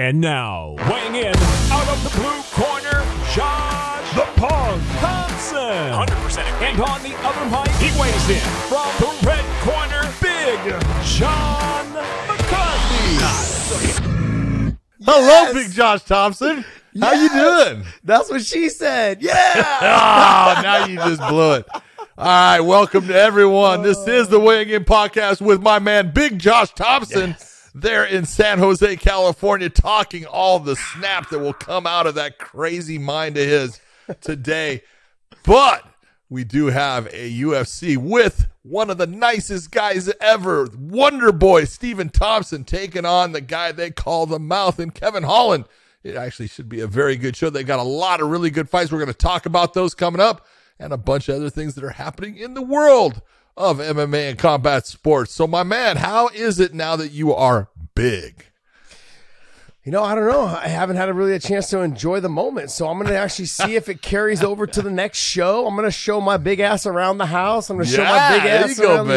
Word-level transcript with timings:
And 0.00 0.18
now, 0.18 0.76
weighing 0.88 1.14
in 1.14 1.26
out 1.70 1.86
of 1.86 2.02
the 2.02 2.08
blue 2.18 2.40
corner, 2.52 3.04
Josh 3.34 4.14
the 4.14 4.24
Punk 4.40 4.82
Thompson. 4.98 5.58
100% 5.60 6.38
And 6.62 6.80
on 6.80 7.02
the 7.02 7.14
other 7.18 7.44
mic, 7.50 7.68
he 7.76 7.90
weighs 8.00 8.30
in 8.30 8.40
from 8.70 8.88
the 8.98 9.26
red 9.26 9.44
corner, 9.60 10.08
Big 10.22 10.58
John 11.04 11.92
McCarthy. 12.26 13.18
Hello, 15.04 15.18
Yes. 15.20 15.52
Big 15.52 15.70
Josh 15.70 16.02
Thompson. 16.04 16.64
How 16.98 17.12
you 17.12 17.28
doing? 17.28 17.84
That's 18.02 18.30
what 18.30 18.40
she 18.42 18.70
said. 18.70 19.20
Yeah. 19.20 19.34
Oh, 20.56 20.62
now 20.62 20.86
you 20.86 20.96
just 20.96 21.20
blew 21.28 21.56
it. 21.56 21.66
All 21.72 21.80
right, 22.16 22.60
welcome 22.60 23.06
to 23.06 23.14
everyone. 23.14 23.82
This 23.82 23.98
is 24.08 24.28
the 24.28 24.40
Weighing 24.40 24.70
In 24.70 24.84
podcast 24.86 25.42
with 25.42 25.60
my 25.60 25.78
man 25.78 26.12
Big 26.14 26.38
Josh 26.38 26.72
Thompson. 26.72 27.36
There 27.74 28.04
in 28.04 28.24
San 28.24 28.58
Jose, 28.58 28.96
California, 28.96 29.68
talking 29.68 30.26
all 30.26 30.58
the 30.58 30.76
snap 30.76 31.30
that 31.30 31.38
will 31.38 31.52
come 31.52 31.86
out 31.86 32.06
of 32.06 32.16
that 32.16 32.38
crazy 32.38 32.98
mind 32.98 33.36
of 33.36 33.46
his 33.46 33.80
today. 34.20 34.82
But 35.44 35.84
we 36.28 36.42
do 36.42 36.66
have 36.66 37.06
a 37.12 37.32
UFC 37.40 37.96
with 37.96 38.48
one 38.62 38.90
of 38.90 38.98
the 38.98 39.06
nicest 39.06 39.70
guys 39.70 40.12
ever, 40.20 40.68
Wonder 40.76 41.32
Boy 41.32 41.64
Stephen 41.64 42.08
Thompson, 42.08 42.64
taking 42.64 43.04
on 43.04 43.32
the 43.32 43.40
guy 43.40 43.72
they 43.72 43.90
call 43.90 44.26
the 44.26 44.38
Mouth 44.38 44.78
and 44.78 44.94
Kevin 44.94 45.22
Holland. 45.22 45.64
It 46.02 46.16
actually 46.16 46.48
should 46.48 46.68
be 46.68 46.80
a 46.80 46.86
very 46.86 47.16
good 47.16 47.36
show. 47.36 47.50
They 47.50 47.62
got 47.62 47.78
a 47.78 47.84
lot 47.84 48.20
of 48.20 48.28
really 48.28 48.50
good 48.50 48.68
fights. 48.68 48.90
We're 48.90 48.98
going 48.98 49.08
to 49.08 49.14
talk 49.14 49.46
about 49.46 49.74
those 49.74 49.94
coming 49.94 50.20
up 50.20 50.44
and 50.78 50.92
a 50.92 50.98
bunch 50.98 51.28
of 51.28 51.36
other 51.36 51.50
things 51.50 51.74
that 51.74 51.84
are 51.84 51.90
happening 51.90 52.36
in 52.36 52.54
the 52.54 52.62
world 52.62 53.22
of 53.60 53.78
MMA 53.78 54.30
and 54.30 54.38
combat 54.38 54.86
sports. 54.86 55.32
So, 55.32 55.46
my 55.46 55.62
man, 55.62 55.98
how 55.98 56.28
is 56.28 56.58
it 56.58 56.74
now 56.74 56.96
that 56.96 57.12
you 57.12 57.34
are 57.34 57.68
big? 57.94 58.46
You 59.84 59.92
know, 59.92 60.02
I 60.02 60.14
don't 60.14 60.28
know. 60.28 60.44
I 60.44 60.68
haven't 60.68 60.96
had 60.96 61.08
a 61.08 61.14
really 61.14 61.34
a 61.34 61.38
chance 61.38 61.70
to 61.70 61.80
enjoy 61.80 62.20
the 62.20 62.28
moment, 62.28 62.70
so 62.70 62.88
I'm 62.88 62.98
going 62.98 63.08
to 63.08 63.16
actually 63.16 63.46
see 63.46 63.76
if 63.76 63.88
it 63.88 64.02
carries 64.02 64.42
over 64.42 64.66
to 64.66 64.82
the 64.82 64.90
next 64.90 65.18
show. 65.18 65.66
I'm 65.66 65.74
going 65.74 65.86
to 65.86 65.90
show 65.90 66.20
my 66.20 66.36
big 66.36 66.60
ass 66.60 66.84
around 66.84 67.18
the 67.18 67.26
house. 67.26 67.70
I'm 67.70 67.76
going 67.78 67.88
to 67.88 67.94
show 67.94 68.04
my 68.04 68.10
Yeah, 68.10 68.34
big 68.34 68.42
there 68.42 68.64
ass 68.64 68.78
you 68.78 68.84
go, 68.84 68.94
around 68.96 69.08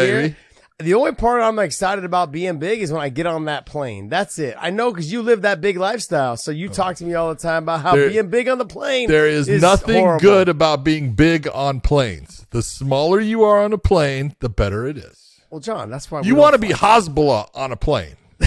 the 0.78 0.84
baby. 0.84 0.90
air. 0.90 0.94
The 0.94 1.00
only 1.00 1.12
part 1.12 1.42
I'm 1.42 1.58
excited 1.58 2.04
about 2.04 2.32
being 2.32 2.58
big 2.58 2.80
is 2.80 2.92
when 2.92 3.00
I 3.02 3.08
get 3.08 3.26
on 3.26 3.44
that 3.46 3.66
plane. 3.66 4.08
That's 4.08 4.38
it. 4.38 4.56
I 4.58 4.70
know 4.70 4.90
because 4.90 5.10
you 5.12 5.22
live 5.22 5.42
that 5.42 5.60
big 5.60 5.76
lifestyle, 5.76 6.36
so 6.36 6.50
you 6.50 6.68
talk 6.68 6.96
to 6.96 7.04
me 7.04 7.14
all 7.14 7.28
the 7.32 7.40
time 7.40 7.62
about 7.64 7.80
how 7.80 7.94
There- 7.94 8.10
being 8.10 8.28
big 8.28 8.48
on 8.48 8.58
the 8.58 8.66
plane. 8.66 9.08
There 9.08 9.26
is, 9.26 9.48
nothing 9.48 10.02
horrible. 10.02 10.20
good 10.20 10.48
about 10.48 10.84
being 10.84 11.12
big 11.12 11.48
on 11.52 11.80
planes. 11.80 12.46
The 12.50 12.62
smaller 12.62 13.20
you 13.20 13.42
are 13.44 13.62
on 13.62 13.72
a 13.72 13.78
plane, 13.78 14.34
the 14.40 14.48
better 14.48 14.86
it 14.86 14.96
is. 14.98 15.20
Well, 15.50 15.60
John, 15.60 15.90
that's 15.90 16.10
why 16.10 16.22
You 16.22 16.34
want 16.34 16.54
to 16.54 16.58
be 16.58 16.68
Hezbollah 16.70 17.48
on 17.54 17.70
a 17.70 17.76
plane 17.76 18.16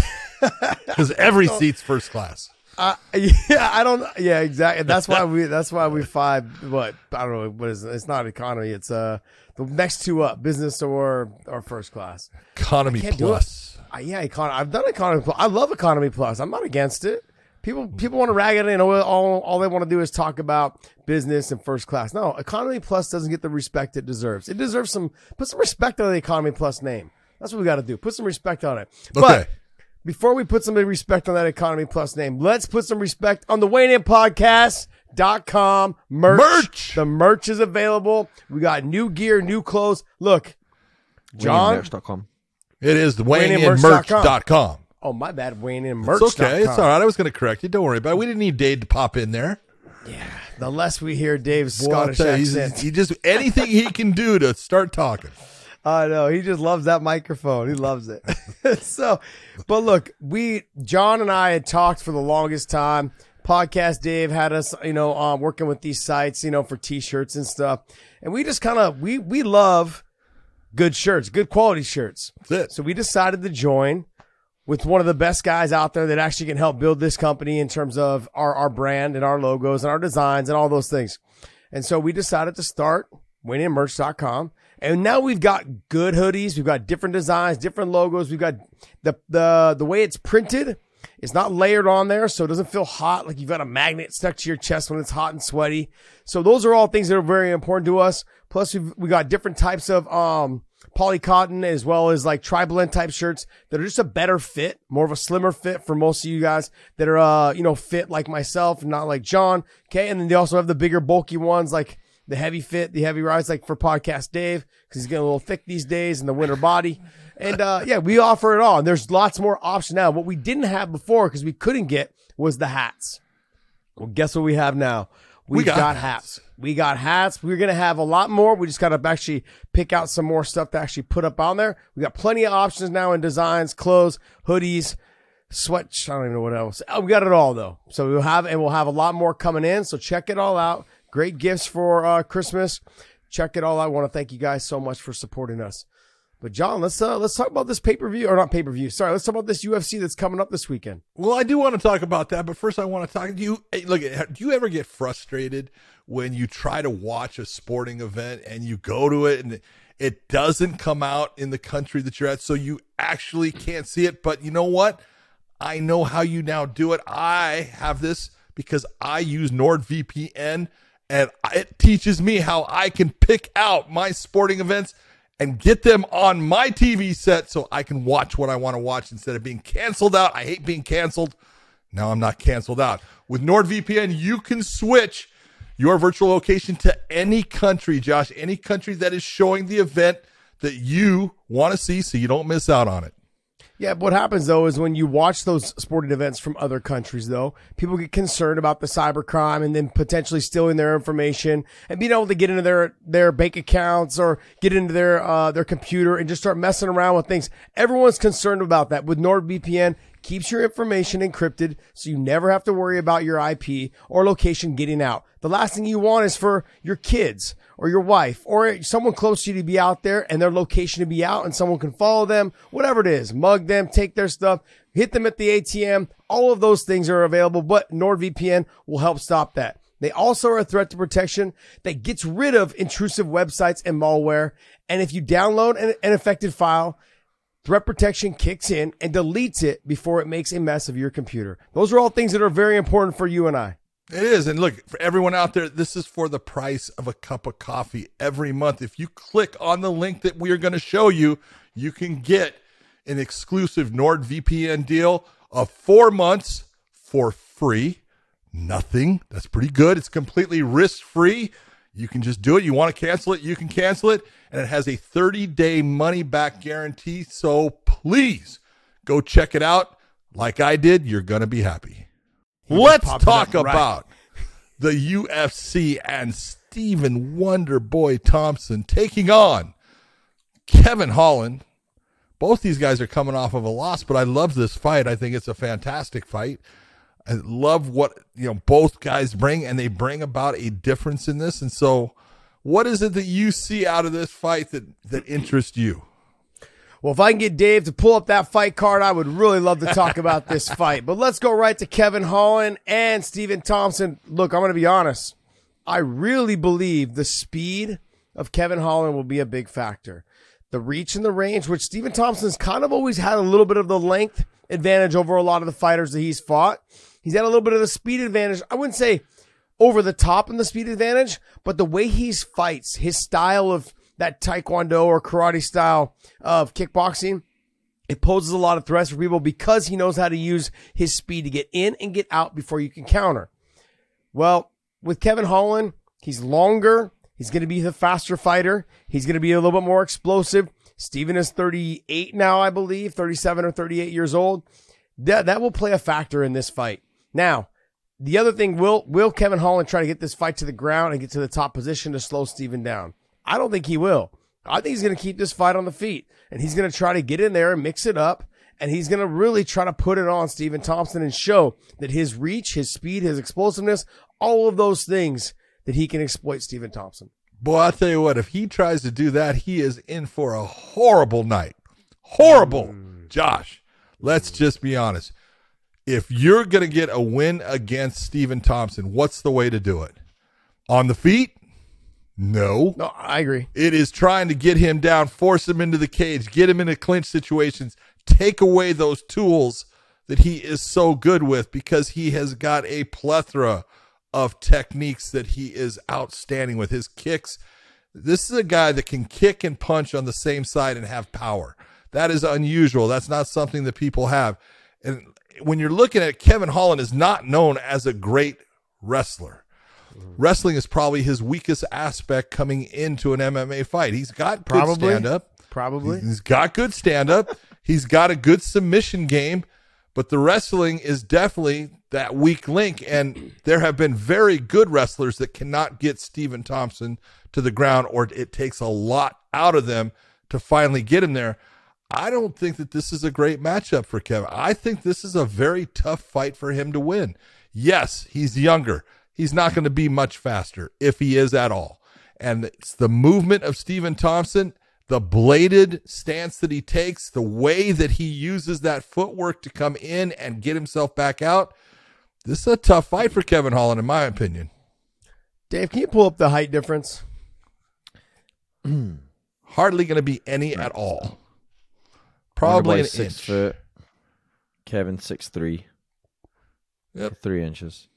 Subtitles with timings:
[0.87, 2.49] because every seat's first class.
[2.77, 4.05] Uh, yeah, I don't.
[4.19, 4.83] Yeah, exactly.
[4.83, 5.45] That's why we.
[5.45, 6.45] That's why we five.
[6.71, 7.49] What I don't know.
[7.49, 7.83] What is?
[7.83, 7.89] it?
[7.95, 8.69] It's not economy.
[8.69, 9.19] It's uh
[9.55, 12.29] the next two up, business or or first class.
[12.55, 13.29] Economy can't do it.
[13.29, 13.77] plus.
[13.93, 14.59] Uh, yeah, economy.
[14.59, 15.23] I've done economy.
[15.23, 15.35] Plus.
[15.39, 16.39] I love economy plus.
[16.39, 17.23] I'm not against it.
[17.63, 18.79] People people want to rag it in.
[18.79, 22.13] All all, all they want to do is talk about business and first class.
[22.13, 24.47] No, economy plus doesn't get the respect it deserves.
[24.49, 25.11] It deserves some.
[25.37, 27.09] Put some respect on the economy plus name.
[27.39, 27.97] That's what we got to do.
[27.97, 28.87] Put some respect on it.
[29.13, 29.49] But Okay.
[30.07, 33.59] Before we put some respect on that economy plus name, let's put some respect on
[33.59, 36.39] the Wayne In Podcast.com merch.
[36.39, 36.95] Merch.
[36.95, 38.29] The merch is available.
[38.49, 40.03] We got new gear, new clothes.
[40.19, 40.55] Look,
[41.35, 41.81] John.
[41.81, 42.27] WayneInMerch.com.
[42.79, 44.23] It is the WayneInMerch.com.
[44.23, 44.77] WayneInMerch.com.
[45.03, 45.61] Oh, my bad.
[45.61, 46.59] Wayne In It's okay.
[46.63, 47.01] It's all right.
[47.01, 47.69] I was going to correct you.
[47.69, 48.17] Don't worry about it.
[48.17, 49.59] We didn't need Dave to pop in there.
[50.07, 50.25] Yeah.
[50.57, 52.79] The less we hear Dave's Well, I'll Scottish tell you, he's- accent.
[52.81, 55.31] he just anything he can do to start talking.
[55.87, 57.67] I know he just loves that microphone.
[57.69, 58.21] He loves it.
[58.81, 59.19] so,
[59.67, 63.11] but look, we John and I had talked for the longest time.
[63.45, 67.35] Podcast Dave had us, you know, um, working with these sites, you know, for t-shirts
[67.35, 67.79] and stuff,
[68.21, 70.03] and we just kind of we we love
[70.75, 72.33] good shirts, good quality shirts.
[72.39, 72.71] That's it.
[72.73, 74.05] So we decided to join
[74.65, 77.59] with one of the best guys out there that actually can help build this company
[77.59, 80.89] in terms of our, our brand and our logos and our designs and all those
[80.89, 81.17] things.
[81.71, 83.07] And so we decided to start
[83.45, 84.51] winninmerch.com.
[84.79, 86.55] And now we've got good hoodies.
[86.55, 88.29] We've got different designs, different logos.
[88.29, 88.55] We've got
[89.03, 90.77] the, the, the way it's printed.
[91.19, 94.13] It's not layered on there, so it doesn't feel hot like you've got a magnet
[94.13, 95.89] stuck to your chest when it's hot and sweaty.
[96.25, 98.23] So those are all things that are very important to us.
[98.49, 100.63] Plus, we've we got different types of um
[100.95, 104.79] poly cotton as well as like tri-blend type shirts that are just a better fit,
[104.89, 107.75] more of a slimmer fit for most of you guys that are uh you know
[107.75, 109.63] fit like myself, not like John.
[109.89, 113.03] Okay, and then they also have the bigger bulky ones like the heavy fit, the
[113.03, 116.27] heavy rise, like for podcast Dave, because he's getting a little thick these days in
[116.27, 116.99] the winter body.
[117.37, 118.79] And uh, yeah, we offer it all.
[118.79, 120.11] And there's lots more options now.
[120.11, 123.19] What we didn't have before because we couldn't get was the hats.
[123.95, 125.09] Well, guess what we have now?
[125.47, 126.37] We've got got, hats.
[126.37, 126.47] hats.
[126.57, 127.41] We got hats.
[127.41, 128.55] We're gonna have a lot more.
[128.55, 131.77] We just gotta actually pick out some more stuff to actually put up on there.
[131.95, 134.97] We got plenty of options now in designs, clothes, hoodies,
[135.49, 135.87] sweat.
[136.07, 136.81] I don't even know what else.
[136.89, 137.79] Oh, we got it all though.
[137.89, 139.85] So we'll have and we'll have a lot more coming in.
[139.85, 140.85] So check it all out.
[141.17, 142.79] Great gifts for uh, Christmas.
[143.31, 143.79] Check it all.
[143.79, 145.83] I want to thank you guys so much for supporting us.
[146.39, 148.69] But John, let's uh, let's talk about this pay per view or not pay per
[148.69, 148.91] view.
[148.91, 151.01] Sorry, let's talk about this UFC that's coming up this weekend.
[151.15, 153.33] Well, I do want to talk about that, but first I want to talk.
[153.33, 154.01] Do you look?
[154.01, 155.71] Do you ever get frustrated
[156.05, 159.59] when you try to watch a sporting event and you go to it and
[159.97, 164.05] it doesn't come out in the country that you're at, so you actually can't see
[164.05, 164.21] it?
[164.21, 164.99] But you know what?
[165.59, 167.01] I know how you now do it.
[167.07, 170.67] I have this because I use NordVPN,
[171.09, 174.93] and it teaches me how I can pick out my sporting events
[175.39, 178.79] and get them on my TV set so I can watch what I want to
[178.79, 180.35] watch instead of being canceled out.
[180.35, 181.35] I hate being canceled.
[181.91, 183.01] Now I'm not canceled out.
[183.27, 185.29] With NordVPN, you can switch
[185.77, 190.17] your virtual location to any country, Josh, any country that is showing the event
[190.61, 193.13] that you want to see so you don't miss out on it.
[193.79, 197.53] Yeah, what happens though is when you watch those sporting events from other countries, though,
[197.75, 202.25] people get concerned about the cybercrime and then potentially stealing their information and being able
[202.25, 206.27] to get into their their bank accounts or get into their uh, their computer and
[206.27, 207.51] just start messing around with things.
[207.75, 209.05] Everyone's concerned about that.
[209.05, 209.95] With NordVPN,
[210.27, 214.75] keeps your information encrypted so you never have to worry about your IP or location
[214.75, 215.23] getting out.
[215.39, 219.43] The last thing you want is for your kids or your wife or someone close
[219.43, 221.93] to you to be out there and their location to be out and someone can
[221.93, 224.59] follow them, whatever it is, mug them, take their stuff,
[224.93, 226.09] hit them at the ATM.
[226.27, 229.79] All of those things are available, but NordVPN will help stop that.
[230.01, 231.53] They also are a threat to protection
[231.83, 234.51] that gets rid of intrusive websites and malware.
[234.89, 236.99] And if you download an, an affected file,
[237.67, 241.57] threat protection kicks in and deletes it before it makes a mess of your computer.
[241.73, 243.75] Those are all things that are very important for you and I.
[244.09, 244.47] It is.
[244.47, 247.59] And look, for everyone out there, this is for the price of a cup of
[247.59, 248.81] coffee every month.
[248.81, 251.39] If you click on the link that we are going to show you,
[251.75, 252.55] you can get
[253.05, 257.99] an exclusive NordVPN deal of four months for free
[258.53, 259.21] nothing.
[259.29, 259.97] That's pretty good.
[259.97, 261.51] It's completely risk free.
[261.97, 262.63] You can just do it.
[262.63, 264.21] You want to cancel it, you can cancel it.
[264.51, 267.23] And it has a 30 day money back guarantee.
[267.23, 268.59] So please
[269.05, 269.97] go check it out.
[270.33, 272.07] Like I did, you're going to be happy.
[272.69, 273.61] Let's talk right.
[273.61, 274.07] about
[274.77, 279.73] the UFC and Stephen Wonder Boy Thompson taking on
[280.67, 281.63] Kevin Holland.
[282.39, 285.07] Both these guys are coming off of a loss, but I love this fight.
[285.07, 286.59] I think it's a fantastic fight.
[287.27, 291.37] I love what you know both guys bring, and they bring about a difference in
[291.39, 291.61] this.
[291.61, 292.13] And so,
[292.63, 296.03] what is it that you see out of this fight that that interests you?
[297.01, 299.59] Well, if I can get Dave to pull up that fight card, I would really
[299.59, 301.05] love to talk about this fight.
[301.05, 304.19] But let's go right to Kevin Holland and Stephen Thompson.
[304.27, 305.35] Look, I'm going to be honest.
[305.85, 307.99] I really believe the speed
[308.35, 310.25] of Kevin Holland will be a big factor.
[310.71, 313.77] The reach and the range, which Stephen Thompson's kind of always had a little bit
[313.77, 316.81] of the length advantage over a lot of the fighters that he's fought.
[317.27, 318.61] He's had a little bit of the speed advantage.
[318.71, 319.19] I wouldn't say
[319.81, 323.93] over the top in the speed advantage, but the way he fights, his style of
[324.17, 327.43] that taekwondo or karate style of kickboxing,
[328.07, 331.13] it poses a lot of threats for people because he knows how to use his
[331.13, 333.49] speed to get in and get out before you can counter.
[334.31, 334.71] Well,
[335.03, 337.11] with Kevin Holland, he's longer.
[337.35, 338.87] He's going to be the faster fighter.
[339.05, 340.69] He's going to be a little bit more explosive.
[340.95, 344.63] Steven is 38 now, I believe, 37 or 38 years old.
[345.17, 347.03] That, that will play a factor in this fight.
[347.37, 347.69] Now,
[348.19, 351.13] the other thing, will will Kevin Holland try to get this fight to the ground
[351.13, 353.13] and get to the top position to slow Steven down?
[353.45, 354.31] I don't think he will.
[354.65, 356.97] I think he's going to keep this fight on the feet and he's going to
[356.97, 358.43] try to get in there and mix it up.
[358.79, 362.11] And he's going to really try to put it on Stephen Thompson and show that
[362.11, 364.05] his reach, his speed, his explosiveness,
[364.39, 367.31] all of those things that he can exploit Stephen Thompson.
[367.59, 370.53] Boy, I'll tell you what, if he tries to do that, he is in for
[370.53, 371.75] a horrible night.
[372.21, 372.89] Horrible.
[372.89, 373.29] Mm.
[373.29, 373.81] Josh,
[374.19, 375.31] let's just be honest
[376.07, 380.01] if you're going to get a win against Stephen Thompson, what's the way to do
[380.01, 380.15] it?
[380.89, 381.51] On the feet?
[382.37, 382.95] No.
[382.97, 383.67] No, I agree.
[383.75, 386.95] It is trying to get him down, force him into the cage, get him into
[386.95, 389.85] clinch situations, take away those tools
[390.27, 393.83] that he is so good with because he has got a plethora
[394.33, 396.89] of techniques that he is outstanding with.
[396.89, 397.57] His kicks.
[398.13, 401.31] This is a guy that can kick and punch on the same side and have
[401.31, 401.75] power.
[402.11, 403.07] That is unusual.
[403.07, 404.57] That's not something that people have.
[405.03, 405.23] And
[405.61, 408.57] when you're looking at it, Kevin Holland is not known as a great
[409.01, 409.63] wrestler.
[410.17, 410.33] Mm-hmm.
[410.37, 414.13] Wrestling is probably his weakest aspect coming into an MMA fight.
[414.13, 415.51] He's got good probably, stand up.
[415.69, 416.19] Probably.
[416.19, 417.57] He's got good stand up.
[417.83, 419.63] He's got a good submission game,
[420.13, 423.01] but the wrestling is definitely that weak link.
[423.07, 427.17] And there have been very good wrestlers that cannot get Stephen Thompson
[427.53, 430.11] to the ground, or it takes a lot out of them
[430.49, 431.57] to finally get him there.
[432.09, 434.49] I don't think that this is a great matchup for Kevin.
[434.51, 437.35] I think this is a very tough fight for him to win.
[437.73, 439.03] Yes, he's younger.
[439.33, 442.01] He's not going to be much faster if he is at all.
[442.39, 444.73] And it's the movement of Stephen Thompson,
[445.09, 449.95] the bladed stance that he takes, the way that he uses that footwork to come
[449.97, 451.73] in and get himself back out.
[452.45, 454.71] This is a tough fight for Kevin Holland, in my opinion.
[455.69, 457.23] Dave, can you pull up the height difference?
[459.65, 461.37] Hardly going to be any at all.
[462.57, 463.45] Probably an six inch.
[463.45, 463.75] foot.
[464.85, 465.85] Kevin six three.
[467.13, 467.37] Yep.
[467.41, 468.07] Three inches.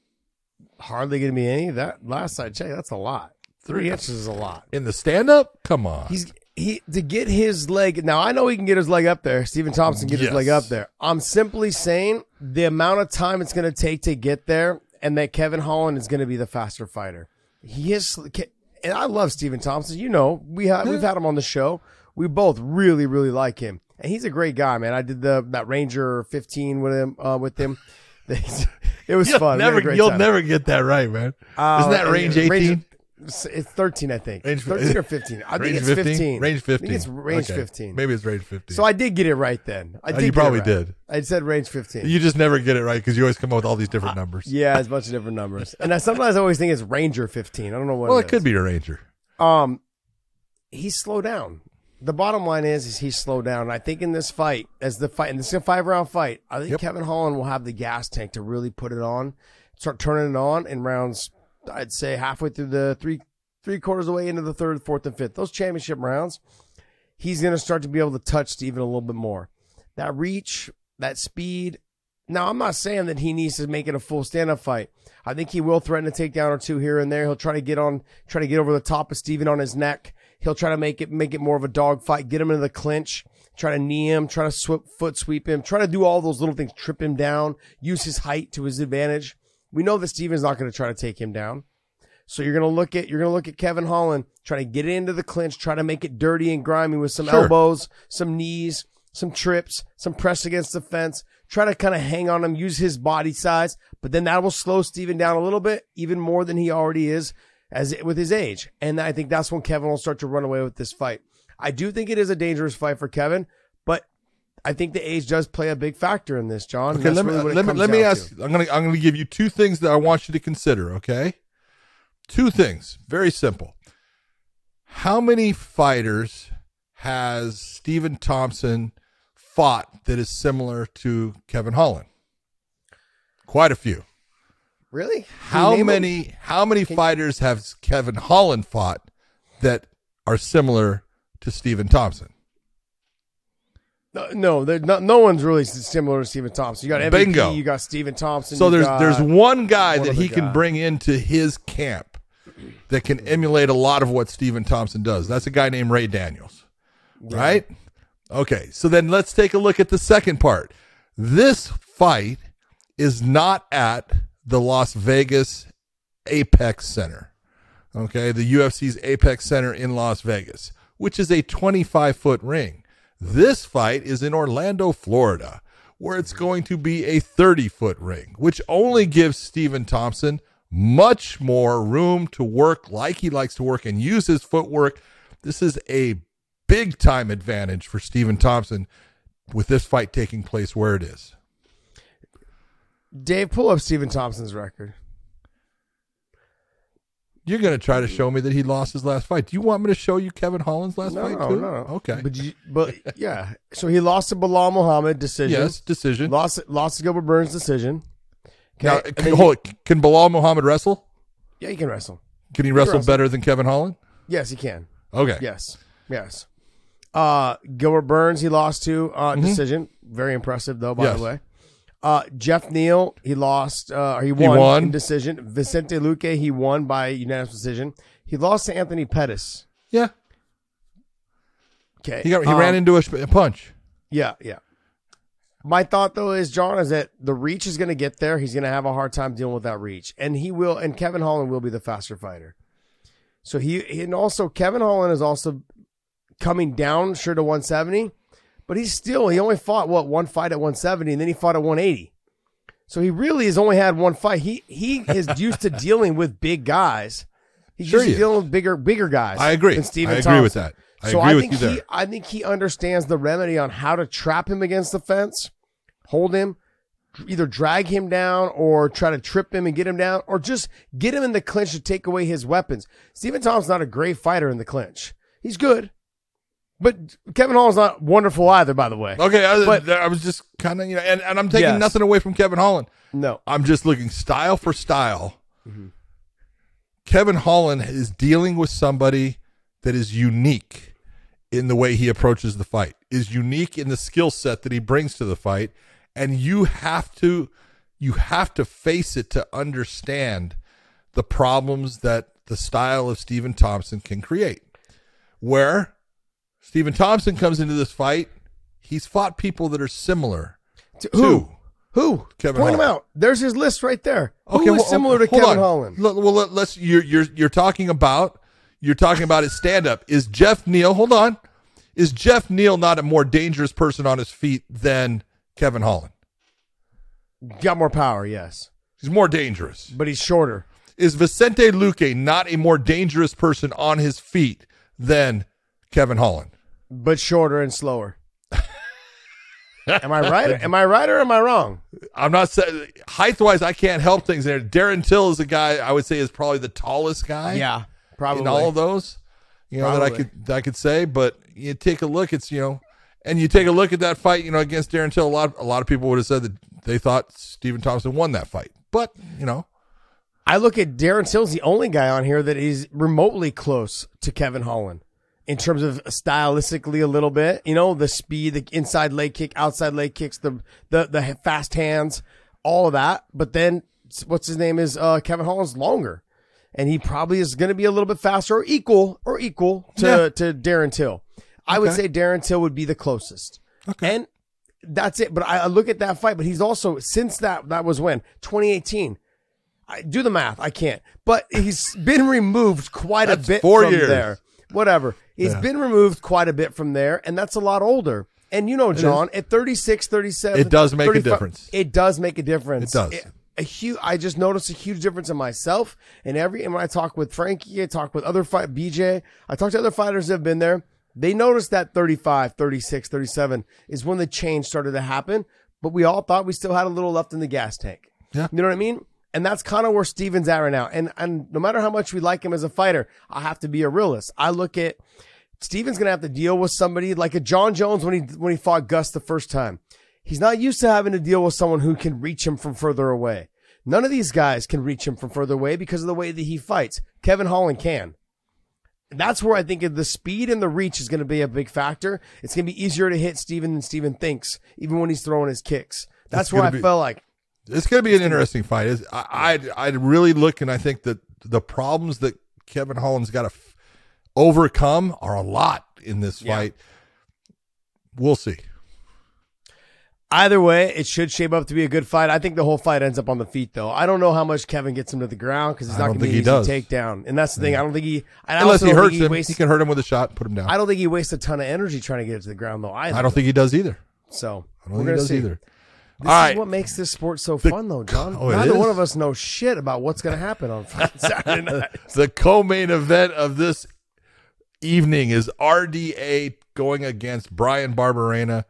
[0.79, 1.69] Hardly going to be any.
[1.69, 3.33] That last I checked, that's a lot.
[3.61, 4.65] Three inches is a lot.
[4.71, 5.59] In the stand up?
[5.63, 6.07] Come on.
[6.07, 8.03] He's he to get his leg.
[8.03, 9.45] Now I know he can get his leg up there.
[9.45, 10.29] Stephen Thompson get yes.
[10.29, 10.89] his leg up there.
[10.99, 15.15] I'm simply saying the amount of time it's going to take to get there, and
[15.17, 17.29] that Kevin Holland is going to be the faster fighter.
[17.61, 18.17] He is,
[18.83, 19.99] and I love Stephen Thompson.
[19.99, 21.79] You know, we have we've had him on the show.
[22.15, 24.93] We both really really like him and he's a great guy, man.
[24.93, 27.15] I did the that Ranger 15 with him.
[27.19, 27.77] Uh, with him,
[28.27, 29.57] it was you'll fun.
[29.59, 30.19] Never, you'll time.
[30.19, 31.33] never get that right, man.
[31.57, 32.85] Uh, Isn't that Range 18?
[33.23, 34.43] It's it's 13, I think.
[34.45, 35.43] Range- 13 or 15.
[35.47, 36.05] I think it's 15?
[36.05, 36.41] 15.
[36.41, 36.77] Range I 15.
[36.87, 37.59] think it's range Okay.
[37.59, 37.95] 15.
[37.95, 38.75] Maybe it's range 15.
[38.75, 39.99] So I did get it right then.
[40.03, 40.65] I Oh, did you probably right.
[40.65, 40.95] did.
[41.07, 42.07] I said range 15.
[42.09, 44.15] you just never get it right because you always come up with all these different
[44.15, 44.47] numbers.
[44.47, 45.75] yeah, it's a bunch of different numbers.
[45.79, 47.67] And I sometimes I always think it's Ranger 15.
[47.67, 48.99] I don't know what well, it it could be a ranger.
[49.37, 49.81] Um,
[50.71, 51.61] he's slowed down.
[52.03, 53.69] The bottom line is, is he's slowed down.
[53.69, 56.41] I think in this fight, as the fight, and this is a five round fight,
[56.49, 56.79] I think Yep.
[56.79, 59.35] Kevin Holland will have the gas tank to really put it on,
[59.77, 61.29] start turning it on in rounds.
[61.71, 63.19] I'd say halfway through the three
[63.63, 65.35] three quarters away into the third, fourth, and fifth.
[65.35, 66.39] Those championship rounds,
[67.17, 69.49] he's going to start to be able to touch Steven a little bit more.
[69.95, 71.77] That reach, that speed.
[72.27, 74.89] Now, I'm not saying that he needs to make it a full stand up fight.
[75.25, 77.25] I think he will threaten a takedown or two here and there.
[77.25, 79.75] He'll try to get on, try to get over the top of Steven on his
[79.75, 80.15] neck.
[80.41, 82.61] He'll try to make it, make it more of a dog fight, get him into
[82.61, 83.23] the clinch,
[83.55, 86.39] try to knee him, try to sw- foot sweep him, try to do all those
[86.39, 89.37] little things, trip him down, use his height to his advantage.
[89.71, 91.63] We know that Steven's not going to try to take him down.
[92.27, 95.11] So you're gonna look at you're gonna look at Kevin Holland try to get into
[95.11, 97.43] the clinch, try to make it dirty and grimy with some Sure.
[97.43, 101.25] elbows, some knees, some trips, some press against the fence.
[101.49, 104.51] Try to kind of hang on him, use his body size, but then that will
[104.51, 107.33] slow Steven down a little bit, even more than he already is
[107.71, 108.69] as with his age.
[108.81, 111.21] And I think that's when Kevin will start to run away with this fight.
[111.59, 113.47] I do think it is a dangerous fight for Kevin,
[113.85, 114.05] but
[114.65, 116.97] I think the age does play a big factor in this, John.
[116.97, 118.35] Okay, let me really let me let me ask.
[118.35, 118.43] to.
[118.43, 120.93] I'm gonna I'm gonna give you two things that I want you to consider.
[120.95, 121.35] Okay,
[122.27, 123.75] two things, very simple.
[124.85, 126.51] How many fighters
[126.95, 128.91] has Stephen Thompson
[129.33, 132.07] fought that is similar to Kevin Holland?
[133.45, 134.03] Quite a few.
[134.91, 135.25] Really?
[135.49, 135.85] How name 'em?
[135.87, 139.09] many how many fighters has Kevin Holland fought
[139.61, 139.87] that
[140.27, 141.03] are similar
[141.41, 142.33] to Stephen Thompson?
[144.13, 146.85] No, no, there- no, no one's really similar to Stephen Thompson.
[146.85, 147.53] You got MVP, Bingo.
[147.53, 148.57] you got Stephen Thompson.
[148.57, 150.51] So you there's one guy one that he other can guy.
[150.51, 152.17] bring into his camp
[152.89, 155.29] that can emulate a lot of what Stephen Thompson does.
[155.29, 156.65] That's a guy named Ray Daniels.
[157.21, 157.65] Right?
[158.29, 158.67] Okay.
[158.71, 160.73] So then let's take a look at the second part.
[161.17, 162.39] This fight
[162.97, 164.11] is not at
[164.51, 165.67] the Las Vegas
[166.27, 167.31] Apex Center.
[167.95, 172.83] Okay, the UFC's Apex Center in Las Vegas, which is a 25 foot ring.
[173.19, 175.61] This fight is in Orlando, Florida,
[175.97, 181.39] where it's going to be a 30 foot ring, which only gives Stephen Thompson much
[181.39, 185.01] more room to work like he likes to work and use his footwork.
[185.43, 186.15] This is a
[186.67, 188.85] big time advantage for Stephen Thompson
[189.53, 191.35] with this fight taking place where it is.
[193.11, 194.93] Dave, pull up Stephen Thompson's record.
[197.43, 199.47] You're going to try to show me that he lost his last fight.
[199.47, 201.59] Do you want me to show you Kevin Holland's last No, fight no, too?
[201.59, 201.67] no.
[201.67, 202.19] Okay.
[202.21, 203.53] But you, but yeah.
[203.73, 205.59] So he lost to Belal Muhammad decision.
[205.59, 206.29] yes, decision.
[206.29, 208.03] Lost lost to Gilbert Burns decision.
[208.79, 208.87] Okay.
[208.87, 209.73] Now, can, hold it.
[209.85, 211.07] can Belal Muhammad wrestle?
[211.59, 212.21] yeah, he can wrestle.
[212.53, 213.11] Can he wrestle wrestle.
[213.11, 213.95] better than Kevin Holland?
[214.27, 214.87] Yes, he can.
[215.13, 215.37] Okay.
[215.41, 215.77] Yes.
[216.09, 216.45] Yes.
[217.13, 219.89] Uh, Gilbert Burns, he lost to uh, decision.
[220.03, 221.11] Very impressive, though, by Mm-hmm.
[221.11, 221.17] Yes.
[221.19, 221.39] the way.
[222.03, 224.83] Uh, Geoff Neal, he lost, uh, or he won, won.
[224.83, 225.39] in decision.
[225.47, 227.93] Vicente Luque, he won by unanimous decision.
[228.25, 229.67] He lost to Anthony Pettis.
[229.89, 230.07] Yeah.
[231.99, 232.21] Okay.
[232.23, 233.73] He got he Um, ran into a, a punch.
[234.09, 234.59] Yeah, yeah.
[235.63, 238.39] My thought though is John is that the reach is going to get there.
[238.39, 240.75] He's going to have a hard time dealing with that reach, and he will.
[240.77, 242.55] And Kevin Holland will be the faster fighter.
[243.43, 245.61] So he and also Kevin Holland is also
[246.39, 248.09] coming down sure to 170,
[248.71, 251.57] but he's still he only fought what one fight at 170, and then he fought
[251.57, 252.13] at 180.
[252.87, 254.43] So he really has only had one fight.
[254.43, 257.25] He he is used to dealing with big guys.
[257.75, 259.39] He's Sure used he to dealing with bigger bigger guys.
[259.39, 259.75] I agree.
[259.75, 260.75] Than Stephen I agree with that.
[261.03, 261.81] I so I think he, there.
[261.89, 265.51] I think he understands the remedy on how to trap him against the fence,
[266.07, 266.55] hold him,
[267.27, 270.69] either drag him down or try to trip him and get him down, or just
[270.97, 272.87] get him in the clinch to take away his weapons.
[273.13, 275.13] Stephen Thompson's not a great fighter in the clinch.
[275.41, 275.91] He's good,
[276.81, 278.73] but Kevin Hall's not wonderful either.
[278.73, 281.39] By the way, Okay, I, But- I was just kind of you know, and, and
[281.39, 281.79] I'm taking Yes.
[281.79, 282.87] nothing away from Kevin Holland.
[283.13, 285.37] no, I'm just looking style for style.
[287.05, 289.37] Kevin Holland is dealing with somebody
[289.83, 290.93] that is unique
[291.51, 294.79] in the way he approaches the fight, is unique in the skill set that he
[294.79, 295.71] brings to the fight,
[296.15, 297.49] and you have to
[297.99, 300.55] you have to face it to understand
[301.13, 304.63] the problems that the style of Stephen Thompson can create.
[305.39, 305.93] Where
[306.61, 308.29] Stephen Thompson comes into this fight,
[308.79, 310.57] he's fought people that are similar
[310.99, 311.51] To- to who?
[311.93, 312.27] Who?
[312.37, 313.05] Kevin Point him out.
[313.13, 314.33] There's his list right there.
[314.47, 315.57] Who is well, similar to Kevin on.
[315.57, 315.97] Holland?
[315.99, 318.39] Well, let, us you're you're you're talking about
[318.79, 320.05] you're talking about his stand up.
[320.07, 320.93] Is Geoff Neal?
[320.93, 321.35] Hold on.
[321.93, 325.23] Is Geoff Neal not a more dangerous person on his feet than
[325.57, 326.13] Kevin Holland?
[327.61, 328.69] Got more power, yes,
[329.01, 329.89] He's more dangerous.
[329.89, 330.65] but he's shorter.
[330.95, 334.65] Is Vicente Luque not a more dangerous person on his feet
[334.97, 335.45] than
[335.91, 336.51] Kevin Holland?
[336.91, 338.17] but shorter and slower.
[339.87, 340.61] am I right?
[340.61, 341.81] Am I right or am I wrong?
[342.13, 344.59] I'm not saying height wise, I can't help things there.
[344.59, 347.53] Darren Till is a guy I would say is probably the tallest guy.
[347.53, 347.85] Yeah,
[348.17, 348.41] probably.
[348.41, 349.17] in all of those,
[349.69, 351.05] you know that I could that I could say.
[351.05, 352.81] But you take a look, it's you know,
[353.25, 355.25] and you take a look at that fight, you know, against Darren Till.
[355.25, 358.33] A lot a lot of people would have said that they thought Stephen Thompson won
[358.33, 359.65] that fight, but you know,
[360.45, 364.31] I look at Darren Till's the only guy on here that is remotely close to
[364.31, 365.01] Kevin Holland
[365.47, 367.61] in terms of stylistically a little bit.
[367.65, 371.73] You know, the speed, the inside leg kick, outside leg kicks, the the the fast
[371.73, 372.23] hands,
[372.63, 373.25] all of that.
[373.33, 373.83] But then
[374.27, 376.23] what's his name is uh, Kevin Holland's longer.
[376.73, 379.91] And he probably is going to be a little bit faster or equal or equal
[379.97, 380.29] to, Yeah.
[380.29, 381.21] to Darren Till.
[381.67, 383.59] I would say Darren Till would be the closest.
[383.89, 384.15] Okay.
[384.15, 384.27] And
[384.81, 385.33] that's it.
[385.33, 388.19] But I, I look at that fight, but he's also, since that, that was when?
[388.41, 389.17] 2018.
[389.89, 390.61] I do the math.
[390.61, 391.01] I can't.
[391.25, 394.07] But he's been removed quite That's a bit four from years.
[394.07, 394.37] there.
[394.73, 395.15] Whatever.
[395.35, 395.61] He's Yeah.
[395.61, 398.27] been removed quite a bit from there, and that's a lot older.
[398.51, 401.69] And you know, John, at 36, 37, It does make a difference.
[401.71, 402.93] It does make a difference.
[402.93, 403.13] It does.
[403.57, 403.97] a huge.
[404.01, 406.63] I just noticed a huge difference in myself and every.
[406.63, 409.21] And when I talk with Frankie, I talk with other fight BJ.
[409.47, 410.83] I talk to other fighters that have been there.
[411.15, 415.45] They noticed that 35, 36, 37 is when the change started to happen.
[415.81, 418.11] But we all thought we still had a little left in the gas tank.
[418.33, 418.47] Yeah.
[418.51, 419.05] You know what I mean?
[419.33, 420.87] And that's kind of where Steven's at right now.
[420.91, 423.69] And and no matter how much we like him as a fighter, I have to
[423.69, 424.31] be a realist.
[424.37, 424.97] I look at
[425.61, 428.57] Steven's gonna have to deal with somebody like a Jon Jones when he when he
[428.57, 429.79] fought Gus the first time.
[430.23, 433.09] He's not used to having to deal with someone who can reach him from further
[433.09, 433.49] away.
[433.85, 436.41] None of these guys can reach him from further away because of the way that
[436.41, 437.01] he fights.
[437.23, 438.15] Kevin Holland can.
[439.09, 441.69] That's where I think the speed and the reach is going to be a big
[441.69, 442.21] factor.
[442.43, 445.49] It's going to be easier to hit Steven than Steven thinks, even when he's throwing
[445.49, 446.07] his kicks.
[446.29, 447.23] That's where I be- felt like
[447.67, 448.87] it's going to be an interesting fight.
[448.87, 453.31] It's- I I I really look and I think that the problems that Kevin Holland's
[453.31, 453.75] got to f-
[454.35, 456.55] overcome are a lot in this Yeah.
[456.55, 456.73] fight.
[458.15, 458.57] We'll see.
[460.33, 462.29] Either way, it should shape up to be a good fight.
[462.29, 463.89] I think the whole fight ends up on the feet, though.
[463.89, 466.19] I don't know how much Kevin gets him to the ground because it's not going
[466.19, 466.67] to be an easy does.
[466.69, 467.25] takedown.
[467.27, 467.75] And that's the thing.
[467.75, 468.23] I don't think he.
[468.45, 470.35] I Unless he don't hurts he him, wastes- he can hurt him with a shot,
[470.35, 470.69] put him down.
[470.69, 472.55] I don't think he wastes a ton of energy trying to get it to the
[472.55, 472.93] ground, though.
[472.93, 473.17] Either.
[473.17, 473.97] I don't think he does either.
[474.29, 474.63] so.
[474.85, 475.37] I don't think he does see.
[475.37, 475.59] either.
[476.21, 476.51] This All right.
[476.51, 478.37] is what makes this sport so fun, though, John.
[478.39, 480.85] Oh, Neither one of us knows shit about what's going to happen on
[481.17, 481.89] Saturday night.
[482.13, 483.87] the co-main event of this
[484.81, 488.65] evening is RDA going against Bryan Barberena.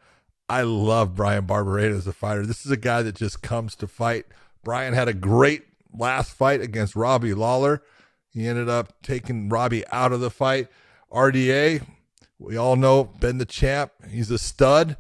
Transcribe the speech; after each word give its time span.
I 0.49 0.61
love 0.63 1.15
Bryan 1.15 1.45
Barberena 1.45 1.97
as 1.97 2.07
a 2.07 2.13
fighter. 2.13 2.45
This 2.45 2.65
is 2.65 2.71
a 2.71 2.77
guy 2.77 3.01
that 3.03 3.15
just 3.15 3.41
comes 3.41 3.75
to 3.77 3.87
fight. 3.87 4.25
Bryan 4.63 4.93
had 4.93 5.07
a 5.07 5.13
great 5.13 5.63
last 5.97 6.31
fight 6.33 6.61
against 6.61 6.95
Robbie 6.95 7.33
Lawler. 7.33 7.81
He 8.29 8.47
ended 8.47 8.69
up 8.69 9.01
taking 9.01 9.49
Robbie 9.49 9.85
out 9.91 10.13
of 10.13 10.19
the 10.21 10.29
fight. 10.29 10.67
RDA, 11.11 11.85
we 12.39 12.55
all 12.55 12.75
know, 12.77 13.03
been 13.03 13.37
the 13.37 13.45
champ. 13.45 13.91
He's 14.09 14.31
a 14.31 14.37
stud. 14.39 14.95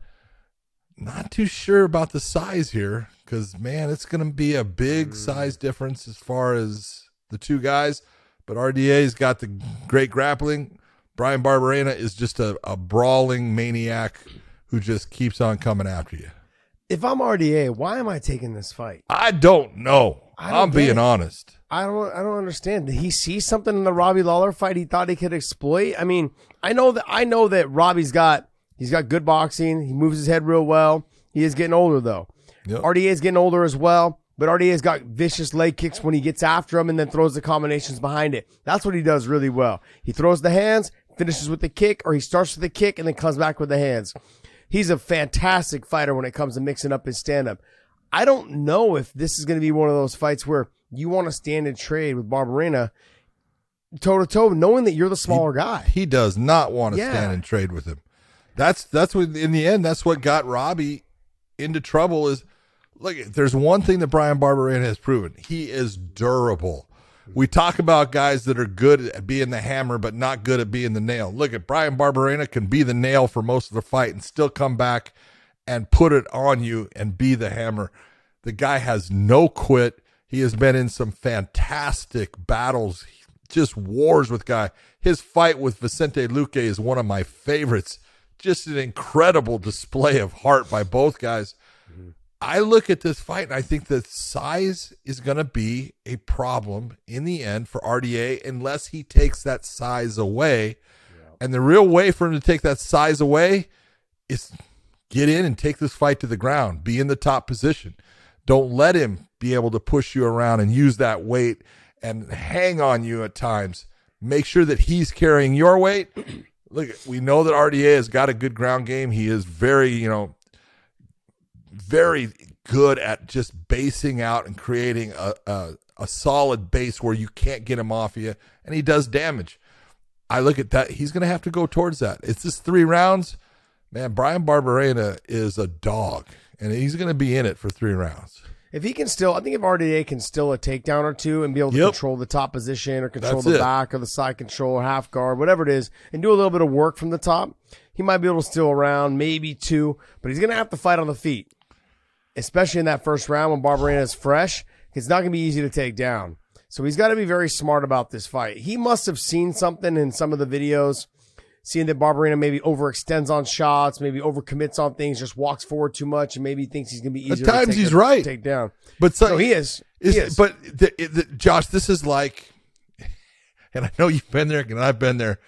Not 1.01 1.31
too 1.31 1.47
sure 1.47 1.83
about 1.83 2.11
the 2.11 2.19
size 2.19 2.71
here 2.71 3.09
because, 3.25 3.57
man, 3.57 3.89
it's 3.89 4.05
going 4.05 4.23
to 4.23 4.31
be 4.31 4.53
a 4.53 4.63
big 4.63 5.09
mm. 5.09 5.15
size 5.15 5.57
difference 5.57 6.07
as 6.07 6.15
far 6.15 6.53
as 6.53 7.09
the 7.29 7.39
two 7.39 7.59
guys. 7.59 8.03
But 8.45 8.55
RDA's 8.55 9.15
got 9.15 9.39
the 9.39 9.47
great 9.87 10.11
grappling. 10.11 10.77
Bryan 11.15 11.41
Barberena 11.41 11.95
is 11.95 12.13
just 12.13 12.39
a, 12.39 12.59
a 12.63 12.77
brawling 12.77 13.55
maniac 13.55 14.19
who 14.67 14.79
just 14.79 15.09
keeps 15.09 15.41
on 15.41 15.57
coming 15.57 15.87
after 15.87 16.15
you. 16.15 16.29
If 16.87 17.03
I'm 17.03 17.19
RDA, 17.19 17.75
why 17.75 17.97
am 17.97 18.07
I 18.07 18.19
taking 18.19 18.53
this 18.53 18.71
fight? 18.71 19.03
I 19.09 19.31
don't 19.31 19.77
know. 19.77 20.21
I 20.37 20.61
I'm 20.61 20.69
being 20.69 20.89
it. 20.89 20.97
honest. 20.97 21.57
I 21.69 21.83
don't. 21.83 22.11
I 22.13 22.21
don't 22.21 22.37
understand. 22.37 22.87
Did 22.87 22.95
he 22.95 23.11
see 23.11 23.39
something 23.39 23.75
in 23.75 23.85
the 23.85 23.93
Robbie 23.93 24.23
Lawler 24.23 24.51
fight 24.51 24.75
he 24.75 24.85
thought 24.85 25.07
he 25.07 25.15
could 25.15 25.33
exploit? 25.33 25.95
I 25.97 26.03
mean, 26.03 26.31
I 26.61 26.73
know 26.73 26.91
that. 26.91 27.05
I 27.07 27.23
know 27.23 27.47
that 27.47 27.71
Robbie's 27.71 28.11
got. 28.11 28.49
He's 28.81 28.89
got 28.89 29.09
good 29.09 29.23
boxing. 29.25 29.85
He 29.85 29.93
moves 29.93 30.17
his 30.17 30.25
head 30.25 30.43
real 30.47 30.65
well. 30.65 31.05
He 31.31 31.43
is 31.43 31.53
getting 31.53 31.71
older 31.73 31.99
though. 32.01 32.27
Yep. 32.65 32.81
RDA 32.81 33.03
is 33.11 33.21
getting 33.21 33.37
older 33.37 33.63
as 33.63 33.77
well. 33.77 34.19
But 34.39 34.49
RDA's 34.49 34.81
got 34.81 35.01
vicious 35.01 35.53
leg 35.53 35.77
kicks 35.77 36.03
when 36.03 36.15
he 36.15 36.19
gets 36.19 36.41
after 36.41 36.79
him 36.79 36.89
and 36.89 36.97
then 36.97 37.11
throws 37.11 37.35
the 37.35 37.41
combinations 37.41 37.99
behind 37.99 38.33
it. 38.33 38.47
That's 38.63 38.83
what 38.83 38.95
he 38.95 39.03
does 39.03 39.27
really 39.27 39.49
well. 39.49 39.83
He 40.01 40.11
throws 40.11 40.41
the 40.41 40.49
hands, 40.49 40.91
finishes 41.15 41.47
with 41.47 41.61
the 41.61 41.69
kick, 41.69 42.01
or 42.05 42.15
he 42.15 42.19
starts 42.19 42.55
with 42.55 42.63
the 42.63 42.69
kick 42.69 42.97
and 42.97 43.07
then 43.07 43.13
comes 43.13 43.37
back 43.37 43.59
with 43.59 43.69
the 43.69 43.77
hands. 43.77 44.15
He's 44.67 44.89
a 44.89 44.97
fantastic 44.97 45.85
fighter 45.85 46.15
when 46.15 46.25
it 46.25 46.33
comes 46.33 46.55
to 46.55 46.61
mixing 46.61 46.91
up 46.91 47.05
his 47.05 47.19
stand 47.19 47.47
up. 47.47 47.59
I 48.11 48.25
don't 48.25 48.49
know 48.49 48.95
if 48.95 49.13
this 49.13 49.37
is 49.37 49.45
going 49.45 49.59
to 49.59 49.61
be 49.61 49.71
one 49.71 49.89
of 49.89 49.95
those 49.95 50.15
fights 50.15 50.47
where 50.47 50.69
you 50.89 51.07
want 51.07 51.27
to 51.27 51.31
stand 51.31 51.67
and 51.67 51.77
trade 51.77 52.15
with 52.15 52.27
Barberena 52.27 52.89
toe 53.99 54.17
to 54.17 54.25
toe, 54.25 54.49
knowing 54.49 54.85
that 54.85 54.93
you're 54.93 55.09
the 55.09 55.15
smaller 55.15 55.53
guy. 55.53 55.83
He 55.83 56.07
does 56.07 56.35
not 56.35 56.71
want 56.71 56.95
to 56.95 56.99
Yeah. 57.01 57.11
stand 57.11 57.31
and 57.33 57.43
trade 57.43 57.71
with 57.71 57.85
him. 57.85 57.99
That's 58.55 58.83
that's 58.83 59.15
what 59.15 59.35
in 59.35 59.51
the 59.51 59.65
end 59.65 59.85
that's 59.85 60.05
what 60.05 60.21
got 60.21 60.45
Robbie 60.45 61.03
into 61.57 61.79
trouble 61.79 62.27
is 62.27 62.43
look 62.99 63.17
there's 63.17 63.55
one 63.55 63.81
thing 63.81 63.99
that 63.99 64.07
Bryan 64.07 64.39
Barberena 64.39 64.83
has 64.83 64.97
proven. 64.97 65.35
He 65.37 65.69
is 65.69 65.97
durable. 65.97 66.87
We 67.33 67.47
talk 67.47 67.79
about 67.79 68.11
guys 68.11 68.43
that 68.45 68.59
are 68.59 68.65
good 68.65 69.01
at 69.01 69.25
being 69.25 69.51
the 69.51 69.61
hammer 69.61 69.97
but 69.97 70.13
not 70.13 70.43
good 70.43 70.59
at 70.59 70.71
being 70.71 70.93
the 70.93 71.01
nail. 71.01 71.31
Look 71.31 71.53
at 71.53 71.67
Bryan 71.67 71.95
Barberena 71.95 72.49
can 72.49 72.65
be 72.65 72.83
the 72.83 72.93
nail 72.93 73.27
for 73.27 73.41
most 73.41 73.71
of 73.71 73.75
the 73.75 73.81
fight 73.81 74.11
and 74.11 74.23
still 74.23 74.49
come 74.49 74.75
back 74.75 75.13
and 75.65 75.91
put 75.91 76.11
it 76.11 76.25
on 76.33 76.63
you 76.63 76.89
and 76.95 77.17
be 77.17 77.35
the 77.35 77.51
hammer. 77.51 77.91
The 78.43 78.51
guy 78.51 78.79
has 78.79 79.11
no 79.11 79.47
quit. 79.47 80.01
He 80.27 80.41
has 80.41 80.55
been 80.55 80.75
in 80.75 80.89
some 80.89 81.11
fantastic 81.11 82.33
battles, 82.37 83.05
just 83.49 83.77
wars 83.77 84.29
with 84.31 84.45
guy. 84.45 84.71
His 84.99 85.21
fight 85.21 85.59
with 85.59 85.77
Vicente 85.77 86.27
Luque 86.27 86.57
is 86.57 86.79
one 86.79 86.97
of 86.97 87.05
my 87.05 87.23
favorites. 87.23 87.99
Just 88.41 88.65
an 88.65 88.77
incredible 88.77 89.59
display 89.59 90.17
of 90.17 90.33
heart 90.33 90.67
by 90.69 90.83
both 90.83 91.19
guys. 91.19 91.53
I 92.41 92.57
look 92.57 92.89
at 92.89 93.01
this 93.01 93.19
fight 93.19 93.43
and 93.43 93.53
I 93.53 93.61
think 93.61 93.85
that 93.85 94.07
size 94.07 94.93
is 95.05 95.19
going 95.19 95.37
to 95.37 95.43
be 95.43 95.93
a 96.07 96.15
problem 96.15 96.97
in 97.07 97.23
the 97.23 97.43
end 97.43 97.69
for 97.69 97.79
RDA 97.81 98.43
unless 98.43 98.87
he 98.87 99.03
takes 99.03 99.43
that 99.43 99.63
size 99.63 100.17
away. 100.17 100.77
And 101.39 101.53
the 101.53 101.61
real 101.61 101.87
way 101.87 102.09
for 102.09 102.25
him 102.25 102.33
to 102.33 102.39
take 102.39 102.61
that 102.61 102.79
size 102.79 103.21
away 103.21 103.67
is 104.27 104.51
get 105.09 105.29
in 105.29 105.45
and 105.45 105.55
take 105.55 105.77
this 105.77 105.93
fight 105.93 106.19
to 106.21 106.27
the 106.27 106.37
ground, 106.37 106.83
be 106.83 106.99
in 106.99 107.07
the 107.07 107.15
top 107.15 107.45
position. 107.45 107.93
Don't 108.47 108.71
let 108.71 108.95
him 108.95 109.27
be 109.39 109.53
able 109.53 109.69
to 109.69 109.79
push 109.79 110.15
you 110.15 110.25
around 110.25 110.61
and 110.61 110.71
use 110.71 110.97
that 110.97 111.23
weight 111.23 111.61
and 112.01 112.31
hang 112.31 112.81
on 112.81 113.03
you 113.03 113.23
at 113.23 113.35
times. 113.35 113.85
Make 114.19 114.45
sure 114.45 114.65
that 114.65 114.79
he's 114.81 115.11
carrying 115.11 115.53
your 115.53 115.77
weight. 115.77 116.09
Look, 116.71 116.89
we 117.05 117.19
know 117.19 117.43
that 117.43 117.53
RDA 117.53 117.95
has 117.95 118.07
got 118.07 118.29
a 118.29 118.33
good 118.33 118.55
ground 118.55 118.85
game. 118.85 119.11
He 119.11 119.27
is 119.27 119.45
very, 119.45 119.89
you 119.89 120.09
know, 120.09 120.35
very 121.71 122.31
good 122.65 122.97
at 122.99 123.27
just 123.27 123.67
basing 123.67 124.21
out 124.21 124.45
and 124.45 124.57
creating 124.57 125.13
a, 125.17 125.33
a, 125.45 125.73
a 125.97 126.07
solid 126.07 126.71
base 126.71 127.01
where 127.01 127.13
you 127.13 127.27
can't 127.29 127.65
get 127.65 127.79
him 127.79 127.91
off 127.91 128.15
you, 128.15 128.35
and 128.65 128.73
he 128.73 128.81
does 128.81 129.07
damage. 129.07 129.59
I 130.29 130.39
look 130.39 130.57
at 130.57 130.69
that. 130.71 130.91
He's 130.91 131.11
going 131.11 131.21
to 131.21 131.27
have 131.27 131.41
to 131.41 131.51
go 131.51 131.67
towards 131.67 131.99
that. 131.99 132.19
It's 132.23 132.43
just 132.43 132.63
three 132.63 132.85
rounds. 132.85 133.37
Man, 133.91 134.13
Bryan 134.13 134.45
Barberena 134.45 135.19
is 135.27 135.57
a 135.57 135.67
dog, 135.67 136.27
and 136.59 136.71
he's 136.71 136.95
going 136.95 137.09
to 137.09 137.13
be 137.13 137.35
in 137.35 137.45
it 137.45 137.57
for 137.57 137.69
three 137.69 137.93
rounds. 137.93 138.41
If 138.71 138.83
he 138.83 138.93
can 138.93 139.07
still, 139.07 139.33
I 139.33 139.41
think 139.41 139.55
if 139.55 139.61
RDA 139.61 140.07
can 140.07 140.19
still 140.21 140.53
a 140.53 140.57
takedown 140.57 141.03
or 141.03 141.13
two 141.13 141.43
and 141.43 141.53
be 141.53 141.59
able 141.59 141.71
to 141.71 141.77
Yep. 141.77 141.87
control 141.93 142.15
the 142.15 142.25
top 142.25 142.53
position 142.53 143.03
or 143.03 143.09
control 143.09 143.41
That's 143.41 143.45
the 143.45 143.55
it. 143.55 143.59
back 143.59 143.93
or 143.93 143.97
the 143.97 144.07
side 144.07 144.37
control 144.37 144.73
or 144.75 144.83
half 144.83 145.11
guard, 145.11 145.39
whatever 145.39 145.63
it 145.63 145.69
is, 145.69 145.91
and 146.13 146.21
do 146.21 146.29
a 146.31 146.35
little 146.35 146.49
bit 146.49 146.61
of 146.61 146.69
work 146.71 146.95
from 146.97 147.09
the 147.09 147.17
top, 147.17 147.51
he 147.93 148.01
might 148.01 148.19
be 148.19 148.27
able 148.27 148.41
to 148.41 148.47
steal 148.49 148.67
a 148.69 148.75
round, 148.75 149.17
maybe 149.17 149.53
two, 149.53 149.97
but 150.21 150.29
he's 150.29 150.39
going 150.39 150.49
to 150.51 150.55
have 150.55 150.69
to 150.69 150.77
fight 150.77 150.99
on 150.99 151.07
the 151.07 151.15
feet, 151.15 151.51
especially 152.35 152.79
in 152.79 152.85
that 152.85 153.03
first 153.03 153.27
round 153.29 153.51
when 153.51 153.61
Barberena 153.61 154.01
is 154.01 154.13
fresh. 154.13 154.63
It's 154.93 155.07
not 155.07 155.15
going 155.21 155.31
to 155.31 155.37
be 155.37 155.39
easy 155.39 155.61
to 155.61 155.69
take 155.69 155.95
down. 155.95 156.37
So 156.69 156.83
he's 156.85 156.95
got 156.95 157.09
to 157.09 157.15
be 157.17 157.25
very 157.25 157.49
smart 157.49 157.83
about 157.83 158.11
this 158.11 158.25
fight. 158.27 158.57
He 158.57 158.77
must 158.77 159.05
have 159.05 159.19
seen 159.19 159.51
something 159.51 159.97
in 159.97 160.13
some 160.13 160.31
of 160.31 160.39
the 160.39 160.45
videos, 160.45 161.07
seeing 161.63 161.85
that 161.85 161.99
Barberena 161.99 162.37
maybe 162.37 162.59
overextends 162.61 163.29
on 163.29 163.45
shots, 163.45 163.99
maybe 164.01 164.19
overcommits 164.19 164.79
on 164.79 164.95
things, 164.95 165.19
just 165.19 165.37
walks 165.37 165.63
forward 165.63 165.93
too 165.93 166.05
much, 166.05 166.35
and 166.35 166.43
maybe 166.43 166.65
thinks 166.65 166.91
he's 166.91 167.01
going 167.01 167.13
to 167.13 167.19
be 167.19 167.25
easier. 167.25 167.45
to 167.45 167.51
times 167.51 167.67
take 167.67 167.77
he's 167.77 167.93
a- 167.93 167.97
right. 167.97 168.23
Take 168.23 168.43
down. 168.43 168.71
But 168.99 169.15
so 169.15 169.29
No, 169.29 169.37
he 169.37 169.51
is. 169.51 169.83
Is, 169.99 170.15
he 170.15 170.21
is. 170.21 170.35
But 170.35 170.61
the, 170.63 170.91
the, 170.97 171.27
Josh, 171.37 171.67
this 171.67 171.89
is 171.89 172.05
like, 172.05 172.51
and 173.73 173.85
I 173.85 173.91
know 173.99 174.07
you've 174.07 174.29
been 174.31 174.47
there, 174.47 174.61
and 174.61 174.79
I've 174.79 174.99
been 174.99 175.17
there. 175.17 175.39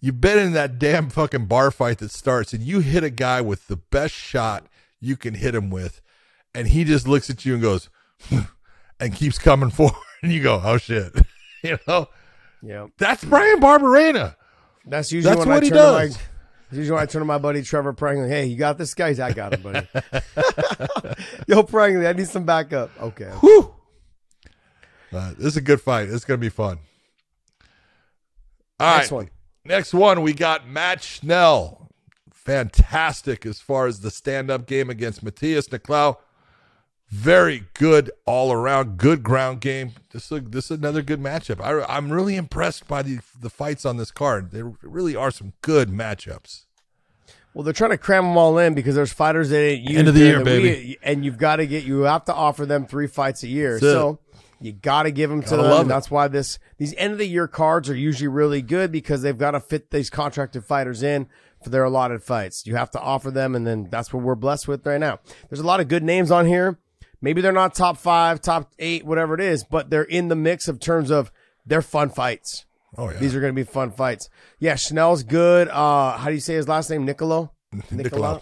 You've 0.00 0.20
been 0.20 0.38
in 0.38 0.52
that 0.52 0.78
damn 0.78 1.10
fucking 1.10 1.46
bar 1.46 1.70
fight 1.70 1.98
that 1.98 2.12
starts, 2.12 2.52
and 2.52 2.62
you 2.62 2.80
hit 2.80 3.02
a 3.02 3.10
guy 3.10 3.40
with 3.40 3.66
the 3.66 3.76
best 3.76 4.14
shot 4.14 4.66
you 5.00 5.16
can 5.16 5.34
hit 5.34 5.54
him 5.54 5.70
with, 5.70 6.00
and 6.54 6.68
he 6.68 6.84
just 6.84 7.06
looks 7.08 7.28
at 7.30 7.44
you 7.44 7.54
and 7.54 7.62
goes, 7.62 7.90
and 9.00 9.14
keeps 9.14 9.38
coming 9.38 9.70
forward, 9.72 9.96
and 10.22 10.32
you 10.32 10.42
go, 10.42 10.60
oh 10.64 10.78
shit, 10.78 11.12
you 11.62 11.78
know, 11.86 12.08
yeah, 12.62 12.86
that's 12.96 13.24
Bryan 13.24 13.60
Barberena. 13.60 14.36
That's 14.88 15.12
usually 15.12 15.34
That's 15.34 15.38
when 15.46 15.48
what 15.48 15.62
I 15.62 15.64
he 15.64 15.70
turn 15.70 15.78
to 15.78 15.92
my. 15.92 16.06
does. 16.06 16.18
Usually 16.70 16.90
when 16.94 17.02
I 17.02 17.06
turn 17.06 17.20
to 17.20 17.24
my 17.26 17.38
buddy 17.38 17.62
Trevor 17.62 17.94
Prangley. 17.94 18.28
Hey, 18.28 18.44
you 18.44 18.56
got 18.56 18.76
this 18.76 18.92
guy? 18.92 19.08
He's, 19.08 19.20
I 19.20 19.32
got 19.32 19.54
him, 19.54 19.62
buddy. 19.62 19.88
Yo, 21.48 21.62
Prangley, 21.62 22.06
I 22.06 22.12
need 22.12 22.28
some 22.28 22.44
backup. 22.44 22.90
Okay. 23.00 23.30
Whew. 23.40 23.74
Uh, 25.10 25.30
this 25.38 25.46
is 25.46 25.56
a 25.56 25.62
good 25.62 25.80
fight. 25.80 26.10
It's 26.10 26.26
going 26.26 26.38
to 26.38 26.44
be 26.44 26.50
fun. 26.50 26.78
All 28.78 28.96
Next 28.98 29.10
right. 29.10 29.16
one. 29.16 29.30
Next 29.64 29.94
one, 29.94 30.20
we 30.20 30.34
got 30.34 30.68
Matt 30.68 31.02
Schnell. 31.02 31.88
Fantastic 32.34 33.46
as 33.46 33.60
far 33.60 33.86
as 33.86 34.00
the 34.00 34.10
stand 34.10 34.50
up 34.50 34.66
game 34.66 34.90
against 34.90 35.24
Matheus 35.24 35.68
Nicolau. 35.68 36.18
Very 37.10 37.64
good 37.74 38.10
all 38.26 38.52
around, 38.52 38.98
good 38.98 39.22
ground 39.22 39.62
game. 39.62 39.92
This 40.12 40.30
is, 40.30 40.42
this 40.44 40.66
is 40.70 40.78
another 40.78 41.00
good 41.00 41.20
matchup. 41.20 41.58
I, 41.60 41.82
I'm 41.88 42.12
really 42.12 42.36
impressed 42.36 42.86
by 42.86 43.00
the, 43.02 43.20
the 43.40 43.48
fights 43.48 43.86
on 43.86 43.96
this 43.96 44.10
card. 44.10 44.50
There 44.50 44.72
really 44.82 45.16
are 45.16 45.30
some 45.30 45.54
good 45.62 45.88
matchups. 45.88 46.66
Well, 47.54 47.64
they're 47.64 47.72
trying 47.72 47.92
to 47.92 47.98
cram 47.98 48.24
them 48.24 48.36
all 48.36 48.58
in 48.58 48.74
because 48.74 48.94
there's 48.94 49.12
fighters 49.12 49.48
that 49.48 49.58
ain't 49.58 49.88
End 49.90 50.06
of 50.08 50.14
the 50.14 50.20
year, 50.20 50.44
that 50.44 50.44
we- 50.44 50.62
baby. 50.62 50.98
and 51.02 51.24
you've 51.24 51.38
got 51.38 51.56
to 51.56 51.66
get 51.66 51.84
you 51.84 52.00
have 52.02 52.26
to 52.26 52.34
offer 52.34 52.66
them 52.66 52.86
three 52.86 53.06
fights 53.06 53.42
a 53.42 53.48
year. 53.48 53.72
That's 53.72 53.84
it. 53.84 53.92
so 53.92 54.18
you 54.60 54.72
got 54.72 55.04
to 55.04 55.10
give 55.10 55.30
them 55.30 55.40
to 55.42 55.48
Gotta 55.50 55.62
them. 55.62 55.70
love 55.70 55.80
and 55.82 55.90
it. 55.90 55.94
that's 55.94 56.10
why 56.10 56.28
this 56.28 56.58
these 56.76 56.92
end 56.98 57.12
of 57.14 57.18
the 57.18 57.26
year 57.26 57.48
cards 57.48 57.88
are 57.88 57.96
usually 57.96 58.28
really 58.28 58.60
good 58.60 58.92
because 58.92 59.22
they've 59.22 59.38
got 59.38 59.52
to 59.52 59.60
fit 59.60 59.90
these 59.90 60.10
contracted 60.10 60.64
fighters 60.66 61.02
in 61.02 61.26
for 61.64 61.70
their 61.70 61.84
allotted 61.84 62.22
fights. 62.22 62.66
You 62.66 62.76
have 62.76 62.90
to 62.92 63.00
offer 63.00 63.30
them, 63.30 63.54
and 63.56 63.66
then 63.66 63.88
that's 63.90 64.12
what 64.12 64.22
we're 64.22 64.34
blessed 64.34 64.68
with 64.68 64.86
right 64.86 65.00
now. 65.00 65.20
There's 65.48 65.60
a 65.60 65.66
lot 65.66 65.80
of 65.80 65.88
good 65.88 66.02
names 66.04 66.30
on 66.30 66.46
here. 66.46 66.78
Maybe 67.20 67.40
they're 67.40 67.52
not 67.52 67.74
top 67.74 67.98
five, 67.98 68.40
top 68.40 68.72
eight, 68.78 69.04
whatever 69.04 69.34
it 69.34 69.40
is, 69.40 69.64
but 69.64 69.90
they're 69.90 70.02
in 70.04 70.28
the 70.28 70.36
mix 70.36 70.68
of 70.68 70.78
terms 70.78 71.10
of 71.10 71.30
they're 71.66 71.82
fun 71.82 72.10
fights. 72.10 72.64
Oh, 72.96 73.10
yeah. 73.10 73.18
These 73.18 73.34
are 73.34 73.40
going 73.40 73.52
to 73.52 73.56
be 73.56 73.64
fun 73.64 73.90
fights. 73.90 74.30
Yeah, 74.58 74.74
Schnell's 74.76 75.22
good. 75.22 75.68
Uh, 75.68 76.16
how 76.16 76.28
do 76.28 76.34
you 76.34 76.40
say 76.40 76.54
his 76.54 76.68
last 76.68 76.88
name? 76.90 77.04
Nicolo? 77.04 77.52
Nicolau. 77.92 78.40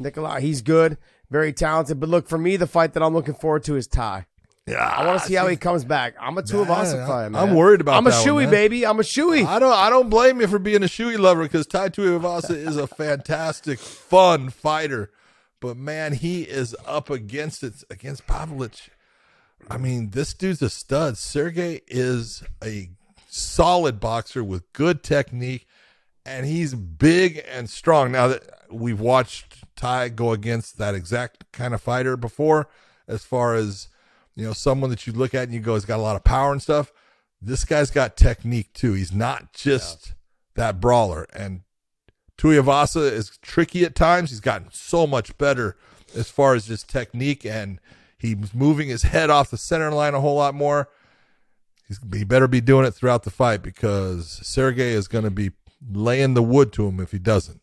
Nicolau. 0.00 0.40
He's 0.40 0.62
good. 0.62 0.96
Very 1.30 1.52
talented. 1.52 2.00
But 2.00 2.08
look, 2.08 2.28
for 2.28 2.38
me, 2.38 2.56
the 2.56 2.66
fight 2.66 2.94
that 2.94 3.02
I'm 3.02 3.12
looking 3.14 3.34
forward 3.34 3.64
to 3.64 3.76
is 3.76 3.86
Ty. 3.86 4.26
yeah, 4.66 4.76
I 4.78 5.06
want 5.06 5.20
to 5.20 5.26
see 5.26 5.34
how 5.34 5.46
he 5.48 5.56
comes 5.56 5.84
back. 5.84 6.14
I'm 6.20 6.38
a 6.38 6.42
Tuivasa 6.42 6.94
Yeah, 6.94 7.06
fan, 7.06 7.32
man. 7.32 7.42
I'm 7.48 7.54
worried 7.54 7.80
about 7.80 7.96
I'm 7.96 8.06
a 8.06 8.10
shoey, 8.10 8.48
baby. 8.50 8.86
I'm 8.86 8.98
a 9.00 9.02
shoey. 9.02 9.44
I 9.44 9.58
don't 9.58 9.72
I 9.72 9.90
don't 9.90 10.08
blame 10.08 10.40
you 10.40 10.46
for 10.46 10.58
being 10.58 10.82
a 10.82 10.86
shoey 10.86 11.18
lover 11.18 11.42
because 11.42 11.66
Tai 11.66 11.88
Tuivasa 11.90 12.54
is 12.56 12.76
a 12.76 12.86
fantastic, 12.86 13.78
fun 13.78 14.50
fighter. 14.50 15.10
But 15.62 15.76
man, 15.76 16.14
he 16.14 16.42
is 16.42 16.74
up 16.84 17.08
against 17.08 17.62
it 17.62 17.84
against 17.88 18.26
Pavlich. 18.26 18.88
I 19.70 19.78
mean, 19.78 20.10
this 20.10 20.34
dude's 20.34 20.60
a 20.60 20.68
stud. 20.68 21.16
Sergey 21.16 21.82
is 21.86 22.42
a 22.62 22.90
solid 23.28 24.00
boxer 24.00 24.42
with 24.42 24.72
good 24.72 25.04
technique, 25.04 25.68
and 26.26 26.44
he's 26.44 26.74
big 26.74 27.44
and 27.48 27.70
strong. 27.70 28.10
Now 28.10 28.26
that 28.26 28.42
we've 28.72 28.98
watched 28.98 29.62
Ty 29.76 30.08
go 30.08 30.32
against 30.32 30.78
that 30.78 30.96
exact 30.96 31.52
kind 31.52 31.74
of 31.74 31.80
fighter 31.80 32.16
before, 32.16 32.68
as 33.06 33.24
far 33.24 33.54
as 33.54 33.86
you 34.34 34.44
know, 34.44 34.52
someone 34.52 34.90
that 34.90 35.06
you 35.06 35.12
look 35.12 35.32
at 35.32 35.44
and 35.44 35.54
you 35.54 35.60
go, 35.60 35.74
he's 35.74 35.84
got 35.84 36.00
a 36.00 36.02
lot 36.02 36.16
of 36.16 36.24
power 36.24 36.50
and 36.50 36.60
stuff. 36.60 36.92
This 37.40 37.64
guy's 37.64 37.92
got 37.92 38.16
technique 38.16 38.72
too. 38.72 38.94
He's 38.94 39.12
not 39.12 39.52
just 39.52 40.14
that 40.56 40.80
brawler. 40.80 41.26
And 41.32 41.60
Tuivasa 42.42 43.12
is 43.12 43.38
tricky 43.40 43.84
at 43.84 43.94
times. 43.94 44.30
He's 44.30 44.40
gotten 44.40 44.68
so 44.72 45.06
much 45.06 45.38
better 45.38 45.76
as 46.16 46.28
far 46.28 46.56
as 46.56 46.66
just 46.66 46.88
technique, 46.88 47.46
and 47.46 47.78
he's 48.18 48.52
moving 48.52 48.88
his 48.88 49.04
head 49.04 49.30
off 49.30 49.50
the 49.50 49.56
center 49.56 49.92
line 49.92 50.14
a 50.14 50.20
whole 50.20 50.34
lot 50.34 50.52
more. 50.52 50.88
He's, 51.86 52.00
he 52.12 52.24
better 52.24 52.48
be 52.48 52.60
doing 52.60 52.84
it 52.84 52.92
throughout 52.92 53.22
the 53.22 53.30
fight 53.30 53.62
because 53.62 54.40
Sergey 54.42 54.90
is 54.90 55.06
going 55.06 55.22
to 55.22 55.30
be 55.30 55.52
laying 55.88 56.34
the 56.34 56.42
wood 56.42 56.72
to 56.72 56.88
him 56.88 56.98
if 56.98 57.12
he 57.12 57.18
doesn't. 57.20 57.60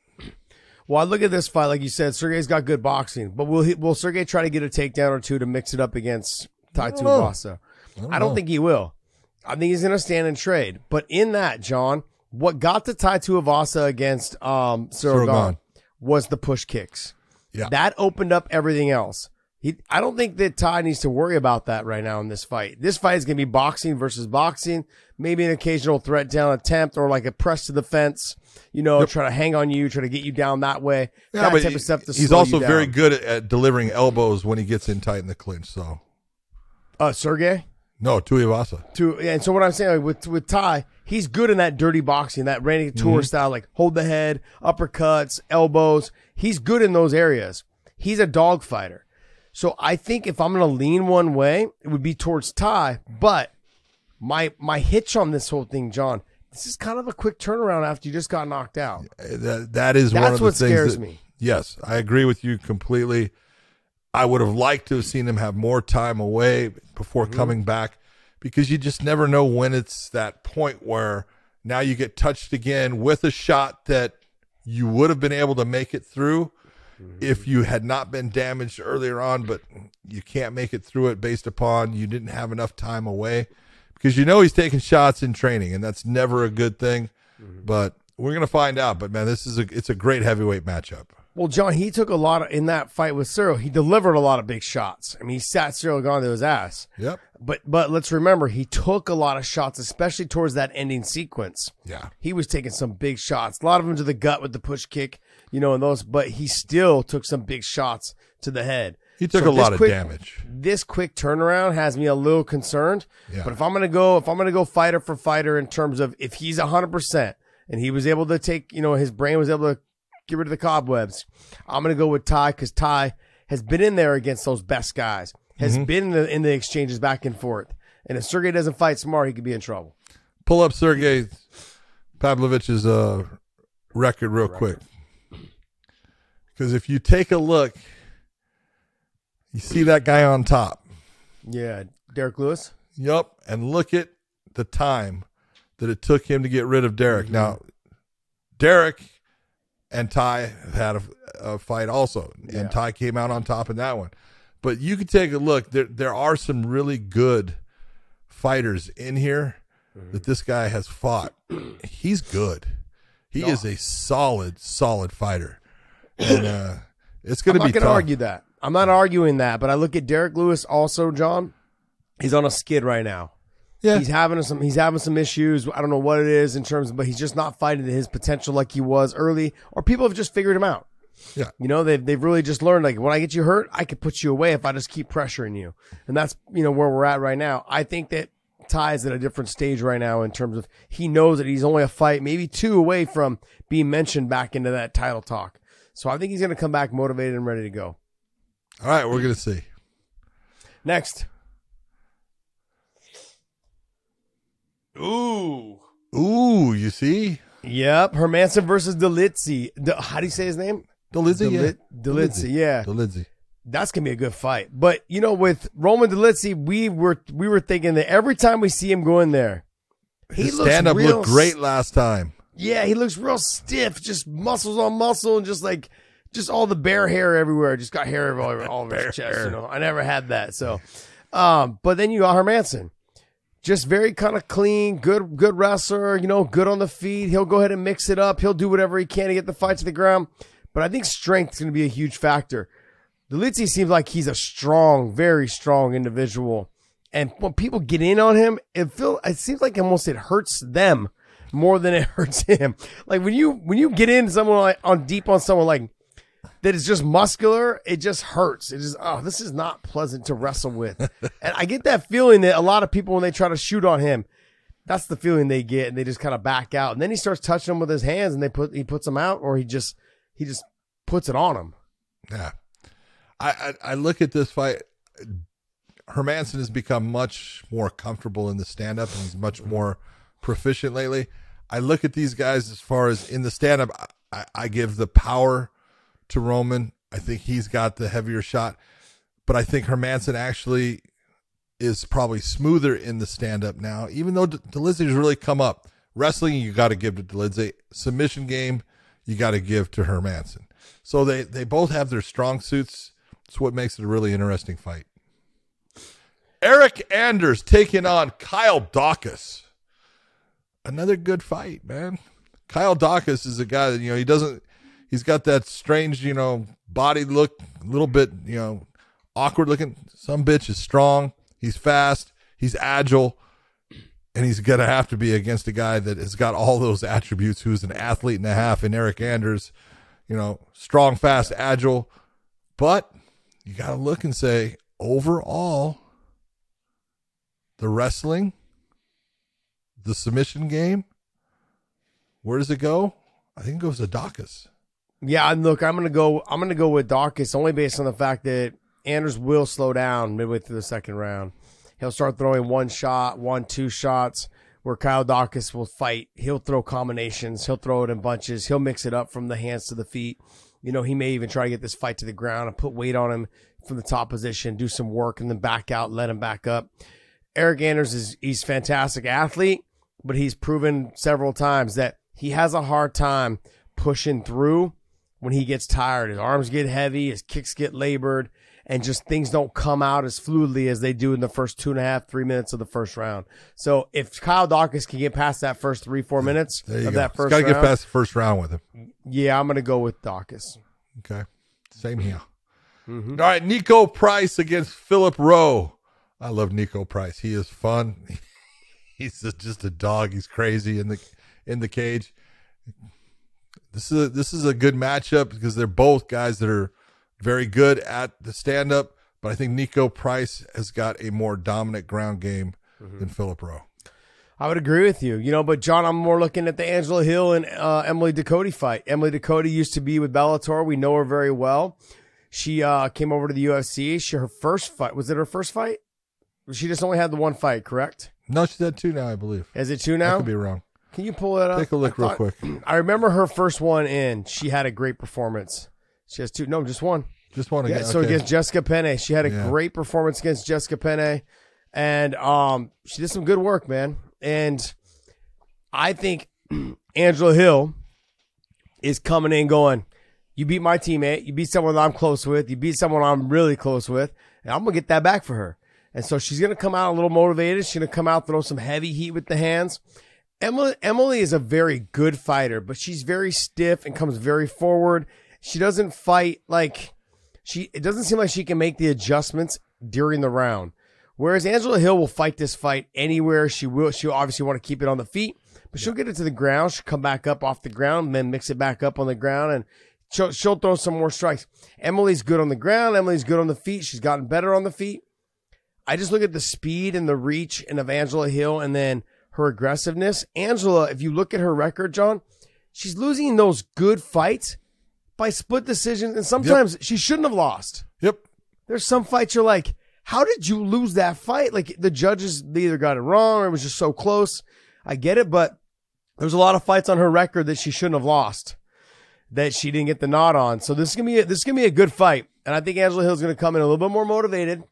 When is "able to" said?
75.31-75.65, 118.05-118.37, 119.49-119.79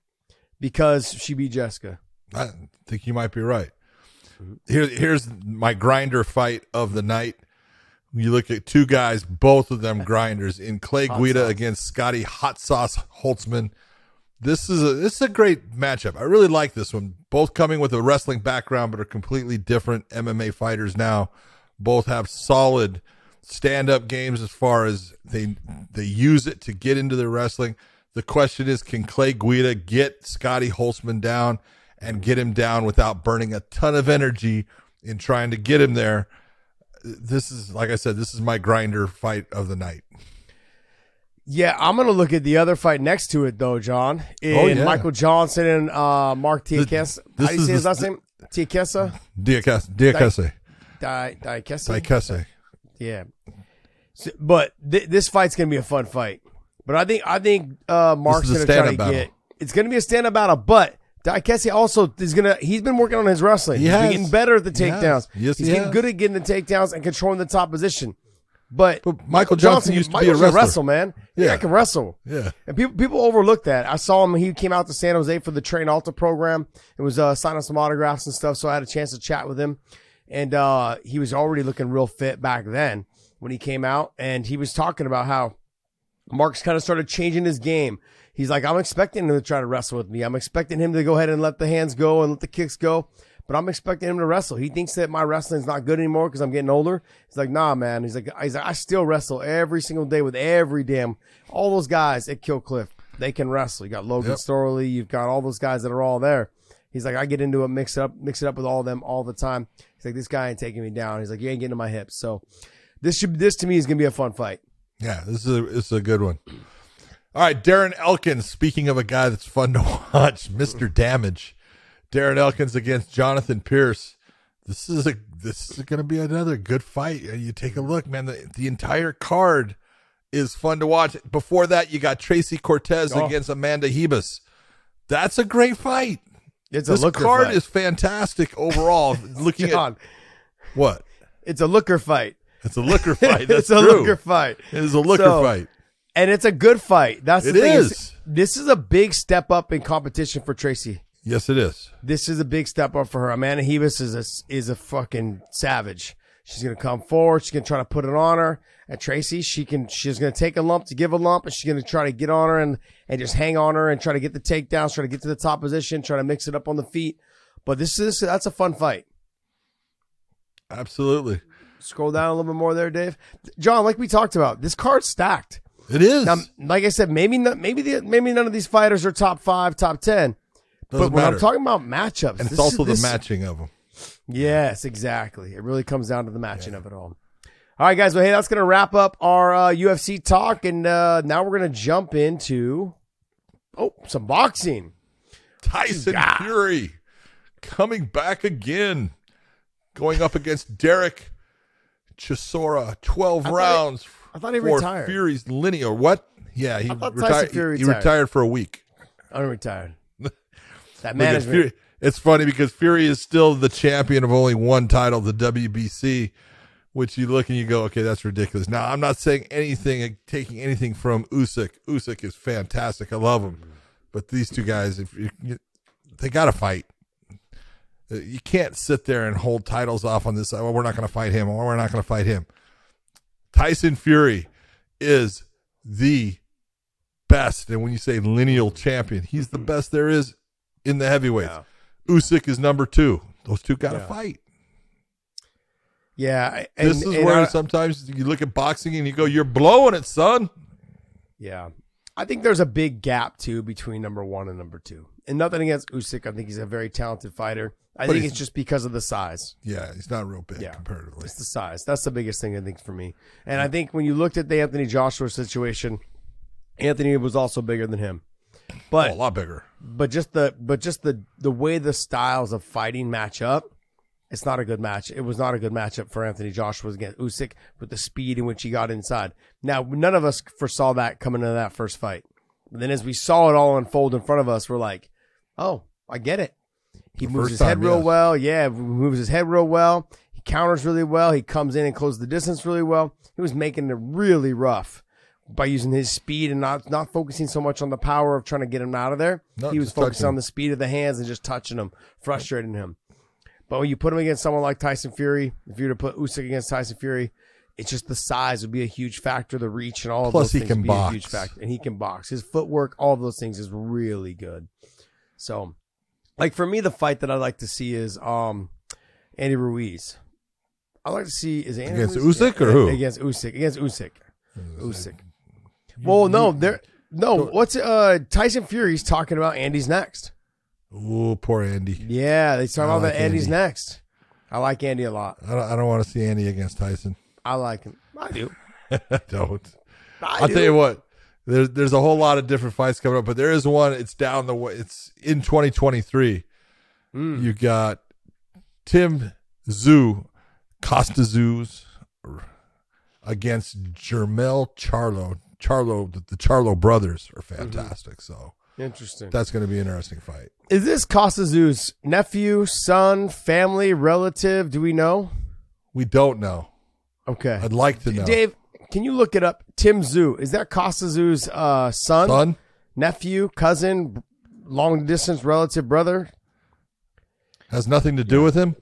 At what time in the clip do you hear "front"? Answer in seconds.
284.22-284.42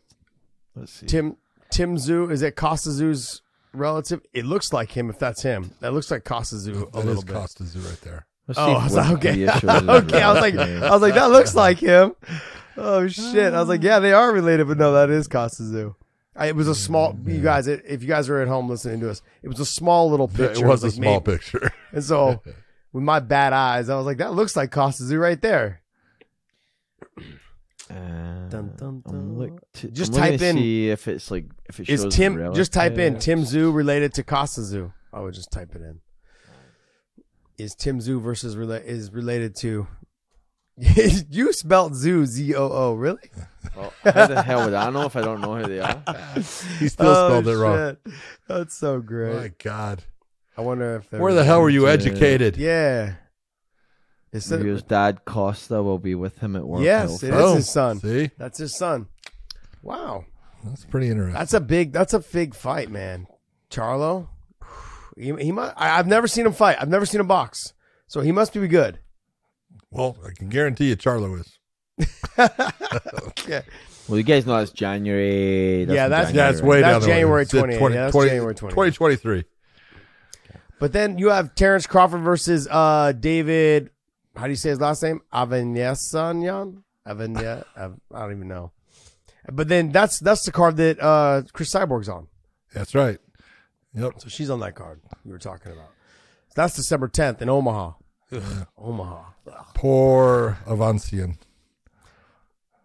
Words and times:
Let's 0.75 0.91
see. 0.91 1.05
Tim 1.07 1.37
Tim 1.71 1.95
Tszyu. 1.97 2.29
Is 2.31 2.41
it 2.41 2.55
Kostya 2.55 2.91
Tszyu's 2.91 3.41
relative? 3.73 4.21
It 4.33 4.45
looks 4.45 4.71
like 4.73 4.91
him. 4.91 5.09
If 5.09 5.17
that's 5.19 5.41
him, 5.41 5.71
that 5.79 5.93
looks 5.93 6.11
like 6.11 6.23
Kostya 6.23 6.59
Tszyu 6.59 6.81
a 6.81 6.91
That 6.91 6.95
little 6.97 7.13
is 7.19 7.23
bit. 7.23 7.35
Kostya 7.35 7.65
Tszyu 7.65 7.89
right 7.89 8.01
there. 8.01 8.25
Let's 8.47 8.59
Oh, 8.59 8.65
see 8.67 8.71
I 8.79 8.83
was 8.83 8.93
like, 8.93 9.11
okay, 9.13 9.35
Wikipedia 9.37 9.59
shows 9.61 9.83
it 9.83 9.89
okay. 9.89 10.21
I 10.21 10.31
was 10.33 10.41
like. 10.41 10.55
I 10.55 10.89
was 10.91 11.01
like, 11.01 11.13
that 11.15 11.31
looks 11.31 11.55
like 11.55 11.79
him. 11.79 12.13
Oh 12.77 13.07
shit! 13.07 13.53
I 13.53 13.59
was 13.59 13.69
like, 13.69 13.81
yeah, 13.83 13.99
they 13.99 14.13
are 14.13 14.31
related, 14.31 14.67
but 14.67 14.77
no, 14.77 14.93
that 14.93 15.09
is 15.09 15.27
Kostya 15.27 15.65
Tszyu. 15.65 15.95
I, 16.35 16.47
it 16.47 16.55
was 16.55 16.67
a 16.67 16.75
small. 16.75 17.17
You 17.25 17.39
guys, 17.41 17.67
it, 17.67 17.83
if 17.87 18.01
you 18.03 18.07
guys 18.09 18.29
are 18.29 18.41
at 18.41 18.47
home 18.49 18.69
listening 18.69 18.99
to 18.99 19.09
us, 19.09 19.21
it 19.41 19.47
was 19.47 19.59
a 19.61 19.65
small 19.65 20.09
little 20.11 20.27
picture. 20.41 20.65
It 20.65 20.67
was 20.67 20.83
a 20.83 20.87
like 20.87 20.93
small 20.95 21.13
maybe- 21.21 21.31
picture. 21.31 21.71
And 21.93 22.03
so, 22.03 22.41
with 22.93 23.03
my 23.03 23.19
bad 23.21 23.53
eyes, 23.53 23.89
I 23.89 23.95
was 23.95 24.05
like, 24.05 24.17
that 24.17 24.33
looks 24.33 24.55
like 24.55 24.71
Kostya 24.71 25.05
Tszyu 25.07 25.19
right 25.21 25.41
there. 25.41 25.81
Uh, 27.89 28.49
Dun, 28.49 28.73
dun, 28.77 29.01
dun. 29.07 29.37
look 29.37 29.71
to, 29.73 29.89
Just 29.91 30.13
I'm 30.15 30.19
type 30.19 30.41
in- 30.41 30.57
See 30.57 30.89
if 30.89 31.07
it's 31.07 31.29
like 31.29 31.45
if 31.69 31.79
it 31.79 31.87
Is 31.89 32.01
shows 32.01 32.15
Tim? 32.15 32.53
Just 32.53 32.73
type 32.73 32.97
in. 32.97 33.19
Tim 33.19 33.43
Tszyu 33.43 33.73
related 33.73 34.13
to 34.15 34.23
Kostya 34.23 34.63
Tszyu. 34.63 34.93
I 35.13 35.19
would 35.21 35.33
just 35.33 35.51
type 35.51 35.75
it 35.75 35.81
in. 35.81 35.99
Is 37.57 37.73
Tim 37.75 37.99
Tszyu 37.99 38.21
versus 38.21 38.55
rela- 38.55 38.83
is 38.83 39.11
related 39.11 39.55
to? 39.57 39.87
you 40.77 41.53
spelled 41.53 41.95
zoo 41.95 42.25
Z 42.25 42.53
O 42.55 42.67
O 42.69 42.93
really? 42.95 43.31
Oh, 43.77 43.93
well, 44.03 44.13
how 44.13 44.27
the 44.27 44.41
hell 44.41 44.65
would 44.65 44.73
I 44.73 44.81
I 44.81 44.85
don't 44.85 44.93
know 44.93 45.05
if 45.05 45.15
I 45.15 45.21
don't 45.21 45.39
know 45.41 45.55
who 45.55 45.67
they 45.67 45.79
are? 45.79 46.03
He 46.79 46.89
still 46.89 47.07
Oh, 47.07 47.29
spelled 47.29 47.47
it 47.47 47.57
wrong. 47.57 47.77
shit. 48.05 48.13
That's 48.47 48.77
so 48.77 48.99
great. 48.99 49.35
My 49.35 49.51
God. 49.63 50.03
I 50.57 50.61
wonder 50.61 50.97
if 50.97 51.09
they're 51.09 51.21
Where 51.21 51.33
the 51.33 51.45
hell 51.45 51.61
were 51.61 51.69
you 51.69 51.87
educated? 51.87 52.57
Yeah. 52.57 53.15
Is 54.33 54.51
it, 54.51 54.65
His 54.65 54.83
dad 54.83 55.23
Kostya 55.25 55.81
will 55.81 55.97
be 55.99 56.13
with 56.13 56.39
him 56.39 56.57
at 56.57 56.65
work. 56.67 56.83
Yes, 56.83 57.21
Health. 57.21 57.23
it 57.23 57.33
is 57.33 57.41
oh, 57.41 57.55
his 57.55 57.69
son. 57.69 57.99
See? 58.01 58.31
That's 58.37 58.57
his 58.57 58.75
son. 58.75 59.07
Wow, 59.81 60.25
That's 60.65 60.83
pretty 60.83 61.07
interesting. 61.09 61.35
that's 61.35 61.53
a 61.53 61.61
big. 61.61 61.93
That's 61.93 62.13
a 62.13 62.19
big 62.19 62.53
fight, 62.53 62.89
man. 62.91 63.27
Charlo, 63.69 64.27
he, 65.15 65.33
he 65.35 65.51
might. 65.51 65.73
I, 65.75 65.97
I've 65.99 66.07
never 66.07 66.27
seen 66.27 66.45
him 66.45 66.53
fight. 66.53 66.77
I've 66.79 66.89
never 66.89 67.05
seen 67.05 67.19
him 67.21 67.27
box, 67.27 67.73
so 68.07 68.21
he 68.21 68.31
must 68.31 68.53
be 68.53 68.67
good. 68.67 68.99
well, 69.91 70.17
I 70.25 70.31
can 70.35 70.49
guarantee 70.49 70.89
you 70.89 70.95
Charlo 70.97 71.39
is. 71.39 71.57
Yeah, 73.47 73.61
Well, 74.07 74.17
you 74.17 74.23
guys 74.23 74.45
know 74.45 74.57
that's 74.57 74.71
January. 74.71 75.83
Yeah, 75.85 76.05
in 76.05 76.11
that's- 76.11 76.33
Yeah, 76.33 76.49
it's 76.49 76.61
way 76.61 76.81
That's 76.81 76.93
down 76.93 77.01
the 77.01 77.07
way. 77.07 77.13
January 77.13 77.41
It's 77.43 77.53
at 77.53 77.63
20th. 77.65 77.79
Yeah, 77.79 77.89
that's 78.11 78.15
January 78.15 78.55
20th. 78.55 78.69
2023. 78.69 79.43
but 80.79 80.91
then 80.93 81.17
you 81.17 81.29
have 81.29 81.55
Terrence 81.55 81.87
Crawford 81.87 82.21
versus 82.21 82.67
uh 82.69 83.13
David. 83.13 83.89
How 84.35 84.43
do 84.43 84.49
you 84.49 84.55
say 84.57 84.69
his 84.69 84.81
last 84.81 85.01
name? 85.01 85.21
Avanyasanyan. 85.33 86.81
Avanya. 87.07 87.63
I 87.77 87.89
don't 88.19 88.31
even 88.35 88.47
know. 88.47 88.71
But 89.51 89.67
then 89.69 89.91
that's 89.91 90.19
that's 90.19 90.43
the 90.43 90.51
card 90.51 90.75
that 90.77 90.99
uh 91.01 91.43
Cris 91.53 91.71
Cyborg's 91.73 92.09
on. 92.09 92.27
That's 92.73 92.93
right. 92.95 93.19
Yep. 93.95 94.13
So 94.17 94.29
she's 94.29 94.49
on 94.49 94.59
that 94.59 94.75
card 94.75 95.01
we 95.23 95.31
were 95.31 95.39
talking 95.39 95.71
about. 95.71 95.89
So 96.49 96.53
that's 96.55 96.75
December 96.75 97.07
10th 97.07 97.41
in 97.41 97.49
Omaha. 97.49 97.93
Omaha. 98.77 99.23
Ugh. 99.47 99.65
Poor 99.73 100.57
Avancian. 100.65 101.37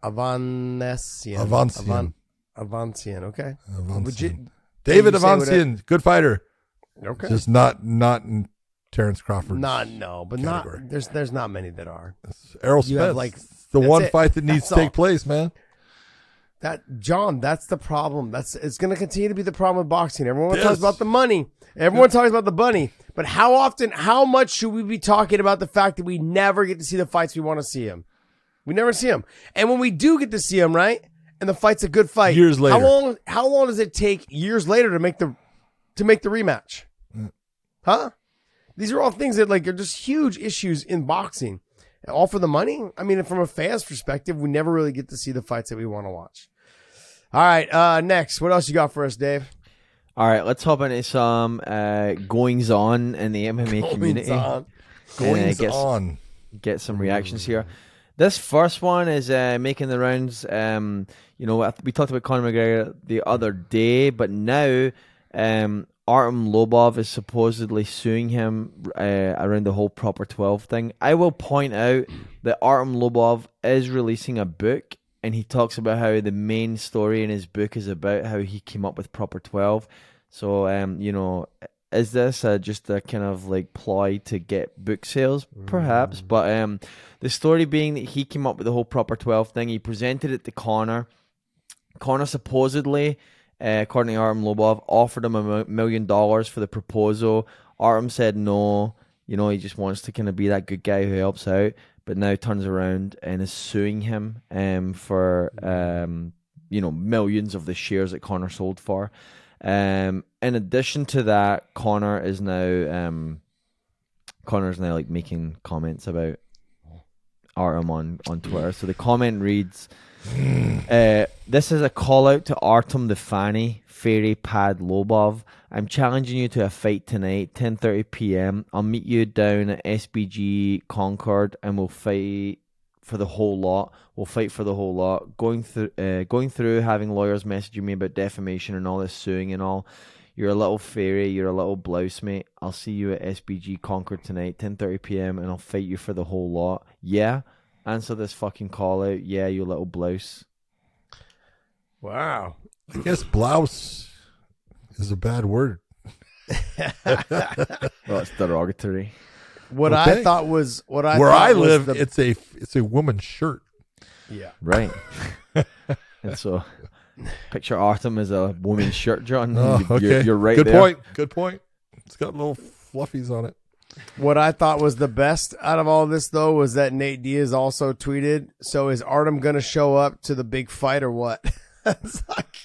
Avancian. 0.03 1.37
Avan- 1.39 2.15
Avancian. 2.57 3.23
Okay. 3.25 3.57
Avancian. 3.73 4.05
Would 4.05 4.21
you- 4.21 4.47
David 4.85 5.15
you 5.15 5.21
say 5.21 5.27
what 5.37 5.39
Avancian, 5.49 5.87
good 5.87 6.03
fighter. 6.03 6.43
Okay. 7.05 7.29
Just 7.29 7.49
not 7.49 7.85
not 7.85 8.25
in 8.25 8.49
Terrence 8.93 9.21
Crawford. 9.23 9.59
not 9.59 9.89
no, 9.89 10.25
but 10.25 10.41
category. 10.41 10.81
not 10.81 10.91
there's 10.91 11.09
there's 11.09 11.33
not 11.33 11.51
many 11.51 11.71
that 11.71 11.87
are. 11.87 12.17
Errol 12.63 12.83
you 12.85 12.97
Spence. 12.97 13.07
have, 13.09 13.17
like, 13.17 13.35
the 13.73 13.81
one 13.81 14.03
it. 14.05 14.13
fight 14.13 14.35
that 14.35 14.45
needs 14.45 14.69
That's 14.69 14.69
to 14.71 14.75
take 14.77 14.93
place, 14.93 15.25
man. 15.27 15.53
That 16.61 16.83
John, 16.99 17.41
that's 17.41 17.67
the 17.67 17.79
problem. 17.79 18.31
That's 18.31 18.55
it's 18.55 18.77
going 18.77 18.91
to 18.91 18.97
continue 18.97 19.29
to 19.31 19.35
be 19.35 19.43
the 19.43 19.53
problem 19.53 19.79
with 19.79 19.89
boxing. 19.89 20.27
Everyone 20.27 20.57
Yes. 20.57 20.65
talks 20.65 20.79
about 20.79 20.99
the 20.99 21.07
money. 21.07 21.47
Everyone 21.77 22.11
talks 22.11 22.29
about 22.29 22.45
the 22.45 22.53
money, 22.53 22.91
but 23.15 23.25
how 23.27 23.55
often, 23.55 23.93
how 23.93 24.25
much 24.25 24.51
should 24.51 24.71
we 24.71 24.83
be 24.83 24.99
talking 24.99 25.39
about 25.41 25.61
the 25.61 25.67
fact 25.69 25.97
that 25.97 26.05
we 26.05 26.19
never 26.19 26.67
get 26.67 26.79
to 26.79 26.85
see 26.85 26.97
the 26.97 27.07
fights 27.07 27.35
we 27.35 27.41
want 27.43 27.61
to 27.61 27.65
see 27.65 27.87
them? 27.87 28.05
We 28.67 28.75
never 28.75 28.93
see 28.93 29.07
them, 29.07 29.25
and 29.55 29.71
when 29.71 29.79
we 29.79 29.91
do 29.91 30.19
get 30.19 30.31
to 30.33 30.39
see 30.41 30.59
them, 30.59 30.75
right, 30.77 31.01
and 31.41 31.49
the 31.49 31.55
fight's 31.55 31.83
a 31.85 31.89
good 31.89 32.11
fight, 32.11 32.35
Years 32.37 32.59
later. 32.61 32.79
how 32.79 32.83
long? 32.85 33.17
How 33.27 33.47
long 33.47 33.69
does 33.69 33.79
it 33.79 33.95
take 33.95 34.27
years 34.29 34.69
later 34.69 34.91
to 34.91 34.99
make 34.99 35.19
the 35.19 35.35
to 35.97 36.05
make 36.05 36.23
the 36.23 36.29
rematch? 36.29 36.83
Mm. 37.17 37.31
Huh? 37.85 38.11
These 38.77 38.93
are 38.93 39.01
all 39.01 39.11
things 39.13 39.37
that 39.37 39.49
like 39.49 39.67
are 39.69 39.73
just 39.73 40.07
huge 40.09 40.37
issues 40.39 40.83
in 40.83 41.05
boxing. 41.07 41.61
All 42.09 42.27
for 42.27 42.39
the 42.39 42.49
money. 42.49 42.83
I 42.97 43.03
mean, 43.03 43.23
from 43.25 43.41
a 43.41 43.47
fan's 43.47 43.85
perspective, 43.85 44.41
we 44.41 44.49
never 44.49 44.73
really 44.73 44.93
get 44.93 45.09
to 45.11 45.17
see 45.17 45.33
the 45.33 45.43
fights 45.43 45.71
that 45.71 45.77
we 45.77 45.87
want 45.87 46.07
to 46.07 46.11
watch. 46.11 46.49
All 47.33 47.43
right, 47.43 47.73
uh, 47.73 48.01
next, 48.01 48.41
what 48.41 48.51
else 48.53 48.69
you 48.69 48.75
got 48.75 48.93
for 48.93 49.05
us, 49.05 49.17
Dave? 49.17 49.49
All 50.17 50.27
right, 50.27 50.45
let's 50.45 50.65
hop 50.65 50.81
into 50.81 51.03
some 51.03 51.61
uh, 51.65 52.15
goings 52.15 52.71
on 52.71 53.15
in 53.15 53.33
the 53.33 53.47
MMA 53.47 53.91
community. 53.93 54.33
on. 54.33 54.67
Goings 55.17 55.59
guess- 55.59 55.75
on. 55.75 56.19
Get 56.61 56.81
some 56.81 56.99
reactions 56.99 57.45
here. 57.45 57.67
This 58.17 58.37
first 58.37 58.83
one 58.83 59.09
is 59.09 59.31
uh, 59.31 59.59
making 59.61 59.89
the 59.89 59.99
rounds. 59.99 60.45
Um, 60.45 61.07
you 61.39 61.47
know, 61.47 61.73
we 61.85 61.93
talked 61.93 62.11
about 62.11 62.23
Conor 62.23 62.53
McGregor 62.53 62.95
the 63.05 63.23
other 63.27 63.53
day, 63.53 64.11
but 64.11 64.29
now 64.31 64.91
um, 65.33 65.87
Artem 66.07 66.51
Lobov 66.51 66.99
is 66.99 67.09
supposedly 67.09 67.85
suing 67.85 68.31
him 68.31 68.73
uh, 68.97 69.35
around 69.39 69.65
the 69.65 69.73
whole 69.73 69.89
Proper 69.89 70.25
12 70.25 70.65
thing. 70.65 70.93
I 71.01 71.15
will 71.15 71.33
point 71.33 71.73
out 71.73 72.07
that 72.43 72.59
Artem 72.61 72.95
Lobov 72.97 73.47
is 73.63 73.91
releasing 73.91 74.39
a 74.39 74.45
book, 74.45 74.97
and 75.23 75.35
he 75.35 75.45
talks 75.45 75.79
about 75.79 75.99
how 75.99 76.21
the 76.21 76.33
main 76.33 76.77
story 76.77 77.23
in 77.23 77.31
his 77.31 77.47
book 77.47 77.77
is 77.77 77.87
about 77.87 78.25
how 78.25 78.39
he 78.39 78.61
came 78.61 78.85
up 78.85 78.97
with 78.97 79.13
Proper 79.13 79.39
12. 79.39 79.87
So, 80.31 80.67
um, 80.67 81.01
you 81.01 81.13
know, 81.13 81.47
is 81.93 82.13
this 82.13 82.45
uh, 82.45 82.59
just 82.59 82.89
a 82.89 83.01
kind 83.01 83.25
of 83.25 83.47
like 83.47 83.73
ploy 83.73 84.19
to 84.25 84.39
get 84.39 84.83
book 84.83 85.05
sales, 85.05 85.47
perhaps? 85.67 86.21
But 86.21 86.51
um, 86.51 86.81
the 87.21 87.29
story 87.31 87.65
being 87.65 87.95
that 87.95 88.05
he 88.05 88.25
came 88.25 88.47
up 88.47 88.59
with 88.59 88.65
the 88.65 88.73
whole 88.73 88.85
Proper 88.85 89.17
12 89.17 89.51
thing. 89.51 89.69
He 89.69 89.79
presented 89.79 90.31
it 90.31 90.45
to 90.45 90.53
Conor. 90.53 91.09
Conor 91.99 92.27
supposedly, 92.27 93.19
uh, 93.61 93.81
according 93.83 94.15
to 94.15 94.21
Artem 94.21 94.43
Lobov, 94.43 94.83
offered 94.87 95.25
him 95.25 95.35
a 95.35 95.65
million 95.67 96.07
dollars 96.07 96.49
for 96.49 96.61
the 96.61 96.69
proposal. 96.69 97.47
Artem 97.79 98.11
said 98.11 98.37
no. 98.37 98.95
You 99.27 99.37
know, 99.37 99.49
he 99.49 99.59
just 99.59 99.79
wants 99.79 100.03
to 100.03 100.13
kind 100.13 100.29
of 100.29 100.35
be 100.35 100.49
that 100.49 100.67
good 100.67 100.83
guy 100.83 101.05
who 101.05 101.15
helps 101.15 101.47
out, 101.47 101.75
but 102.05 102.17
now 102.17 102.35
turns 102.35 102.67
around 102.67 103.17
and 103.23 103.41
is 103.41 103.53
suing 103.53 104.01
him 104.01 104.43
um, 104.51 104.93
for, 104.93 105.53
um, 105.63 106.33
you 106.69 106.81
know, 106.81 106.91
millions 106.91 107.55
of 107.55 107.65
the 107.65 107.75
shares 107.75 108.11
that 108.11 108.23
Conor 108.23 108.49
sold 108.49 108.81
for. 108.81 109.13
Um, 109.63 110.25
in 110.43 110.55
addition 110.57 111.05
to 111.07 111.23
that, 111.25 111.73
Conor 111.75 112.19
is 112.19 112.41
now, 112.41 113.07
um, 113.07 113.41
Conor's 114.47 114.81
now 114.81 114.95
like 114.95 115.09
making 115.09 115.59
comments 115.63 116.09
about 116.09 116.41
Artem 117.57 117.91
on, 117.91 118.21
on 118.27 118.41
Twitter. 118.41 118.73
So 118.73 118.87
the 118.87 118.95
comment 118.95 119.43
reads, 119.43 119.89
uh, 120.91 121.27
this 121.49 121.73
is 121.73 121.83
a 121.83 121.91
call 121.91 122.29
out 122.29 122.45
to 122.47 122.59
Artem 122.61 123.09
the 123.09 123.17
Fanny, 123.17 123.83
Fairy 123.87 124.35
Pad 124.35 124.79
Lobov. 124.79 125.43
I'm 125.71 125.87
challenging 125.87 126.39
you 126.39 126.49
to 126.49 126.65
a 126.65 126.71
fight 126.71 127.07
tonight, 127.07 127.55
10:30 127.55 128.11
p.m. 128.11 128.67
I'll 128.73 128.83
meet 128.83 129.07
you 129.07 129.25
down 129.25 129.71
at 129.71 129.85
SBG 129.85 130.83
Concord, 130.89 131.57
and 131.63 131.79
we'll 131.79 131.89
fight 131.89 132.59
for 133.03 133.17
the 133.17 133.27
whole 133.27 133.59
lot. 133.59 133.93
We'll 134.15 134.27
fight 134.27 134.53
for 134.53 134.65
the 134.65 134.75
whole 134.75 134.95
lot. 134.95 135.37
Going 135.39 135.63
through, 135.63 135.91
uh, 135.97 136.25
going 136.25 136.51
through, 136.51 136.81
having 136.81 137.11
lawyers 137.11 137.45
messaging 137.45 137.83
me 137.83 137.95
about 137.95 138.15
defamation 138.15 138.75
and 138.75 138.87
all 138.87 138.99
this 138.99 139.13
suing 139.13 139.53
and 139.53 139.63
all. 139.63 139.87
You're 140.37 140.51
a 140.51 140.55
little 140.55 140.79
fairy. 140.79 141.29
You're 141.29 141.49
a 141.49 141.53
little 141.53 141.77
blouse, 141.77 142.23
mate. 142.23 142.47
I'll 142.61 142.73
see 142.73 142.93
you 142.93 143.13
at 143.13 143.23
SBG 143.23 143.81
Concord 143.81 144.23
tonight, 144.23 144.59
10:30 144.59 145.01
p.m. 145.03 145.39
and 145.39 145.49
I'll 145.49 145.59
fight 145.59 145.85
you 145.85 145.97
for 145.97 146.13
the 146.13 146.25
whole 146.25 146.51
lot. 146.51 146.87
Yeah. 147.01 147.41
Answer 147.87 148.15
this 148.15 148.33
fucking 148.33 148.69
call 148.69 149.03
out. 149.03 149.23
Yeah, 149.23 149.47
you 149.47 149.65
little 149.65 149.87
blouse. 149.87 150.45
Wow. 152.01 152.57
I 152.95 152.99
guess 152.99 153.23
blouse 153.23 154.11
is 154.99 155.11
a 155.11 155.17
bad 155.17 155.45
word. 155.45 155.81
Well, 158.09 158.19
it's 158.21 158.31
derogatory. 158.37 159.13
What 159.71 159.93
I 159.93 160.23
thought 160.25 160.49
was 160.49 160.83
what 160.89 161.07
I 161.07 161.19
Where 161.19 161.31
I 161.31 161.53
live, 161.53 161.87
the- 161.87 161.93
it's 161.95 162.19
a 162.19 162.31
it's 162.57 162.75
a 162.75 162.83
woman's 162.83 163.23
shirt. 163.23 163.63
yeah. 164.29 164.51
Right. 164.61 164.91
and 166.25 166.37
so, 166.37 166.65
picture 167.51 167.79
Artem 167.79 168.19
as 168.19 168.33
a 168.33 168.57
woman's 168.61 168.95
shirt, 168.97 169.25
John. 169.25 169.57
Oh, 169.57 169.79
You- 169.79 169.87
okay. 169.91 170.07
You're, 170.07 170.21
you're 170.23 170.37
right 170.37 170.57
Good 170.57 170.67
there. 170.67 170.81
point. 170.81 170.99
Good 171.15 171.31
point. 171.31 171.63
It's 172.05 172.17
got 172.17 172.35
little 172.35 172.57
fluffies 172.57 173.31
on 173.31 173.45
it. 173.45 173.57
What 174.17 174.37
I 174.39 174.53
thought 174.53 174.81
was 174.81 174.97
the 174.97 175.09
best 175.09 175.55
out 175.61 175.79
of 175.79 175.87
all 175.89 176.07
this 176.07 176.29
though 176.29 176.53
was 176.53 176.75
that 176.75 176.93
Nate 176.93 177.23
Diaz 177.23 177.53
also 177.53 177.93
tweeted. 177.93 178.49
So 178.61 178.89
is 178.89 179.03
Artem 179.03 179.41
gonna 179.41 179.61
show 179.61 179.97
up 179.97 180.21
to 180.23 180.35
the 180.35 180.45
big 180.45 180.71
fight 180.71 181.03
or 181.03 181.11
what? 181.11 181.45
Like- 181.85 182.57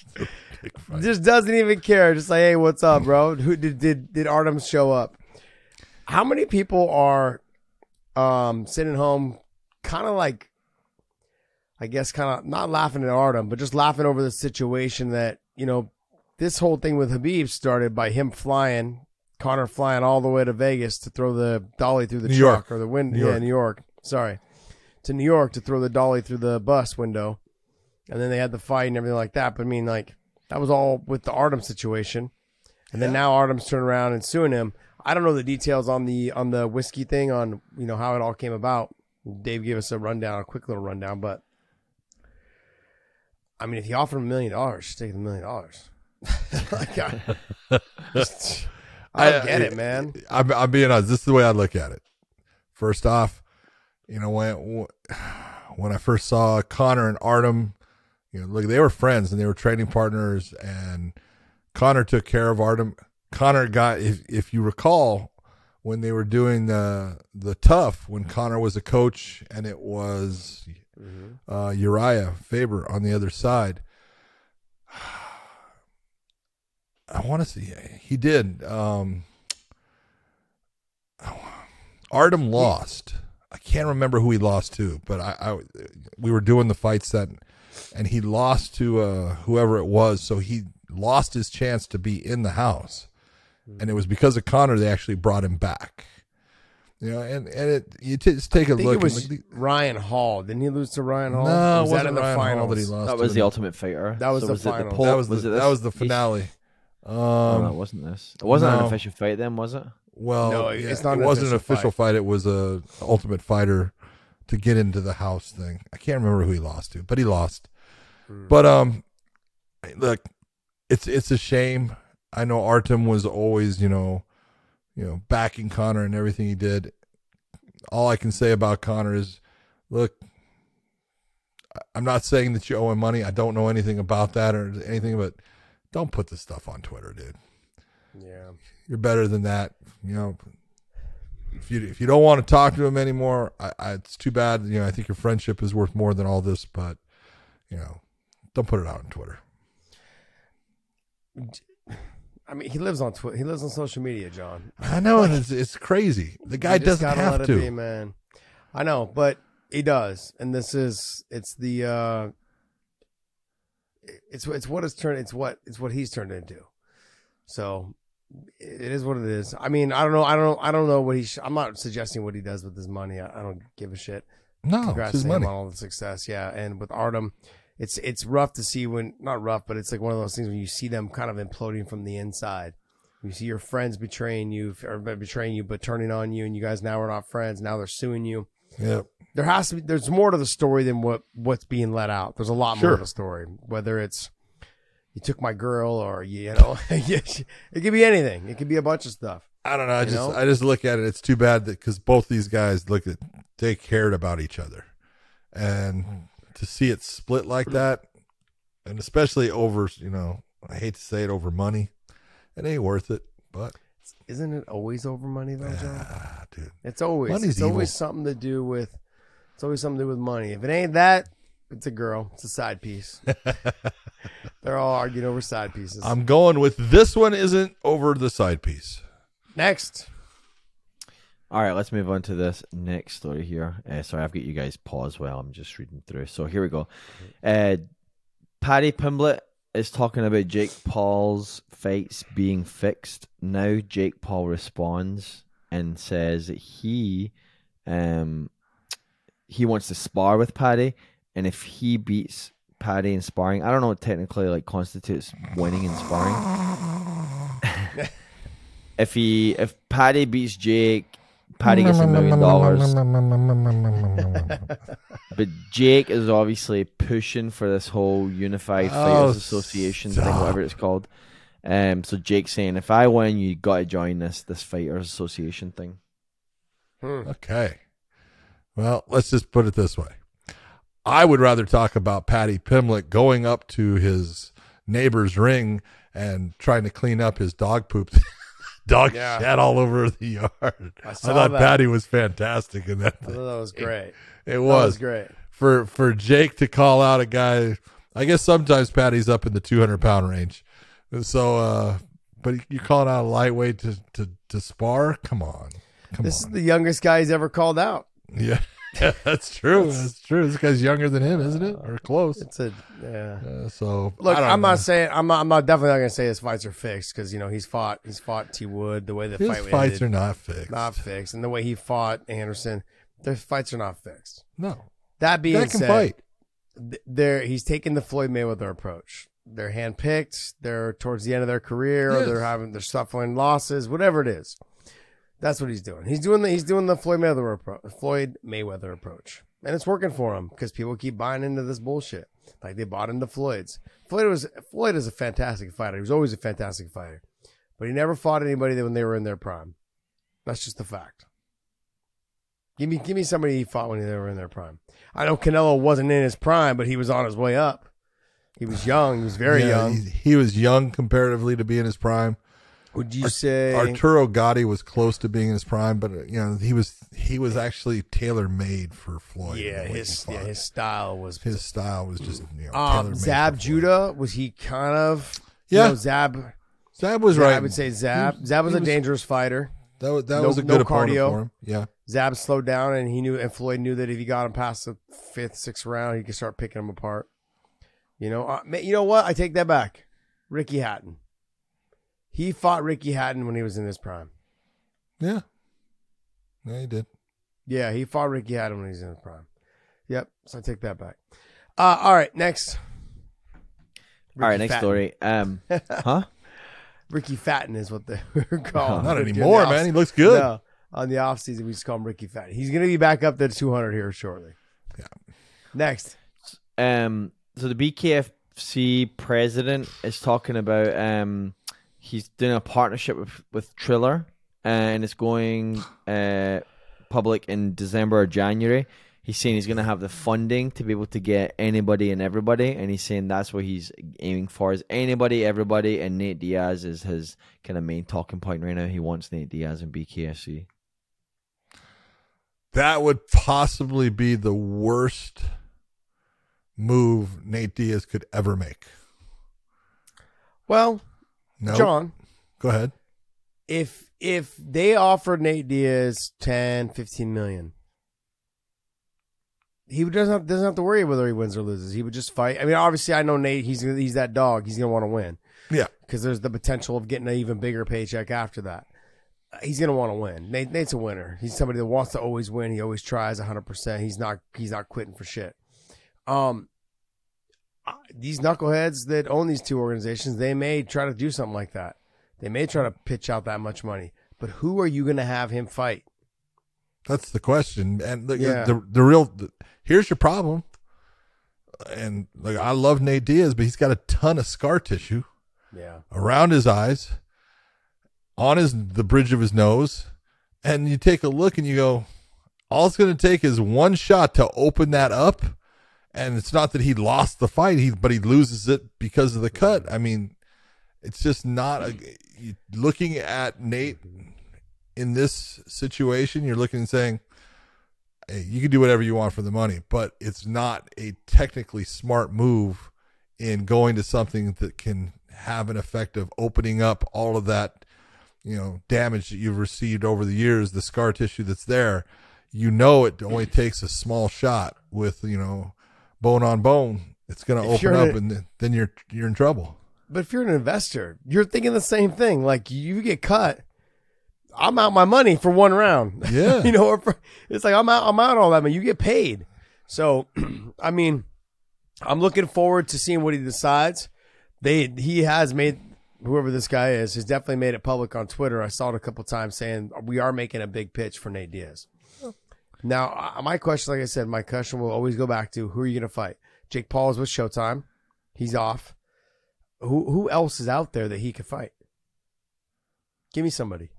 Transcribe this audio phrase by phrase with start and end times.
[0.78, 1.00] fight.
[1.02, 2.14] just doesn't even care.
[2.14, 3.34] Just like, hey, what's up, bro?
[3.36, 5.16] Who did did did Artem show up?
[6.04, 7.40] How many people are
[8.14, 9.38] um sitting home,
[9.82, 10.50] kind of like,
[11.80, 15.38] I guess, kind of not laughing at Artem, but just laughing over the situation that
[15.56, 15.90] you know,
[16.38, 19.05] this whole thing with Khabib started by him flying,
[19.38, 22.68] Conor flying all the way to Vegas to throw the dolly through the New truck
[22.68, 22.72] York.
[22.72, 23.12] or the wind.
[23.12, 23.40] New yeah, York.
[23.40, 23.82] New York.
[24.02, 24.38] Sorry,
[25.02, 27.38] to New York to throw the dolly through the bus window
[28.08, 29.56] and then they had the fight and everything like that.
[29.56, 30.14] But I mean, like
[30.48, 32.30] that was all with the Artem situation,
[32.92, 34.72] and then now Artem's turned around and suing him.
[35.04, 38.14] I don't know the details on the on the whiskey thing on you know how
[38.14, 38.94] it all came about.
[39.42, 41.42] Dave gave us a rundown, a quick little rundown, but
[43.58, 45.90] I mean, if he offered him a million dollars, take the million dollars.
[46.72, 47.20] Like, I,
[48.14, 48.66] just-
[49.16, 50.12] I don't get it, man.
[50.30, 51.08] I'm, I'm being honest.
[51.08, 52.02] This is the way I look at it.
[52.72, 53.42] First off,
[54.08, 54.86] you know when
[55.76, 57.74] when I first saw Conor and Artem,
[58.32, 61.12] you know, look, they were friends and they were training partners, and
[61.74, 62.96] Conor took care of Artem.
[63.32, 65.32] Conor got, if if you recall,
[65.82, 70.68] when they were doing the the tough, when Conor was a coach, and it was
[71.48, 73.80] uh, Uriah Faber on the other side.
[77.08, 77.72] I want to see.
[78.00, 78.64] He did.
[78.64, 79.24] Um,
[82.10, 83.14] Artem lost.
[83.52, 85.58] I can't remember who he lost to, but I, I
[86.18, 87.28] we were doing the fights that,
[87.94, 90.20] and he lost to uh, whoever it was.
[90.20, 93.08] So he lost his chance to be in the house,
[93.80, 96.06] and it was because of Conor they actually brought him back.
[97.00, 98.96] You know, and and it you t- just take a I think look.
[98.96, 100.42] it was and look- Ryan Hall.
[100.42, 101.44] Didn't he lose to Ryan Hall?
[101.46, 103.06] no, was wasn't that in the Ryan Hall that he lost.
[103.06, 104.16] That to was the in- Ultimate Fighter.
[104.18, 105.04] That was So the it the final.
[105.04, 106.44] That was the it that was the He's- finale.
[107.08, 108.34] Oh, no, it Um, wasn't this.
[108.40, 109.84] It wasn't an official fight then, was it?
[110.14, 112.14] well, No, yeah, it's not It an wasn't an official official fight.
[112.14, 113.92] It was a Ultimate Fighter
[114.48, 115.80] to get into the house thing.
[115.92, 117.68] I can't remember who he lost to, but he lost.
[118.26, 118.48] Hmm.
[118.48, 119.04] But um,
[119.96, 120.20] look,
[120.90, 121.94] it's it's a shame.
[122.32, 124.24] I know Artem was always, you know,
[124.94, 126.92] you know, backing Conor and everything he did.
[127.92, 129.40] All I can say about Conor is,
[129.90, 130.16] look,
[131.94, 133.22] I'm not saying that you owe him money.
[133.22, 135.34] I don't know anything about that or anything, but
[135.96, 137.36] don't put this stuff on Twitter, dude.
[138.22, 138.50] Yeah.
[138.86, 139.72] You're better than that.
[140.04, 140.38] You know,
[141.52, 144.30] if you if you don't want to talk to him anymore, I, I, it's too
[144.30, 144.66] bad.
[144.66, 146.98] You know, I think your friendship is worth more than all this, but
[147.70, 148.02] you know,
[148.52, 149.38] don't put it out on Twitter.
[152.46, 153.38] I mean, he lives on Twitter.
[153.38, 154.72] He lives on social media, John.
[154.78, 156.36] I know, and it's it's crazy.
[156.44, 157.58] The guy doesn't have to.
[157.58, 158.12] be, man.
[158.74, 159.38] I know, but
[159.70, 162.28] he does, and this is it's the uh
[164.30, 165.18] it's it's what it's turned.
[165.18, 166.56] It's what it's what he's turned into.
[167.46, 167.94] So
[168.58, 169.54] it is what it is.
[169.58, 170.24] I mean, I don't know.
[170.24, 170.58] I don't know.
[170.60, 171.22] I don't know what he.
[171.24, 173.20] Sh- I'm not suggesting what he does with his money.
[173.20, 174.24] I, I don't give a shit.
[174.64, 175.46] no, Congrats his to him money.
[175.46, 176.26] on all the success.
[176.28, 177.32] Yeah, and with Artem,
[177.78, 180.48] it's it's rough to see when not rough, but it's like one of those things
[180.48, 182.74] when you see them kind of imploding from the inside.
[183.22, 186.62] You see your friends betraying you, or betraying you, but turning on you, and you
[186.62, 187.60] guys now are not friends.
[187.60, 188.46] Now they're suing you.
[188.78, 189.02] Yeah,
[189.36, 189.80] There has to be.
[189.82, 192.36] There's more to the story than what what's being let out.
[192.36, 192.96] There's a lot more Sure.
[192.96, 193.44] to the story.
[193.60, 194.30] Whether it's
[195.14, 198.48] you took my girl, or you know, it could be anything.
[198.48, 199.42] It could be a bunch of stuff.
[199.64, 199.94] I don't know.
[199.94, 200.32] I just know?
[200.32, 201.04] I just look at it.
[201.04, 203.18] It's too bad that because both these guys look at
[203.58, 204.84] they cared about each other,
[205.52, 208.04] and to see it split like that,
[208.84, 211.90] and especially over you know I hate to say it over money,
[212.56, 213.22] it ain't worth it.
[213.52, 213.74] But
[214.28, 216.06] Isn't it always over money though, John?
[216.10, 218.94] ah, dude, It's always Money's it's always something to do with
[219.56, 220.52] it's always something to do with money.
[220.52, 221.30] If it ain't that,
[221.70, 222.30] it's a girl.
[222.34, 223.22] It's a side piece.
[224.62, 226.02] They're all arguing over side pieces.
[226.04, 227.32] I'm going with this one.
[227.32, 229.00] Isn't over the side piece.
[229.56, 230.10] Next.
[231.50, 233.76] All right, let's move on to this next story here.
[233.88, 236.26] Uh, sorry, I've got you guys pause while I'm just reading through.
[236.26, 236.86] So here we go.
[237.42, 237.78] Uh,
[238.60, 239.38] Paddy Pimblett
[239.72, 243.26] is talking about Jake Paul's fights being fixed.
[243.40, 247.32] Now Jake Paul responds and says that he
[247.86, 248.50] um
[249.48, 250.94] he wants to spar with Paddy,
[251.34, 255.84] and if he beats Paddy in sparring, I don't know what technically like constitutes winning
[255.84, 256.34] in sparring.
[258.98, 261.16] if he if Paddy beats Jake,
[261.58, 262.94] Paddy gets a million dollars.
[265.36, 270.74] But Jake is obviously pushing for this whole Unified Oh, Fighters Association thing, whatever it's
[270.74, 271.08] called.
[271.64, 275.72] Um, so Jake's saying, if I win, you got to join this this Fighters Association
[275.72, 275.98] thing.
[277.02, 277.78] Okay.
[278.76, 280.08] Well, let's just put it this way.
[281.04, 284.52] I would rather talk about Paddy Pimblett going up to his
[284.86, 285.80] neighbor's ring
[286.14, 288.10] and trying to clean up his dog poop.
[288.86, 289.38] dog Yeah.
[289.38, 290.92] shat all over the yard.
[291.04, 291.58] I, saw thought that.
[291.58, 293.20] Paddy was fantastic in that.
[293.20, 293.34] Thing.
[293.34, 294.12] that was great.
[294.46, 294.86] It That was.
[294.86, 295.28] was great.
[295.50, 297.78] for for Jake to call out a guy.
[298.14, 300.64] I guess sometimes Paddy's up in the 200 pound range.
[301.22, 301.98] So, uh,
[302.42, 305.16] but you're calling out a lightweight to, to, to spar?
[305.22, 305.68] Come on.
[306.14, 306.50] Come This on.
[306.50, 308.06] is the youngest guy he's ever called out.
[308.98, 309.90] Yeah, that's true.
[309.92, 310.46] That's true.
[310.46, 311.76] This guy's younger than him, isn't it?
[311.84, 312.40] Or close.
[312.40, 312.72] It's a
[313.02, 313.40] yeah.
[313.46, 314.68] Uh, so Look, I don't I'm know.
[314.68, 317.30] not saying I'm not, I'm not definitely not gonna say his fights are fixed because
[317.30, 320.02] you know he's fought he's fought T Wood the way the His fight fights ended,
[320.02, 320.70] are not fixed.
[320.70, 322.84] not fixed and the way he fought Anderson,
[323.22, 324.44] their fights are not fixed.
[324.56, 324.84] no,
[325.18, 326.16] That being guy can said, fight.
[326.78, 329.28] th- they're he's taking the Floyd Mayweather approach.
[329.44, 330.54] They're handpicked.
[330.62, 332.12] They're towards the end of their career.
[332.12, 333.90] Or they're having they're suffering losses.
[333.90, 334.56] Whatever it is,
[335.40, 336.04] that's what he's doing.
[336.06, 340.10] He's doing the he's doing the Floyd Mayweather appro- Floyd Mayweather approach, and it's working
[340.10, 342.26] for him because people keep buying into this bullshit.
[342.62, 343.78] Like they bought into Floyd's.
[344.08, 345.96] Floyd was Floyd is a fantastic fighter.
[345.96, 347.22] He was always a fantastic fighter,
[347.78, 349.74] but he never fought anybody that when they were in their prime.
[350.44, 351.26] That's just the fact.
[352.78, 354.80] Give me, give me somebody he fought when they were in their prime.
[355.14, 357.88] I know Canelo wasn't in his prime, but he was on his way up.
[358.58, 359.18] He was young.
[359.18, 359.92] He was very Yeah, young.
[359.96, 362.36] He, he was young comparatively to be in his prime.
[362.96, 363.74] Would you say?
[363.74, 366.96] Arturo Gatti was close to being in his prime, but uh, you know he was
[367.14, 369.58] he was actually tailor made for Floyd.
[369.58, 371.40] yeah, his yeah, his style was.
[371.42, 373.58] his style was just you know um, Zab.
[373.58, 375.38] Judah was he kind of?
[375.68, 375.84] Yeah.
[375.84, 376.44] you know, Zab.
[376.96, 377.54] Zab was yeah, right.
[377.56, 378.46] I would say Zab.
[378.46, 379.70] Zab was he a was- dangerous fighter.
[379.98, 381.30] that was that no- was a good opponent cardio.
[381.30, 381.50] for him.
[381.62, 384.52] Yeah, Zab slowed down, and he knew, and Floyd knew that if he got him
[384.52, 384.96] past the
[385.34, 387.28] fifth, sixth round, he could start picking him apart.
[388.18, 389.26] You know, uh, you know what?
[389.26, 390.06] I take that back.
[390.48, 391.16] Ricky Hatton.
[392.36, 394.28] He fought Ricky Hatton when he was in his prime.
[395.20, 395.40] yeah,
[396.66, 396.80] yeah.
[396.80, 397.06] He did.
[397.66, 399.46] Yeah, he fought Ricky Hatton when he was in his prime.
[400.08, 400.28] Yep.
[400.44, 401.16] So I take that back.
[401.78, 402.78] Uh, all right, next.
[404.38, 404.86] All right, next Fatton.
[404.86, 405.14] story.
[405.22, 406.24] Um, huh?
[407.10, 409.04] Ricky Fatton is what they were called.
[409.04, 409.86] Not anymore, man.
[409.86, 410.38] He looks good.
[410.38, 410.60] No,
[410.92, 412.54] on the off season, we just call him Ricky Fatton.
[412.54, 414.50] He's going to be back up to 200 here shortly.
[414.98, 415.06] Yeah.
[415.72, 416.18] Next.
[416.76, 421.54] Um, so the BKFC president is talking about um,
[422.06, 424.26] he's doing a partnership with with Triller,
[424.64, 426.60] and it's going uh,
[427.10, 428.86] public in December or January.
[429.22, 432.22] He's saying he's going to have the funding to be able to get anybody and
[432.22, 433.90] everybody, and he's saying that's what he's
[434.20, 438.62] aiming for: is anybody, everybody, and Nate Diaz is his kind of main talking point
[438.62, 438.86] right now.
[438.86, 440.66] He wants Nate Diaz and BKFC.
[442.72, 445.42] That would possibly be the worst
[446.76, 448.86] move Nate Diaz could ever make.
[450.68, 451.00] Well,
[451.60, 452.12] No, John,
[452.58, 452.92] go ahead.
[453.68, 457.72] if if they offered Nate Diaz 10, 15 million,
[459.88, 461.92] he doesn't have, doesn't have to worry whether he wins or loses.
[461.92, 462.58] He would just fight.
[462.60, 463.64] I mean, obviously, I know Nate.
[463.64, 464.66] He's he's that dog.
[464.66, 465.38] He's gonna want to win
[465.70, 468.86] Yeah, because there's the potential of getting an even bigger paycheck after that.
[469.62, 470.50] He's gonna want to win.
[470.50, 471.38] Nate, Nate's a winner.
[471.40, 472.72] He's somebody that wants to always win.
[472.72, 473.62] He always tries 100.
[473.62, 475.54] percent He's not he's not quitting for shit.
[476.26, 476.68] Um,
[478.14, 481.96] these knuckleheads that own these two organizations, they may try to do something like that.
[482.40, 484.12] They may try to pitch out that much money.
[484.38, 486.04] But who are you going to have him fight?
[487.08, 488.00] that's the question.
[488.02, 488.64] And the Yeah.
[488.64, 489.50] the, the real the,
[489.84, 490.64] here's your problem.
[491.94, 495.22] And like I love Nate Diaz, but he's got a ton of scar tissue
[495.76, 495.98] Yeah.
[496.10, 497.12] around his eyes,
[498.36, 500.06] on his the bridge of his nose,
[500.64, 502.06] and you take a look and you go,
[502.70, 505.42] all it's going to take is one shot to open that up,
[506.16, 509.42] and it's not that he lost the fight, he but he loses it because of
[509.42, 509.90] the cut.
[509.92, 510.34] I mean,
[511.02, 511.94] it's just not a,
[512.74, 513.98] looking at Nate
[514.96, 516.44] in this situation.
[516.44, 517.20] You're looking and saying.
[518.28, 521.84] Hey, you can do whatever you want for the money, but it's not a technically
[521.84, 522.90] smart move
[523.38, 527.84] in going to something that can have an effect of opening up all of that,
[528.42, 532.04] you know, damage that you've received over the years, the scar tissue that's there.
[532.50, 535.74] You know, it only takes a small shot with, you know,
[536.26, 537.00] bone on bone.
[537.28, 539.76] It's going to open up a- and then- you're, you're in trouble.
[540.10, 542.44] But if you're an investor, you're thinking the same thing.
[542.44, 543.60] Like you get cut,
[544.56, 546.24] I'm out my money for one round.
[546.30, 546.62] Yeah.
[546.64, 547.16] you know, or for,
[547.48, 548.74] it's like I'm out, I'm out all that, money.
[548.74, 549.46] you get paid.
[549.86, 550.26] So,
[550.80, 551.24] I mean,
[552.02, 554.08] I'm looking forward to seeing what he decides.
[554.62, 555.78] They he has made
[556.24, 558.62] whoever this guy is has definitely made it public on Twitter.
[558.62, 561.50] I saw it a couple times saying we are making a big pitch for Nate
[561.50, 561.86] Diaz.
[562.82, 565.80] Now, uh, my question, like I said, my question will always go back to who
[565.80, 566.36] are you going to fight?
[566.70, 567.84] Jake Paul is with Showtime.
[568.34, 568.94] He's off.
[569.80, 571.72] Who who else is out there that he could fight?
[573.32, 573.90] Give me somebody.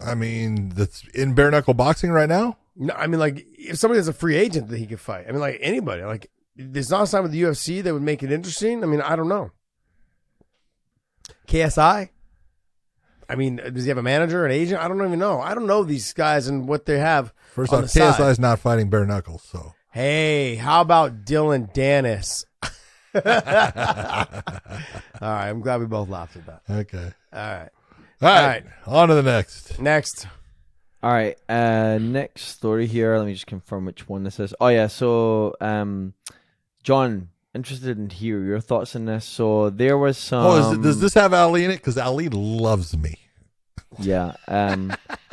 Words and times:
I 0.00 0.14
mean, 0.14 0.70
that's 0.70 1.06
in 1.08 1.34
bare 1.34 1.50
knuckle 1.50 1.74
boxing 1.74 2.10
right 2.10 2.28
now. 2.28 2.58
No, 2.76 2.94
I 2.94 3.06
mean 3.06 3.20
like 3.20 3.46
if 3.52 3.78
somebody 3.78 4.00
is 4.00 4.08
a 4.08 4.12
free 4.12 4.36
agent 4.36 4.68
that 4.68 4.78
he 4.78 4.86
could 4.86 5.00
fight. 5.00 5.26
I 5.28 5.32
mean 5.32 5.40
like 5.40 5.58
anybody. 5.60 6.02
Like 6.02 6.30
there's 6.56 6.90
not 6.90 7.02
a 7.02 7.06
sign 7.06 7.22
with 7.22 7.32
the 7.32 7.42
UFC 7.42 7.82
that 7.82 7.92
would 7.92 8.02
make 8.02 8.22
it 8.22 8.32
interesting. 8.32 8.82
I 8.82 8.86
mean 8.86 9.00
I 9.00 9.16
don't 9.16 9.28
know. 9.28 9.50
KSI. 11.48 12.10
I 13.28 13.36
mean, 13.36 13.56
does 13.56 13.84
he 13.84 13.88
have 13.88 13.98
a 13.98 14.02
manager, 14.02 14.44
an 14.44 14.52
agent? 14.52 14.82
I 14.82 14.88
don't 14.88 15.04
even 15.04 15.18
know. 15.18 15.40
I 15.40 15.54
don't 15.54 15.66
know 15.66 15.82
these 15.82 16.12
guys 16.12 16.46
and 16.46 16.68
what 16.68 16.84
they 16.84 16.98
have. 16.98 17.32
First 17.54 17.72
on 17.72 17.84
off, 17.84 17.92
the 17.92 18.00
KSI 18.00 18.16
side. 18.16 18.30
is 18.30 18.38
not 18.38 18.58
fighting 18.58 18.90
bare 18.90 19.06
knuckles, 19.06 19.42
so 19.50 19.74
Hey, 19.92 20.56
how 20.56 20.80
about 20.80 21.24
Dillon 21.24 21.68
Danis? 21.68 22.44
All 23.14 23.20
right, 25.20 25.48
I'm 25.48 25.60
glad 25.60 25.78
we 25.80 25.86
both 25.86 26.08
laughed 26.08 26.36
at 26.36 26.46
that. 26.46 26.62
okay. 26.68 27.12
All 27.32 27.40
right, 27.40 27.68
All 28.22 28.28
right, 28.28 28.64
right. 28.64 28.64
on 28.86 29.08
to 29.08 29.14
the 29.14 29.22
next. 29.22 29.80
next. 29.80 30.26
All 31.02 31.12
right. 31.12 31.36
Uh, 31.48 31.98
next 32.00 32.42
story 32.46 32.86
here. 32.86 33.16
Let 33.18 33.26
me 33.26 33.34
just 33.34 33.46
confirm 33.46 33.84
which 33.84 34.08
one 34.08 34.24
this 34.24 34.40
is. 34.40 34.54
Oh 34.58 34.68
yeah. 34.68 34.86
So, 34.86 35.54
um, 35.60 36.14
John, 36.82 37.28
interested 37.54 37.98
in 37.98 38.08
hear 38.08 38.42
your 38.42 38.58
thoughts 38.60 38.96
on 38.96 39.04
this. 39.04 39.26
So 39.26 39.68
there 39.70 39.98
was 39.98 40.16
some. 40.16 40.44
oh, 40.46 40.56
is 40.72 40.78
it, 40.78 40.82
does 40.82 41.00
this 41.00 41.12
have 41.14 41.34
Ali 41.34 41.64
in 41.66 41.70
it? 41.70 41.76
Because 41.76 41.98
Ali 41.98 42.30
loves 42.30 42.96
me. 42.96 43.18
Yeah. 43.98 44.32
Um, 44.48 44.92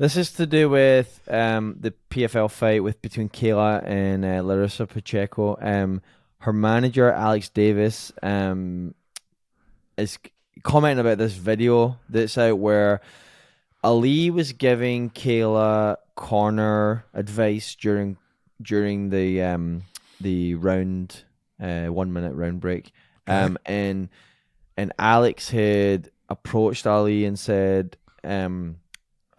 this 0.00 0.16
is 0.16 0.32
to 0.32 0.46
do 0.46 0.70
with 0.70 1.20
um 1.28 1.76
the 1.78 1.92
PFL 2.08 2.50
fight 2.50 2.82
with 2.82 3.02
between 3.02 3.28
Kayla 3.28 3.86
and 3.86 4.24
uh, 4.24 4.42
Larissa 4.42 4.86
Pacheco. 4.86 5.58
Um, 5.60 6.00
her 6.38 6.54
manager 6.54 7.12
Alex 7.12 7.50
Davis 7.50 8.10
um 8.22 8.94
is 9.98 10.18
commenting 10.62 11.00
about 11.00 11.18
this 11.18 11.34
video 11.34 11.98
that's 12.08 12.38
out 12.38 12.58
where 12.58 13.02
Ali 13.84 14.30
was 14.30 14.54
giving 14.54 15.10
Kayla 15.10 15.96
corner 16.14 17.04
advice 17.12 17.74
during 17.74 18.16
during 18.62 19.10
the 19.10 19.42
um 19.42 19.82
the 20.18 20.54
round 20.54 21.24
uh 21.62 21.88
one 21.88 22.10
minute 22.10 22.32
round 22.32 22.60
break. 22.60 22.90
Um 23.26 23.58
and 23.66 24.08
and 24.78 24.94
Alex 24.98 25.50
had 25.50 26.10
approached 26.30 26.86
Ali 26.86 27.26
and 27.26 27.38
said 27.38 27.98
um 28.24 28.76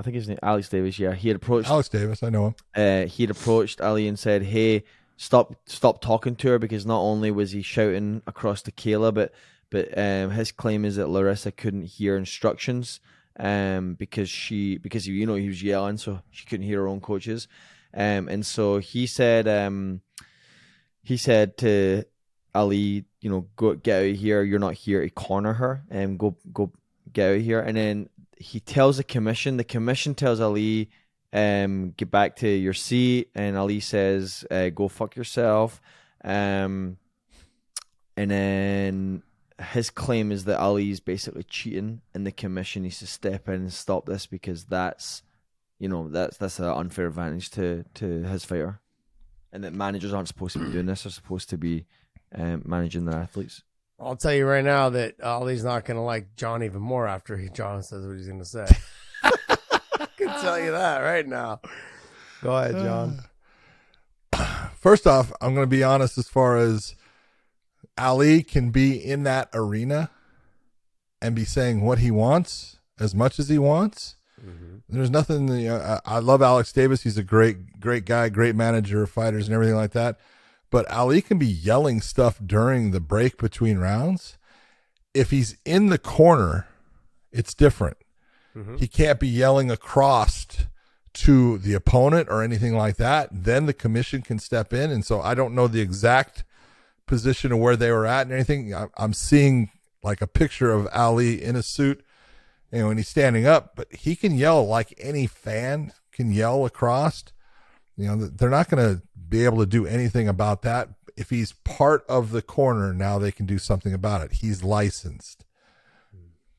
I 0.02 0.04
think 0.04 0.16
his 0.16 0.28
name 0.28 0.39
Alex 0.41 0.68
Davis, 0.68 0.97
yeah. 0.97 1.14
He 1.14 1.28
had 1.28 1.36
approached 1.36 1.70
Alex 1.70 1.88
Davis, 1.88 2.24
I 2.24 2.30
know 2.30 2.47
him. 2.47 2.56
uh, 2.74 3.06
he 3.06 3.22
had 3.22 3.30
approached 3.30 3.80
Ali 3.82 4.08
and 4.08 4.18
said, 4.18 4.41
"Hey, 4.41 4.84
stop, 5.16 5.54
stop 5.68 6.02
talking 6.02 6.36
to 6.38 6.47
her," 6.49 6.58
because 6.58 6.88
not 6.88 7.02
only 7.02 7.30
was 7.30 7.52
he 7.52 7.62
shouting 7.62 8.24
across 8.26 8.64
to 8.64 8.72
Kayla, 8.72 9.14
but 9.14 9.32
but 9.70 9.95
um, 9.95 10.32
his 10.32 10.52
claim 10.52 10.86
is 10.86 10.95
that 10.95 11.08
Larissa 11.08 11.52
couldn't 11.52 11.84
hear 11.84 12.18
instructions 12.18 12.99
um, 13.39 13.93
because 13.93 14.28
she 14.28 14.80
because 14.80 15.08
you 15.08 15.28
know 15.28 15.36
he 15.36 15.49
was 15.49 15.62
yelling, 15.62 15.97
so 15.97 16.22
she 16.32 16.47
couldn't 16.47 16.66
hear 16.66 16.82
her 16.82 16.88
own 16.88 16.99
coaches, 16.99 17.47
um, 17.93 18.28
and 18.28 18.43
so 18.43 18.80
he 18.80 19.06
said 19.06 19.47
um, 19.47 20.02
he 21.04 21.16
said 21.16 21.58
to 21.60 22.06
Ali, 22.56 23.06
you 23.20 23.30
know, 23.30 23.45
go 23.56 23.76
get 23.76 23.99
out 23.99 24.10
of 24.10 24.18
here. 24.18 24.41
You're 24.41 24.58
not 24.58 24.74
here 24.74 25.04
to 25.04 25.10
corner 25.12 25.54
her, 25.54 25.84
and 25.91 26.18
go 26.18 26.38
go 26.52 26.72
get 27.14 27.30
out 27.30 27.36
of 27.38 27.41
here. 27.43 27.60
And 27.60 27.78
then 27.78 28.10
he 28.42 28.60
tells 28.60 28.98
the 28.98 29.04
commission. 29.04 29.58
The 29.58 29.64
commission 29.64 30.16
tells 30.16 30.39
Ali, 30.39 30.89
um, 31.32 31.94
get 31.96 32.12
back 32.12 32.36
to 32.38 32.48
your 32.48 32.74
seat. 32.74 33.30
And 33.36 33.58
Ali 33.58 33.80
says, 33.80 34.46
uh, 34.52 34.70
go 34.70 34.88
fuck 34.88 35.16
yourself. 35.16 35.82
Um, 36.24 36.98
and 38.18 38.32
then 38.32 39.24
his 39.62 39.89
claim 39.89 40.32
is 40.32 40.46
that 40.46 40.60
Ali 40.60 40.92
is 40.92 41.00
basically 41.00 41.44
cheating, 41.44 42.02
and 42.14 42.26
the 42.26 42.32
commission 42.32 42.84
needs 42.84 43.00
to 43.00 43.08
step 43.08 43.48
in 43.48 43.56
and 43.56 43.74
stop 43.74 44.06
this 44.06 44.26
because 44.26 44.66
that's, 44.66 45.24
you 45.80 45.88
know, 45.88 46.08
that's 46.10 46.38
that's 46.38 46.60
an 46.60 46.66
unfair 46.66 47.08
advantage 47.08 47.50
to 47.52 47.86
to 47.96 48.24
his 48.24 48.46
fighter, 48.46 48.80
and 49.52 49.64
that 49.64 49.74
managers 49.74 50.14
aren't 50.14 50.28
supposed 50.28 50.54
to 50.54 50.60
be 50.60 50.72
doing 50.72 50.88
this; 50.88 51.04
they're 51.04 51.12
supposed 51.12 51.50
to 51.50 51.58
be 51.58 51.86
um, 52.36 52.64
managing 52.66 53.06
their 53.06 53.20
athletes. 53.20 53.64
I'll 54.02 54.16
tell 54.16 54.34
you 54.34 54.47
right 54.47 54.64
now 54.64 54.89
that 54.89 55.22
Ali's 55.22 55.64
not 55.64 55.86
going 55.86 55.97
to 55.97 56.02
like 56.02 56.36
John 56.36 56.64
even 56.64 56.82
more 56.82 57.08
after 57.08 57.38
he, 57.38 57.49
John 57.49 57.84
says 57.84 58.06
what 58.06 58.18
he's 58.18 58.28
going 58.28 58.39
to 58.39 58.45
say. 58.45 58.66
I 59.24 60.08
can 60.18 60.28
tell 60.41 60.60
you 60.60 60.72
that 60.72 60.99
right 60.99 61.28
now. 61.28 61.62
Go 62.41 62.58
ahead, 62.58 62.74
John. 62.74 63.20
First 64.76 65.06
off, 65.06 65.32
I'm 65.39 65.54
going 65.54 65.66
to 65.66 65.70
be 65.70 65.84
honest 65.84 66.18
as 66.18 66.28
far 66.28 66.58
as 66.58 66.95
Ali 67.97 68.41
can 68.41 68.72
be 68.72 68.97
in 68.97 69.24
that 69.24 69.49
arena 69.54 70.10
and 71.22 71.36
be 71.36 71.45
saying 71.45 71.82
what 71.82 71.99
he 71.99 72.10
wants 72.10 72.78
as 72.99 73.14
much 73.14 73.38
as 73.38 73.49
he 73.49 73.60
wants. 73.60 74.16
Mm-hmm. 74.43 74.78
There's 74.89 75.12
nothing. 75.12 75.47
You 75.49 75.70
know, 75.70 75.99
I, 76.06 76.16
I 76.16 76.20
love 76.20 76.41
Alex 76.41 76.74
Davis. 76.74 77.04
He's 77.04 77.20
a 77.20 77.24
great, 77.24 77.80
great 77.80 78.06
guy, 78.06 78.30
great 78.30 78.56
manager 78.56 79.04
of 79.04 79.12
fighters 79.12 79.47
and 79.47 79.54
everything 79.54 79.76
like 79.76 79.91
that. 79.91 80.18
But 80.72 80.89
Ali 80.89 81.22
can 81.22 81.38
be 81.38 81.45
yelling 81.45 82.01
stuff 82.01 82.39
during 82.43 82.89
the 82.91 82.99
break 82.99 83.38
between 83.38 83.78
rounds. 83.78 84.38
If 85.13 85.30
he's 85.30 85.57
in 85.65 85.88
the 85.88 85.99
corner, 85.99 86.67
it's 87.32 87.53
different. 87.53 87.97
Mm-hmm. 88.55 88.78
He 88.78 88.88
can't 88.88 89.19
be 89.19 89.28
yelling 89.28 89.69
across 89.69 90.47
to 91.13 91.57
the 91.57 91.74
opponent 91.74 92.30
or 92.30 92.41
anything 92.41 92.76
like 92.76 92.95
that. 92.95 93.30
Then 93.32 93.65
the 93.65 93.74
commission 93.74 94.22
can 94.22 94.39
step 94.39 94.72
in. 94.72 94.91
And 94.91 95.05
so 95.05 95.22
I 95.22 95.36
don't 95.36 95.53
know 95.53 95.67
the 95.67 95.82
exact 95.82 96.45
position 97.05 97.51
of 97.51 97.59
where 97.59 97.76
they 97.76 97.91
were 97.91 98.07
at 98.07 98.22
and 98.22 98.32
anything. 98.32 98.74
I'm 98.97 99.13
seeing 99.13 99.72
like 100.03 100.22
a 100.22 100.28
picture 100.28 100.72
of 100.72 100.88
Ali 100.93 101.43
in 101.43 101.57
a 101.57 101.63
suit, 101.63 102.03
you 102.72 102.80
know, 102.80 102.89
and 102.89 102.97
he's 102.97 103.09
standing 103.09 103.45
up, 103.45 103.76
but 103.76 103.93
he 103.93 104.15
can 104.15 104.38
yell 104.38 104.65
like 104.65 104.93
any 104.97 105.28
fan 105.28 105.91
can 106.13 106.32
yell 106.32 106.65
across. 106.65 107.26
You 107.97 108.07
know, 108.07 108.15
they're 108.15 108.49
not 108.49 108.69
going 108.69 108.95
to 108.95 109.01
be 109.32 109.46
able 109.46 109.58
to 109.58 109.66
do 109.66 109.88
anything 109.88 110.28
about 110.28 110.62
that. 110.62 110.90
If 111.18 111.32
he's 111.32 111.54
part 111.64 112.06
of 112.08 112.30
the 112.32 112.42
corner, 112.44 112.94
now 112.94 113.18
they 113.18 113.32
can 113.32 113.48
do 113.48 113.58
something 113.58 113.94
about 113.94 114.22
it. 114.22 114.34
He's 114.34 114.64
licensed. 114.64 115.46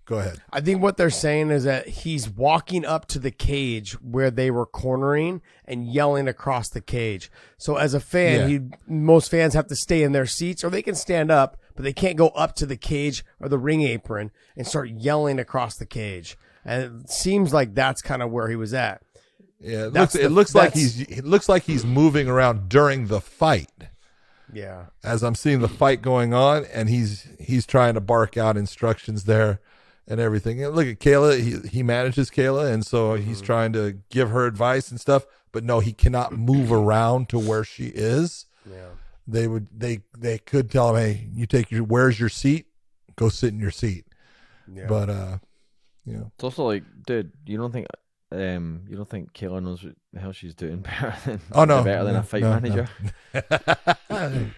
Go 0.04 0.18
ahead. 0.18 0.42
I 0.52 0.60
think 0.60 0.82
what 0.82 0.96
they're 0.96 1.10
saying 1.10 1.50
is 1.50 1.62
that 1.62 1.86
he's 1.86 2.28
walking 2.28 2.84
up 2.84 3.06
to 3.08 3.20
the 3.20 3.30
cage 3.30 3.92
where 4.02 4.32
they 4.32 4.50
were 4.50 4.66
cornering 4.66 5.40
and 5.64 5.86
yelling 5.86 6.26
across 6.26 6.68
the 6.68 6.80
cage. 6.80 7.30
So 7.56 7.76
as 7.76 7.94
a 7.94 8.00
fan, 8.00 8.40
Yeah. 8.40 8.58
he 8.58 8.60
most 8.88 9.30
fans 9.30 9.54
have 9.54 9.68
to 9.68 9.76
stay 9.76 10.02
in 10.02 10.10
their 10.10 10.26
seats 10.26 10.64
or 10.64 10.70
they 10.70 10.82
can 10.82 10.96
stand 10.96 11.30
up, 11.30 11.56
but 11.76 11.84
they 11.84 11.92
can't 11.92 12.16
go 12.16 12.28
up 12.30 12.56
to 12.56 12.66
the 12.66 12.76
cage 12.76 13.24
or 13.38 13.48
the 13.48 13.58
ring 13.58 13.82
apron 13.82 14.32
and 14.56 14.66
start 14.66 14.90
yelling 14.90 15.38
across 15.38 15.76
the 15.76 15.86
cage. 15.86 16.36
And 16.64 17.02
it 17.02 17.10
seems 17.10 17.52
like 17.54 17.74
that's 17.74 18.02
kind 18.02 18.22
of 18.22 18.30
where 18.32 18.48
he 18.48 18.56
was 18.56 18.74
at. 18.74 19.02
Yeah, 19.62 19.86
it 19.86 19.92
That's 19.92 19.94
looks, 19.94 20.12
the- 20.14 20.24
it 20.24 20.28
looks 20.30 20.54
like 20.54 20.74
he's 20.74 21.00
it 21.02 21.24
looks 21.24 21.48
like 21.48 21.62
he's 21.64 21.84
moving 21.84 22.28
around 22.28 22.68
during 22.68 23.06
the 23.06 23.20
fight. 23.20 23.70
Yeah. 24.52 24.86
as 25.02 25.22
I'm 25.22 25.34
seeing 25.34 25.60
the 25.60 25.68
fight 25.68 26.02
going 26.02 26.34
on, 26.34 26.66
and 26.66 26.88
he's 26.90 27.26
he's 27.38 27.64
trying 27.64 27.94
to 27.94 28.00
bark 28.00 28.36
out 28.36 28.56
instructions 28.58 29.24
there 29.24 29.60
and 30.06 30.20
everything. 30.20 30.62
And 30.62 30.74
look 30.74 30.86
at 30.86 30.98
Kayla; 30.98 31.40
he 31.40 31.68
he 31.68 31.82
manages 31.82 32.28
Kayla, 32.30 32.70
and 32.72 32.84
so 32.84 33.14
he's 33.14 33.40
trying 33.40 33.72
to 33.74 33.98
give 34.10 34.28
her 34.30 34.44
advice 34.46 34.90
and 34.90 35.00
stuff. 35.00 35.24
But 35.52 35.64
no, 35.64 35.80
he 35.80 35.92
cannot 35.92 36.32
move 36.32 36.70
around 36.72 37.28
to 37.30 37.38
where 37.38 37.64
she 37.64 37.86
is. 37.86 38.46
Yeah. 38.68 38.88
They 39.26 39.46
would 39.48 39.68
they 39.72 40.00
they 40.18 40.38
could 40.38 40.70
tell 40.70 40.94
him, 40.94 40.96
"Hey, 41.02 41.28
you 41.32 41.46
take 41.46 41.70
your 41.70 41.84
where's 41.84 42.18
your 42.20 42.28
seat? 42.28 42.66
Go 43.16 43.28
sit 43.30 43.54
in 43.54 43.60
your 43.60 43.70
seat." 43.70 44.04
Yeah. 44.70 44.86
But 44.86 45.08
uh, 45.08 45.38
you 46.04 46.14
know, 46.14 46.30
It's 46.34 46.44
also 46.44 46.64
like, 46.64 46.82
dude, 47.06 47.32
you 47.46 47.56
don't 47.56 47.72
think 47.72 47.86
um 48.32 48.82
you 48.88 48.96
don't 48.96 49.08
think 49.08 49.32
Kayla 49.32 49.62
knows 49.62 49.84
what 49.84 49.94
the 50.12 50.20
hell 50.20 50.32
she's 50.32 50.54
doing 50.54 50.78
better 50.80 51.14
than 51.24 51.40
Oh, 51.52 51.64
no. 51.64 51.82
better 51.84 52.04
than 52.04 52.14
No, 52.14 52.20
a 52.20 52.22
fight 52.22 52.42
no, 52.42 52.58
no. 52.58 52.60
manager? 52.60 52.88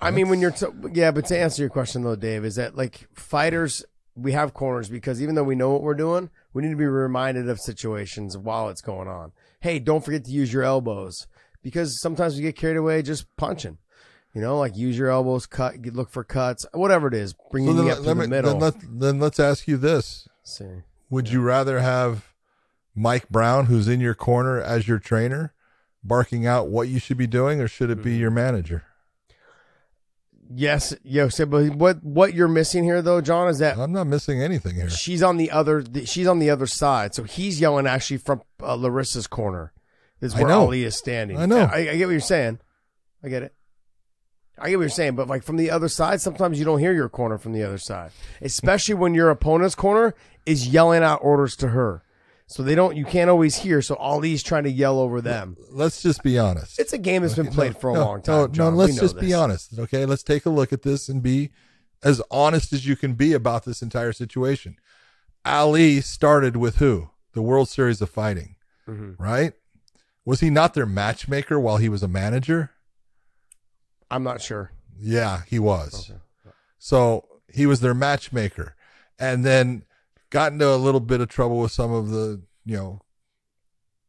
I 0.00 0.10
mean, 0.10 0.28
when 0.28 0.40
you're, 0.40 0.50
t- 0.50 0.66
yeah, 0.92 1.10
but 1.10 1.24
to 1.26 1.38
answer 1.38 1.62
your 1.62 1.70
question 1.70 2.02
though, 2.02 2.16
Dave, 2.16 2.44
is 2.44 2.56
that 2.56 2.76
like 2.76 3.08
fighters, 3.14 3.84
we 4.14 4.32
have 4.32 4.52
corners 4.54 4.88
because 4.88 5.22
even 5.22 5.34
though 5.34 5.44
we 5.44 5.54
know 5.54 5.70
what 5.70 5.82
we're 5.82 5.94
doing, 5.94 6.30
we 6.52 6.62
need 6.62 6.70
to 6.70 6.76
be 6.76 6.84
reminded 6.86 7.48
of 7.48 7.60
situations 7.60 8.36
while 8.36 8.68
it's 8.68 8.82
going 8.82 9.08
on. 9.08 9.32
Hey, 9.60 9.78
don't 9.78 10.04
forget 10.04 10.24
to 10.24 10.30
use 10.30 10.52
your 10.52 10.62
elbows 10.64 11.26
because 11.62 12.00
sometimes 12.00 12.36
we 12.36 12.42
get 12.42 12.56
carried 12.56 12.76
away 12.76 13.02
just 13.02 13.26
punching. 13.36 13.78
You 14.34 14.42
know, 14.42 14.58
like 14.58 14.76
use 14.76 14.98
your 14.98 15.08
elbows, 15.10 15.46
cut, 15.46 15.76
look 15.94 16.10
for 16.10 16.22
cuts, 16.22 16.66
whatever 16.72 17.08
it 17.08 17.14
is. 17.14 17.34
Bring 17.50 17.64
so 17.64 17.72
your 17.72 17.82
knee 17.84 17.88
then, 17.88 17.98
up 17.98 18.04
let 18.04 18.12
to 18.12 18.14
me, 18.16 18.22
the 18.24 18.28
middle. 18.28 18.50
then, 18.52 18.60
let, 18.60 18.74
then 19.00 19.18
let's 19.18 19.40
ask 19.40 19.66
you 19.66 19.78
this: 19.78 20.28
See. 20.42 20.82
Would 21.08 21.30
you 21.30 21.40
rather 21.40 21.78
have 21.80 22.34
Mike 22.96 23.28
Brown, 23.28 23.66
who's 23.66 23.86
in 23.86 24.00
your 24.00 24.14
corner 24.14 24.58
as 24.60 24.88
your 24.88 24.98
trainer, 24.98 25.52
barking 26.02 26.46
out 26.46 26.68
what 26.68 26.88
you 26.88 26.98
should 26.98 27.18
be 27.18 27.26
doing, 27.26 27.60
or 27.60 27.68
should 27.68 27.90
it 27.90 27.98
Mm-hmm. 27.98 28.04
be 28.04 28.16
your 28.16 28.30
manager? 28.30 28.84
Yes, 30.48 30.94
yo, 31.02 31.28
so, 31.28 31.44
but 31.44 31.70
what 31.74 32.04
what 32.04 32.32
you're 32.32 32.46
missing 32.46 32.84
here 32.84 33.02
though, 33.02 33.20
John, 33.20 33.48
is 33.48 33.58
that 33.58 33.76
I'm 33.78 33.90
not 33.92 34.06
missing 34.06 34.40
anything 34.40 34.76
here. 34.76 34.88
she's 34.88 35.20
on 35.20 35.38
the 35.38 35.50
other 35.50 35.84
she's 36.04 36.28
on 36.28 36.38
the 36.38 36.50
other 36.50 36.66
side 36.68 37.14
so 37.16 37.24
he's 37.24 37.60
yelling 37.60 37.86
actually 37.88 38.18
from 38.18 38.42
uh, 38.62 38.76
larissa's 38.76 39.26
corner 39.26 39.72
this 40.20 40.32
is 40.34 40.38
where 40.40 40.52
ali 40.52 40.84
is 40.84 40.96
standing 40.96 41.36
I 41.36 41.46
know. 41.46 41.62
I, 41.64 41.78
I 41.90 41.96
get 41.96 42.06
what 42.06 42.12
you're 42.12 42.20
saying 42.20 42.60
i 43.24 43.28
get 43.28 43.42
it 43.42 43.54
i 44.56 44.70
get 44.70 44.76
what 44.76 44.82
you're 44.82 44.88
saying 44.88 45.16
but 45.16 45.26
like 45.26 45.42
from 45.42 45.56
the 45.56 45.68
other 45.68 45.88
side 45.88 46.20
sometimes 46.20 46.60
you 46.60 46.64
don't 46.64 46.78
hear 46.78 46.92
your 46.92 47.08
corner 47.08 47.38
from 47.38 47.52
the 47.52 47.64
other 47.64 47.78
side 47.78 48.12
especially 48.40 48.94
when 48.94 49.14
your 49.14 49.30
opponent's 49.30 49.74
corner 49.74 50.14
is 50.46 50.68
yelling 50.68 51.02
out 51.02 51.18
orders 51.22 51.56
to 51.56 51.68
her 51.70 52.04
so 52.48 52.62
they 52.62 52.74
don't 52.74 52.96
you 52.96 53.04
can't 53.04 53.28
always 53.30 53.56
hear 53.56 53.82
so 53.82 53.96
ali's 53.96 54.42
trying 54.42 54.64
to 54.64 54.70
yell 54.70 54.98
over 55.00 55.20
them 55.20 55.56
Let's 55.70 56.02
just 56.02 56.22
be 56.22 56.38
honest. 56.38 56.78
it's 56.78 56.92
a 56.92 56.98
game 56.98 57.22
that's 57.22 57.34
been 57.34 57.48
played 57.48 57.76
for 57.76 57.90
a 57.90 57.94
no, 57.94 58.04
long 58.04 58.22
time 58.22 58.34
No, 58.36 58.48
John. 58.48 58.72
no, 58.74 58.78
let's 58.78 58.98
just 58.98 59.18
be 59.18 59.34
honest. 59.34 59.78
Okay, 59.78 60.04
let's 60.06 60.22
take 60.22 60.46
a 60.46 60.50
look 60.50 60.72
at 60.72 60.82
this 60.82 61.08
and 61.08 61.22
be 61.22 61.50
as 62.02 62.22
honest 62.30 62.72
as 62.72 62.86
you 62.86 62.94
can 62.96 63.14
be 63.14 63.32
about 63.32 63.64
this 63.64 63.82
entire 63.82 64.12
situation. 64.12 64.76
Ali 65.44 66.00
started 66.00 66.56
with 66.56 66.76
who? 66.76 67.10
The 67.32 67.42
World 67.42 67.68
Series 67.68 68.00
of 68.00 68.10
Fighting, 68.10 68.56
Mm-hmm. 68.88 69.20
right? 69.22 69.52
Was 70.24 70.40
he 70.40 70.48
not 70.50 70.74
their 70.74 70.86
matchmaker 70.86 71.58
while 71.58 71.76
he 71.78 71.88
was 71.88 72.02
a 72.02 72.08
manager? 72.08 72.70
i'm 74.10 74.22
not 74.22 74.40
sure 74.40 74.70
Yeah, 74.98 75.42
he 75.48 75.58
was. 75.58 76.12
So 76.78 77.26
he 77.52 77.66
was 77.66 77.80
their 77.80 77.94
matchmaker, 77.94 78.76
and 79.18 79.44
then 79.44 79.82
got 80.36 80.52
into 80.52 80.68
a 80.68 80.76
little 80.76 81.00
bit 81.00 81.22
of 81.22 81.28
trouble 81.28 81.60
with 81.60 81.72
some 81.72 81.90
of 81.90 82.10
the 82.10 82.42
you 82.66 82.76
know 82.76 83.00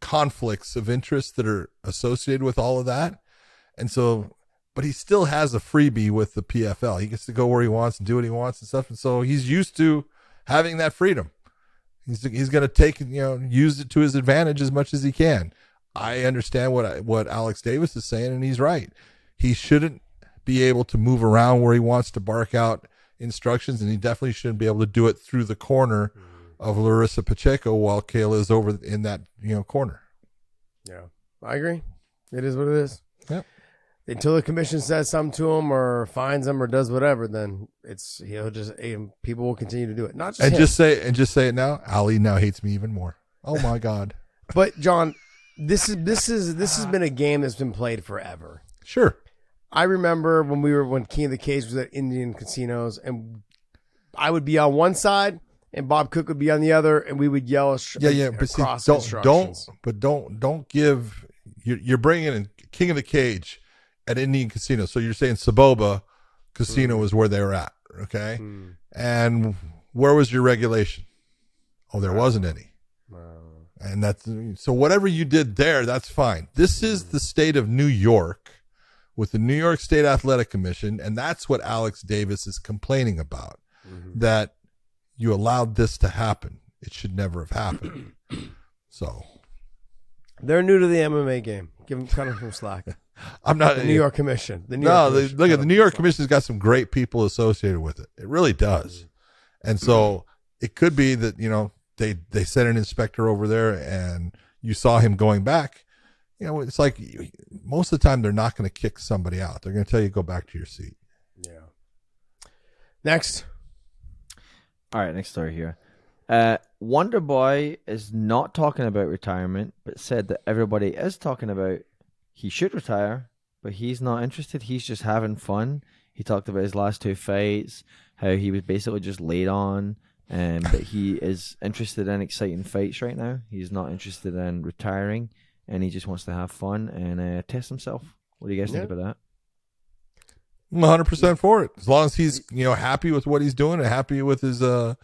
conflicts 0.01 0.75
of 0.75 0.89
interest 0.89 1.37
that 1.37 1.47
are 1.47 1.69
associated 1.85 2.43
with 2.43 2.59
all 2.59 2.79
of 2.79 2.85
that, 2.85 3.21
and 3.77 3.89
so. 3.89 4.33
But 4.75 4.85
he 4.85 4.91
still 4.91 5.25
has 5.25 5.55
a 5.55 5.59
freebie 5.59 6.11
with 6.11 6.35
the 6.35 6.43
PFL. 6.43 7.01
He 7.01 7.07
gets 7.07 7.25
to 7.25 7.31
go 7.31 7.47
where 7.47 7.63
he 7.63 7.67
wants 7.67 7.97
and 7.97 8.05
do 8.05 8.13
what 8.15 8.23
he 8.25 8.29
wants 8.29 8.61
and 8.61 8.67
stuff, 8.67 8.89
and 8.89 8.99
so 8.99 9.21
he's 9.21 9.49
used 9.49 9.75
to 9.77 10.05
having 10.45 10.77
that 10.77 10.93
freedom. 10.93 11.31
He's 12.05 12.21
he's 12.23 12.49
going 12.49 12.61
to 12.61 12.67
take 12.67 12.99
you 12.99 13.21
know 13.21 13.41
use 13.49 13.79
it 13.79 13.89
to 13.91 14.01
his 14.01 14.13
advantage 14.13 14.61
as 14.61 14.71
much 14.71 14.93
as 14.93 15.03
he 15.03 15.13
can. 15.13 15.53
I 15.95 16.25
understand 16.25 16.73
what 16.73 16.85
I, 16.85 16.99
what 16.99 17.27
Alex 17.27 17.61
Davis 17.61 17.95
is 17.95 18.03
saying, 18.03 18.33
and 18.33 18.43
he's 18.43 18.59
right. 18.59 18.91
He 19.37 19.53
shouldn't 19.53 20.01
be 20.43 20.61
able 20.61 20.83
to 20.83 20.97
move 20.97 21.23
around 21.23 21.61
where 21.61 21.73
he 21.73 21.79
wants 21.79 22.11
to 22.11 22.19
bark 22.19 22.53
out 22.53 22.85
instructions, 23.19 23.81
and 23.81 23.89
he 23.89 23.97
definitely 23.97 24.33
shouldn't 24.33 24.59
be 24.59 24.65
able 24.67 24.79
to 24.79 24.85
do 24.85 25.07
it 25.07 25.17
through 25.17 25.43
the 25.45 25.55
corner 25.55 26.11
of 26.59 26.77
Larissa 26.77 27.21
Pacheco 27.23 27.73
while 27.75 28.01
Kayla 28.01 28.39
is 28.39 28.49
over 28.51 28.77
in 28.83 29.01
that 29.03 29.21
you 29.41 29.55
know 29.55 29.63
corner. 29.63 30.01
Yeah, 30.87 31.01
I 31.43 31.55
agree. 31.55 31.83
It 32.31 32.43
is 32.43 32.55
what 32.55 32.67
it 32.67 32.73
is. 32.75 33.01
Yep. 33.29 33.45
Until 34.09 34.35
the 34.35 34.41
commission 34.41 34.79
says 34.79 35.09
something 35.09 35.33
to 35.33 35.51
him 35.51 35.71
or 35.71 36.05
fines 36.05 36.47
him 36.47 36.63
or 36.63 36.67
does 36.67 36.89
whatever, 36.89 37.27
then 37.27 37.67
it's 37.83 38.21
he'll 38.25 38.49
just 38.49 38.71
people 39.21 39.45
will 39.45 39.55
continue 39.55 39.85
to 39.87 39.93
do 39.93 40.05
it. 40.05 40.15
Not 40.15 40.29
just 40.31 40.41
And 40.41 40.53
him. 40.53 40.59
just 40.59 40.75
say 40.75 41.05
and 41.05 41.15
just 41.15 41.33
say 41.33 41.49
it 41.49 41.55
now. 41.55 41.81
Ali 41.85 42.17
now 42.17 42.37
hates 42.37 42.63
me 42.63 42.71
even 42.71 42.93
more. 42.93 43.17
Oh 43.43 43.59
my 43.61 43.79
God. 43.79 44.13
but 44.53 44.79
John, 44.79 45.13
this 45.57 45.89
is 45.89 45.97
this 46.05 46.29
is 46.29 46.55
this 46.55 46.77
has 46.77 46.85
been 46.85 47.03
a 47.03 47.09
game 47.09 47.41
that's 47.41 47.55
been 47.55 47.73
played 47.73 48.05
forever. 48.05 48.61
Sure. 48.83 49.17
I 49.71 49.83
remember 49.83 50.43
when 50.43 50.61
we 50.61 50.71
were 50.71 50.85
when 50.85 51.05
King 51.05 51.25
of 51.25 51.31
the 51.31 51.37
Cage 51.37 51.65
was 51.65 51.75
at 51.75 51.93
Indian 51.93 52.33
casinos, 52.33 52.97
and 52.97 53.41
I 54.15 54.31
would 54.31 54.45
be 54.45 54.57
on 54.57 54.73
one 54.73 54.95
side 54.95 55.39
and 55.73 55.87
Bob 55.87 56.09
Cook 56.09 56.27
would 56.27 56.39
be 56.39 56.49
on 56.49 56.61
the 56.61 56.71
other, 56.71 56.99
and 56.99 57.19
we 57.19 57.27
would 57.27 57.49
yell 57.49 57.77
sh- 57.77 57.97
Yeah, 57.99 58.09
yeah. 58.09 58.29
But 58.31 58.49
see, 58.49 58.63
don't 58.85 59.23
don't 59.23 59.57
but 59.83 59.99
don't 59.99 60.39
don't 60.39 60.67
give. 60.69 61.25
You're, 61.63 61.77
you're 61.77 61.97
bringing 61.97 62.33
in 62.33 62.49
King 62.71 62.89
of 62.89 62.95
the 62.95 63.03
Cage 63.03 63.61
at 64.07 64.17
Indian 64.17 64.49
Casino. 64.49 64.85
So 64.85 64.99
you're 64.99 65.13
saying 65.13 65.35
Soboba 65.35 66.01
Casino 66.53 66.97
hmm. 66.97 67.03
is 67.03 67.13
where 67.13 67.27
they 67.27 67.41
were 67.41 67.53
at. 67.53 67.73
Okay. 68.01 68.37
Hmm. 68.37 68.69
And 68.93 69.55
where 69.91 70.13
was 70.13 70.31
your 70.31 70.41
regulation? 70.41 71.05
Oh, 71.93 71.99
there 71.99 72.11
uh, 72.11 72.15
wasn't 72.15 72.45
any. 72.45 72.71
And 73.79 74.03
that's 74.03 74.27
so 74.55 74.73
whatever 74.73 75.05
you 75.05 75.23
did 75.23 75.55
there, 75.55 75.85
that's 75.85 76.09
fine. 76.09 76.47
This 76.55 76.81
is 76.81 77.05
the 77.05 77.19
state 77.19 77.55
of 77.55 77.69
New 77.69 77.85
York 77.85 78.49
with 79.17 79.31
the 79.31 79.39
New 79.39 79.55
York 79.55 79.81
State 79.81 80.05
Athletic 80.05 80.49
Commission, 80.49 81.01
and 81.01 81.17
that's 81.17 81.49
what 81.49 81.59
Alex 81.61 82.01
Davis 82.01 82.47
is 82.47 82.59
complaining 82.59 83.19
about. 83.19 83.59
Mm-hmm. 83.85 84.19
That 84.19 84.53
you 85.17 85.33
allowed 85.33 85.75
this 85.75 85.97
to 85.97 86.09
happen. 86.09 86.59
It 86.81 86.93
should 86.93 87.15
never 87.15 87.39
have 87.41 87.49
happened. 87.49 88.13
so 88.89 89.23
They're 90.41 90.61
new 90.61 90.79
to 90.79 90.87
the 90.87 90.97
MMA 90.97 91.43
game. 91.43 91.71
Give 91.87 91.97
them 91.97 92.07
cut 92.07 92.25
them 92.25 92.37
some 92.39 92.51
slack. 92.51 92.85
I'm 93.43 93.57
not 93.57 93.77
The 93.77 93.83
New 93.83 93.93
York 93.93 94.13
Commission. 94.13 94.65
The 94.67 94.77
New 94.77 94.85
no, 94.85 95.09
York 95.09 95.31
the, 95.31 95.35
look 95.37 95.49
at 95.49 95.59
the 95.59 95.65
New 95.65 95.73
York. 95.73 95.95
Commission's 95.95 96.27
got 96.27 96.43
some 96.43 96.59
great 96.59 96.91
people 96.91 97.25
associated 97.25 97.79
with 97.79 97.99
it. 97.99 98.07
It 98.15 98.27
really 98.27 98.53
does. 98.53 98.99
Mm-hmm. 98.99 99.69
And 99.69 99.79
so 99.79 100.25
it 100.61 100.75
could 100.75 100.95
be 100.95 101.15
that, 101.15 101.39
you 101.39 101.49
know, 101.49 101.71
they 101.97 102.17
they 102.29 102.43
sent 102.43 102.69
an 102.69 102.77
inspector 102.77 103.27
over 103.27 103.47
there 103.47 103.73
and 103.73 104.35
you 104.61 104.75
saw 104.75 104.99
him 104.99 105.15
going 105.15 105.43
back. 105.43 105.85
You 106.39 106.47
know, 106.47 106.61
it's 106.61 106.79
like 106.79 106.99
most 107.63 107.91
of 107.91 107.99
the 107.99 108.03
time 108.03 108.21
they're 108.21 108.31
not 108.31 108.55
going 108.55 108.69
to 108.69 108.73
kick 108.73 108.99
somebody 108.99 109.41
out. 109.41 109.61
They're 109.61 109.73
going 109.73 109.85
to 109.85 109.89
tell 109.89 110.01
you 110.01 110.09
go 110.09 110.23
back 110.23 110.47
to 110.51 110.57
your 110.57 110.67
seat. 110.67 110.95
Yeah. 111.35 111.61
Next. 113.03 113.45
All 114.93 115.01
right, 115.01 115.15
next 115.15 115.29
story 115.29 115.53
here. 115.53 115.77
Uh, 116.29 116.57
Wonder 116.79 117.19
Boy 117.19 117.77
is 117.87 118.13
not 118.13 118.53
talking 118.53 118.85
about 118.85 119.07
retirement, 119.07 119.73
but 119.83 119.99
said 119.99 120.27
that 120.27 120.41
everybody 120.45 120.89
is 120.89 121.17
talking 121.17 121.49
about 121.49 121.79
he 122.33 122.49
should 122.49 122.73
retire, 122.73 123.29
but 123.63 123.73
he's 123.73 124.01
not 124.01 124.23
interested. 124.23 124.63
He's 124.63 124.85
just 124.85 125.01
having 125.01 125.35
fun. 125.35 125.83
He 126.13 126.23
talked 126.23 126.49
about 126.49 126.63
his 126.63 126.75
last 126.75 127.01
two 127.01 127.15
fights, 127.15 127.83
how 128.15 128.31
he 128.31 128.51
was 128.51 128.61
basically 128.61 128.99
just 128.99 129.21
laid 129.21 129.47
on, 129.47 129.95
um, 130.29 130.59
but 130.71 130.81
he 130.81 131.13
is 131.13 131.55
interested 131.61 132.07
in 132.07 132.21
exciting 132.21 132.63
fights 132.63 133.01
right 133.01 133.15
now. 133.15 133.39
He's 133.49 133.71
not 133.71 133.91
interested 133.91 134.35
in 134.35 134.63
retiring, 134.63 135.29
and 135.67 135.83
he 135.83 135.89
just 135.89 136.07
wants 136.07 136.25
to 136.25 136.33
have 136.33 136.51
fun 136.51 136.89
and 136.89 137.19
uh, 137.19 137.41
test 137.47 137.69
himself. 137.69 138.03
What 138.39 138.49
do 138.49 138.53
you 138.53 138.61
guys 138.61 138.71
think 138.71 138.85
about 138.85 139.03
that? 139.03 139.17
I'm 140.71 140.81
100 140.81 141.05
percent 141.05 141.39
for 141.39 141.63
it. 141.63 141.71
As 141.77 141.87
long 141.87 142.05
as 142.05 142.15
he's 142.15 142.43
you 142.51 142.63
know 142.63 142.73
happy 142.73 143.11
with 143.11 143.25
what 143.25 143.41
he's 143.41 143.53
doing 143.53 143.79
and 143.79 143.87
happy 143.87 144.21
with 144.21 144.41
his 144.41 144.61
uh 144.61 144.95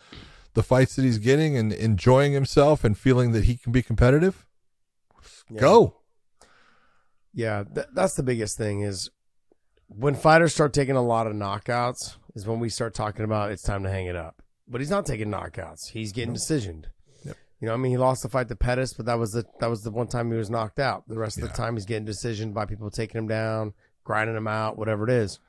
the 0.54 0.64
fights 0.64 0.96
that 0.96 1.04
he's 1.04 1.18
getting 1.18 1.58
and 1.58 1.74
enjoying 1.74 2.34
himself 2.34 2.84
and 2.84 2.98
feeling 2.98 3.32
that 3.32 3.46
he 3.46 3.56
can 3.56 3.72
be 3.72 3.82
competitive, 3.82 4.46
go. 5.58 6.02
Yeah, 7.34 7.64
th- 7.64 7.88
that's 7.94 8.14
the 8.14 8.24
biggest 8.24 8.58
thing 8.58 8.82
is 8.82 9.10
when 9.88 10.14
fighters 10.16 10.54
start 10.54 10.74
taking 10.74 10.96
a 10.96 11.02
lot 11.02 11.26
of 11.26 11.34
knockouts 11.34 12.18
is 12.36 12.46
when 12.46 12.60
we 12.60 12.70
start 12.70 12.94
talking 12.94 13.26
about 13.26 13.52
it's 13.52 13.64
time 13.64 13.84
to 13.84 13.90
hang 13.90 14.06
it 14.06 14.16
up. 14.16 14.44
But 14.68 14.82
he's 14.82 14.90
not 14.90 15.06
taking 15.06 15.30
knockouts. 15.30 15.90
He's 15.90 16.12
getting 16.12 16.36
decisioned. 16.36 16.86
You 17.64 17.70
know, 17.70 17.76
I 17.76 17.78
mean, 17.78 17.92
he 17.94 17.98
lost 17.98 18.24
the 18.24 18.28
fight 18.28 18.50
to 18.50 18.58
Pettis, 18.58 18.94
but 18.94 19.06
that 19.06 19.18
was 19.18 19.32
the 19.32 19.46
that 19.62 19.70
was 19.70 19.84
the 19.84 19.90
one 19.90 20.08
time 20.08 20.30
he 20.30 20.38
was 20.38 20.50
knocked 20.50 20.80
out. 20.80 21.08
The 21.08 21.18
rest 21.18 21.38
of 21.38 21.44
Yeah. 21.44 21.48
the 21.48 21.54
time, 21.54 21.76
he's 21.76 21.86
getting 21.86 22.06
decisioned 22.06 22.54
by 22.54 22.66
people 22.66 22.92
taking 22.92 23.18
him 23.18 23.28
down, 23.30 23.74
grinding 24.04 24.36
him 24.36 24.50
out, 24.50 24.78
whatever 24.78 25.06
it 25.06 25.10
is. 25.10 25.40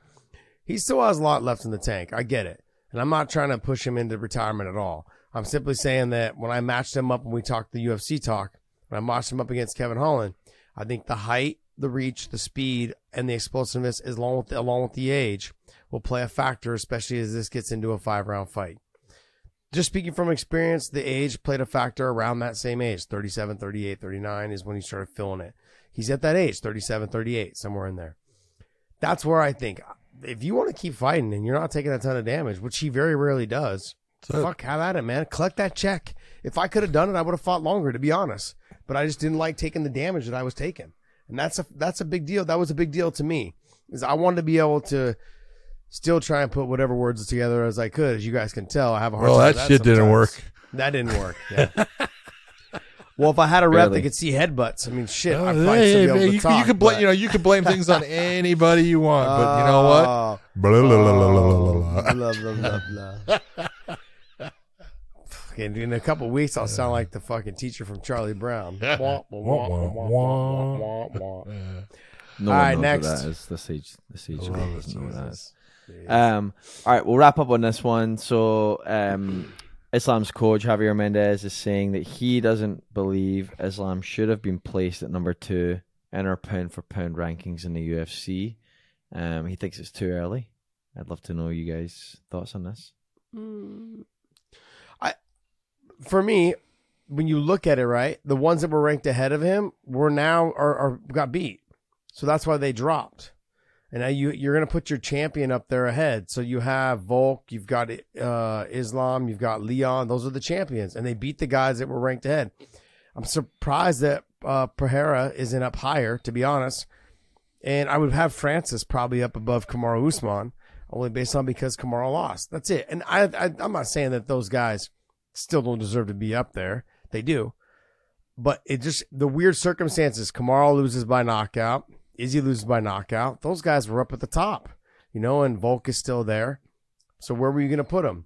He 0.63 0.77
still 0.77 1.01
has 1.03 1.19
a 1.19 1.21
lot 1.23 1.43
left 1.43 1.65
in 1.65 1.71
the 1.71 1.77
tank. 1.77 2.13
I 2.13 2.23
get 2.23 2.45
it, 2.45 2.63
and 2.93 3.01
I'm 3.01 3.09
not 3.09 3.29
trying 3.29 3.49
to 3.49 3.57
push 3.57 3.85
him 3.85 3.97
into 3.97 4.17
retirement 4.17 4.69
at 4.69 4.77
all. 4.77 5.05
I'm 5.33 5.43
simply 5.43 5.73
saying 5.73 6.11
that 6.11 6.37
when 6.37 6.51
I 6.51 6.61
matched 6.61 6.95
him 6.95 7.11
up 7.11 7.25
when 7.25 7.33
we 7.33 7.41
talked 7.41 7.73
the 7.73 7.85
UFC 7.85 8.17
talk, 8.17 8.59
when 8.87 8.95
I 8.97 9.05
matched 9.05 9.33
him 9.33 9.41
up 9.41 9.51
against 9.51 9.75
Kevin 9.75 9.97
Holland, 9.97 10.35
I 10.73 10.85
think 10.85 11.07
the 11.07 11.15
height, 11.15 11.57
the 11.77 11.89
reach, 11.89 12.29
the 12.29 12.37
speed, 12.37 12.93
and 13.11 13.27
the 13.27 13.33
explosiveness, 13.33 13.99
as 13.99 14.15
along 14.15 14.37
with 14.37 14.53
along 14.53 14.83
with 14.83 14.93
the 14.93 15.11
age, 15.11 15.53
will 15.91 15.99
play 15.99 16.21
a 16.21 16.29
factor, 16.29 16.73
especially 16.73 17.19
as 17.19 17.33
this 17.33 17.49
gets 17.49 17.73
into 17.73 17.91
a 17.91 17.97
five 17.97 18.27
round 18.27 18.51
fight. 18.51 18.77
Just 19.75 19.87
speaking 19.87 20.13
from 20.13 20.31
experience, 20.31 20.87
the 20.87 21.03
age 21.03 21.43
played 21.43 21.59
a 21.59 21.65
factor 21.65 22.07
around 22.07 22.39
that 22.39 22.55
same 22.55 22.79
age 22.79 23.03
37, 23.07 23.57
38, 23.57 23.99
39 23.99 24.51
is 24.51 24.63
when 24.63 24.77
he 24.77 24.81
started 24.81 25.09
feeling 25.09 25.41
it. 25.41 25.53
He's 25.91 26.09
at 26.09 26.21
that 26.21 26.37
age, 26.37 26.61
37, 26.61 27.09
38, 27.09 27.57
somewhere 27.57 27.85
in 27.85 27.97
there. 27.97 28.15
That's 29.01 29.25
where 29.25 29.41
I 29.41 29.51
think 29.51 29.81
if 30.23 30.45
you 30.45 30.55
want 30.55 30.73
to 30.73 30.81
keep 30.81 30.93
fighting 30.93 31.33
and 31.33 31.45
you're 31.45 31.59
not 31.59 31.71
taking 31.71 31.91
a 31.91 31.99
ton 31.99 32.15
of 32.15 32.23
damage, 32.23 32.59
which 32.61 32.77
he 32.77 32.87
very 32.87 33.17
rarely 33.17 33.45
does, 33.45 33.95
So- 34.23 34.41
fuck, 34.41 34.61
have 34.61 34.79
at 34.79 34.95
it, 34.95 35.01
man. 35.01 35.25
Collect 35.29 35.57
that 35.57 35.75
check. 35.75 36.15
If 36.41 36.57
I 36.57 36.69
could 36.69 36.83
have 36.83 36.93
done 36.93 37.09
it, 37.09 37.17
I 37.17 37.21
would 37.21 37.33
have 37.33 37.41
fought 37.41 37.61
longer, 37.61 37.91
to 37.91 37.99
be 37.99 38.13
honest. 38.13 38.55
But 38.87 38.95
I 38.95 39.05
just 39.05 39.19
didn't 39.19 39.39
like 39.39 39.57
taking 39.57 39.83
the 39.83 39.89
damage 39.89 40.25
that 40.27 40.35
I 40.35 40.43
was 40.43 40.53
taking, 40.53 40.93
and 41.27 41.37
that's 41.37 41.59
a 41.59 41.65
that's 41.75 41.99
a 41.99 42.05
big 42.05 42.25
deal. 42.25 42.45
That 42.45 42.59
was 42.59 42.71
a 42.71 42.75
big 42.75 42.91
deal 42.91 43.11
to 43.11 43.23
me, 43.25 43.55
is 43.89 44.03
I 44.03 44.13
wanted 44.13 44.37
to 44.37 44.43
be 44.43 44.57
able 44.57 44.79
to 44.81 45.17
still 45.89 46.19
try 46.19 46.41
and 46.43 46.51
put 46.51 46.65
whatever 46.65 46.93
words 46.95 47.25
together 47.27 47.65
as 47.65 47.79
I 47.79 47.89
could. 47.89 48.17
As 48.17 48.25
you 48.25 48.31
guys 48.33 48.53
can 48.53 48.65
tell, 48.67 48.93
I 48.93 48.99
have 48.99 49.13
a 49.13 49.17
hard 49.17 49.29
Well, 49.29 49.39
time. 49.39 49.53
that 49.53 49.55
with 49.55 49.67
shit 49.67 49.83
didn't 49.83 50.09
work. 50.09 50.41
That 50.73 50.89
didn't 50.91 51.17
work. 51.19 51.37
Yeah. 51.51 51.69
well, 53.17 53.31
if 53.31 53.39
I 53.39 53.47
had 53.47 53.63
a 53.63 53.69
rep 53.69 53.85
Barely. 53.85 53.99
that 53.99 54.01
could 54.03 54.13
see 54.15 54.31
headbutts, 54.31 54.87
I 54.87 54.91
mean, 54.91 55.07
shit, 55.07 55.35
Uh, 55.35 55.45
I'd 55.45 55.55
hey, 55.55 55.91
still 55.91 56.03
be 56.05 56.09
able 56.09 56.19
hey, 56.19 56.27
to 56.27 56.33
you, 56.33 56.39
talk. 56.41 56.59
you 56.59 56.65
can 56.65 56.77
blame 56.77 56.93
but- 56.95 56.99
you 57.01 57.05
know 57.07 57.11
you 57.13 57.29
can 57.29 57.41
blame 57.41 57.63
things 57.63 57.89
on 57.89 58.03
anybody 58.05 58.83
you 58.83 58.99
want, 58.99 59.27
but 59.27 59.59
you 59.59 59.65
know 59.65 59.83
what? 59.83 60.05
Oh, 60.07 60.39
Blah, 60.57 60.81
blah, 60.81 60.89
blah, 60.89 62.13
blah, 62.13 62.33
blah, 62.33 62.53
blah, 62.53 63.19
blah. 63.27 63.95
Fucking 65.27 65.75
in 65.77 65.93
a 65.93 65.99
couple 66.01 66.29
weeks, 66.29 66.57
I'll 66.57 66.67
sound 66.67 66.91
like 66.91 67.11
the 67.11 67.19
fucking 67.21 67.55
teacher 67.55 67.85
from 67.85 68.01
Charlie 68.01 68.33
Brown. 68.33 68.77
No 68.81 68.97
All 68.99 69.25
one 72.47 72.47
right, 72.47 72.73
knows 72.75 72.81
next. 72.81 73.07
what 73.07 73.17
that 73.21 73.27
is. 73.29 73.45
The 73.45 73.57
siege, 73.57 73.95
the 74.11 74.17
siege 74.17 74.39
Oh, 74.43 74.49
group 74.51 74.75
doesn't 74.75 74.93
know 74.99 75.05
what 75.07 75.15
that 75.15 75.27
is. 75.29 75.39
Jesus. 75.39 75.53
Um, 76.07 76.53
all 76.85 76.93
right, 76.93 77.05
we'll 77.05 77.17
wrap 77.17 77.39
up 77.39 77.49
on 77.49 77.61
this 77.61 77.83
one. 77.83 78.17
So, 78.17 78.81
um, 78.85 79.53
Islam's 79.93 80.31
coach 80.31 80.65
Javier 80.65 80.95
Mendez 80.95 81.43
is 81.43 81.53
saying 81.53 81.93
that 81.93 82.05
he 82.05 82.41
doesn't 82.41 82.93
believe 82.93 83.51
Islam 83.59 84.01
should 84.01 84.29
have 84.29 84.41
been 84.41 84.59
placed 84.59 85.03
at 85.03 85.11
number 85.11 85.33
two 85.33 85.79
in 86.11 86.25
our 86.25 86.37
pound 86.37 86.73
for 86.73 86.81
pound 86.81 87.15
rankings 87.15 87.65
in 87.65 87.73
the 87.73 87.89
UFC. 87.91 88.55
Um, 89.13 89.45
he 89.47 89.55
thinks 89.55 89.79
it's 89.79 89.91
too 89.91 90.09
early. 90.09 90.49
I'd 90.97 91.09
love 91.09 91.21
to 91.23 91.33
know 91.33 91.49
you 91.49 91.71
guys' 91.71 92.17
thoughts 92.29 92.55
on 92.55 92.63
this. 92.63 92.91
I, 95.01 95.13
For 96.01 96.23
me, 96.23 96.55
when 97.07 97.27
you 97.27 97.39
look 97.39 97.67
at 97.67 97.79
it, 97.79 97.85
right, 97.87 98.19
the 98.25 98.35
ones 98.35 98.61
that 98.61 98.71
were 98.71 98.81
ranked 98.81 99.05
ahead 99.05 99.31
of 99.31 99.41
him 99.41 99.71
were 99.85 100.09
now 100.09 100.51
are, 100.57 100.77
are 100.77 100.99
got 101.11 101.31
beat, 101.31 101.61
so 102.11 102.25
that's 102.25 102.47
why 102.47 102.57
they 102.57 102.71
dropped. 102.73 103.31
And 103.95 104.01
now 104.01 104.09
you 104.09 104.31
you're 104.31 104.53
gonna 104.53 104.67
put 104.67 104.89
your 104.89 104.99
champion 104.99 105.53
up 105.53 105.69
there 105.69 105.85
ahead. 105.85 106.29
So 106.29 106.41
you 106.41 106.59
have 106.59 107.03
Volk, 107.03 107.45
you've 107.49 107.65
got 107.65 107.89
uh, 108.19 108.65
Islam, 108.69 109.29
you've 109.29 109.39
got 109.39 109.61
Leon. 109.61 110.09
Those 110.09 110.25
are 110.25 110.31
the 110.31 110.41
champions, 110.41 110.97
and 110.97 111.07
they 111.07 111.13
beat 111.13 111.37
the 111.37 111.47
guys 111.47 111.79
that 111.79 111.87
were 111.87 112.01
ranked 112.01 112.25
ahead. 112.25 112.51
I'm 113.15 113.23
surprised 113.23 114.01
that 114.01 114.25
uh, 114.43 114.67
Pereira 114.67 115.31
isn't 115.37 115.63
up 115.63 115.77
higher, 115.77 116.17
to 116.25 116.31
be 116.33 116.43
honest. 116.43 116.87
And 117.63 117.87
I 117.87 117.97
would 117.97 118.11
have 118.11 118.33
Francis 118.33 118.83
probably 118.83 119.23
up 119.23 119.37
above 119.37 119.69
Kamaru 119.69 120.05
Usman, 120.05 120.51
only 120.89 121.09
based 121.09 121.33
on 121.33 121.45
because 121.45 121.77
Kamaru 121.77 122.11
lost. 122.11 122.51
That's 122.51 122.69
it. 122.69 122.87
And 122.89 123.01
I, 123.07 123.23
I 123.27 123.51
I'm 123.59 123.71
not 123.71 123.87
saying 123.87 124.11
that 124.11 124.27
those 124.27 124.49
guys 124.49 124.89
still 125.31 125.61
don't 125.61 125.79
deserve 125.79 126.07
to 126.07 126.13
be 126.13 126.35
up 126.35 126.51
there. 126.51 126.83
They 127.11 127.21
do. 127.21 127.53
But 128.37 128.61
it 128.65 128.81
just 128.81 129.05
the 129.09 129.29
weird 129.29 129.55
circumstances. 129.55 130.33
Kamaru 130.33 130.75
loses 130.75 131.05
by 131.05 131.23
knockout. 131.23 131.89
Izzy 132.17 132.41
loses 132.41 132.65
by 132.65 132.79
knockout. 132.79 133.41
Those 133.41 133.61
guys 133.61 133.87
were 133.87 134.01
up 134.01 134.13
at 134.13 134.19
the 134.19 134.27
top, 134.27 134.69
you 135.13 135.19
know, 135.19 135.43
and 135.43 135.57
Volk 135.57 135.87
is 135.89 135.97
still 135.97 136.23
there. 136.23 136.61
So 137.19 137.33
where 137.33 137.51
were 137.51 137.61
you 137.61 137.67
going 137.67 137.77
to 137.77 137.83
put 137.83 138.03
them? 138.03 138.25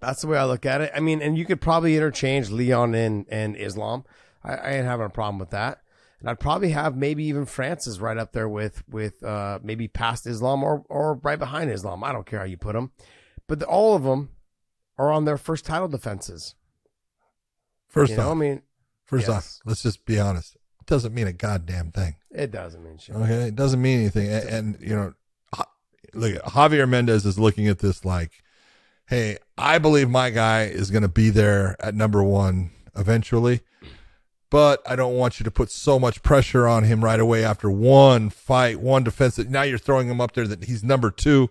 That's 0.00 0.20
the 0.22 0.28
way 0.28 0.38
I 0.38 0.44
look 0.44 0.66
at 0.66 0.80
it. 0.80 0.92
I 0.94 1.00
mean, 1.00 1.22
and 1.22 1.38
you 1.38 1.44
could 1.44 1.60
probably 1.60 1.96
interchange 1.96 2.50
Leon 2.50 2.94
and, 2.94 3.26
and 3.28 3.56
Islam. 3.56 4.04
I, 4.44 4.54
I 4.54 4.70
ain't 4.72 4.86
having 4.86 5.06
a 5.06 5.10
problem 5.10 5.38
with 5.38 5.50
that. 5.50 5.80
And 6.20 6.30
I'd 6.30 6.40
probably 6.40 6.70
have 6.70 6.96
maybe 6.96 7.24
even 7.24 7.44
Francis 7.44 7.98
right 7.98 8.16
up 8.16 8.32
there 8.32 8.48
with 8.48 8.82
with 8.88 9.22
uh, 9.22 9.58
maybe 9.62 9.86
past 9.86 10.26
Islam 10.26 10.64
or 10.64 10.82
or 10.88 11.14
right 11.22 11.38
behind 11.38 11.70
Islam. 11.70 12.02
I 12.02 12.12
don't 12.12 12.26
care 12.26 12.38
how 12.38 12.46
you 12.46 12.56
put 12.56 12.72
them, 12.72 12.92
but 13.46 13.58
the, 13.58 13.66
all 13.66 13.94
of 13.94 14.02
them 14.02 14.30
are 14.96 15.12
on 15.12 15.26
their 15.26 15.36
first 15.36 15.66
title 15.66 15.88
defenses. 15.88 16.54
First 17.86 18.12
You 18.12 18.16
know, 18.16 18.30
I 18.30 18.34
mean, 18.34 18.62
first 19.04 19.28
yes. 19.28 19.36
off, 19.36 19.58
let's 19.66 19.82
just 19.82 20.06
be 20.06 20.18
honest. 20.18 20.56
Doesn't 20.86 21.14
mean 21.14 21.26
a 21.26 21.32
goddamn 21.32 21.90
thing. 21.90 22.16
it 22.30 22.50
doesn't 22.50 22.82
mean 22.84 22.98
shit. 22.98 23.16
Okay, 23.16 23.48
it 23.48 23.56
doesn't 23.56 23.82
mean 23.82 24.00
anything. 24.00 24.28
And, 24.28 24.48
and 24.48 24.78
you 24.80 24.94
know, 24.94 25.14
look, 26.14 26.34
Javier 26.44 26.88
Mendez 26.88 27.26
is 27.26 27.38
looking 27.38 27.68
at 27.68 27.80
this 27.80 28.04
like, 28.04 28.42
hey, 29.08 29.38
I 29.58 29.78
believe 29.78 30.08
my 30.08 30.30
guy 30.30 30.64
is 30.64 30.90
going 30.90 31.02
to 31.02 31.08
be 31.08 31.30
there 31.30 31.76
at 31.80 31.94
number 31.94 32.22
one 32.22 32.70
eventually, 32.96 33.60
but 34.50 34.80
I 34.88 34.96
don't 34.96 35.16
want 35.16 35.38
you 35.40 35.44
to 35.44 35.50
put 35.50 35.70
so 35.70 35.98
much 35.98 36.22
pressure 36.22 36.66
on 36.66 36.84
him 36.84 37.04
right 37.04 37.20
away 37.20 37.44
after 37.44 37.70
one 37.70 38.30
fight, 38.30 38.80
one 38.80 39.04
defense. 39.04 39.36
That 39.36 39.50
now 39.50 39.62
you're 39.62 39.78
throwing 39.78 40.08
him 40.08 40.20
up 40.20 40.32
there 40.34 40.46
that 40.46 40.64
he's 40.64 40.84
number 40.84 41.10
two. 41.10 41.50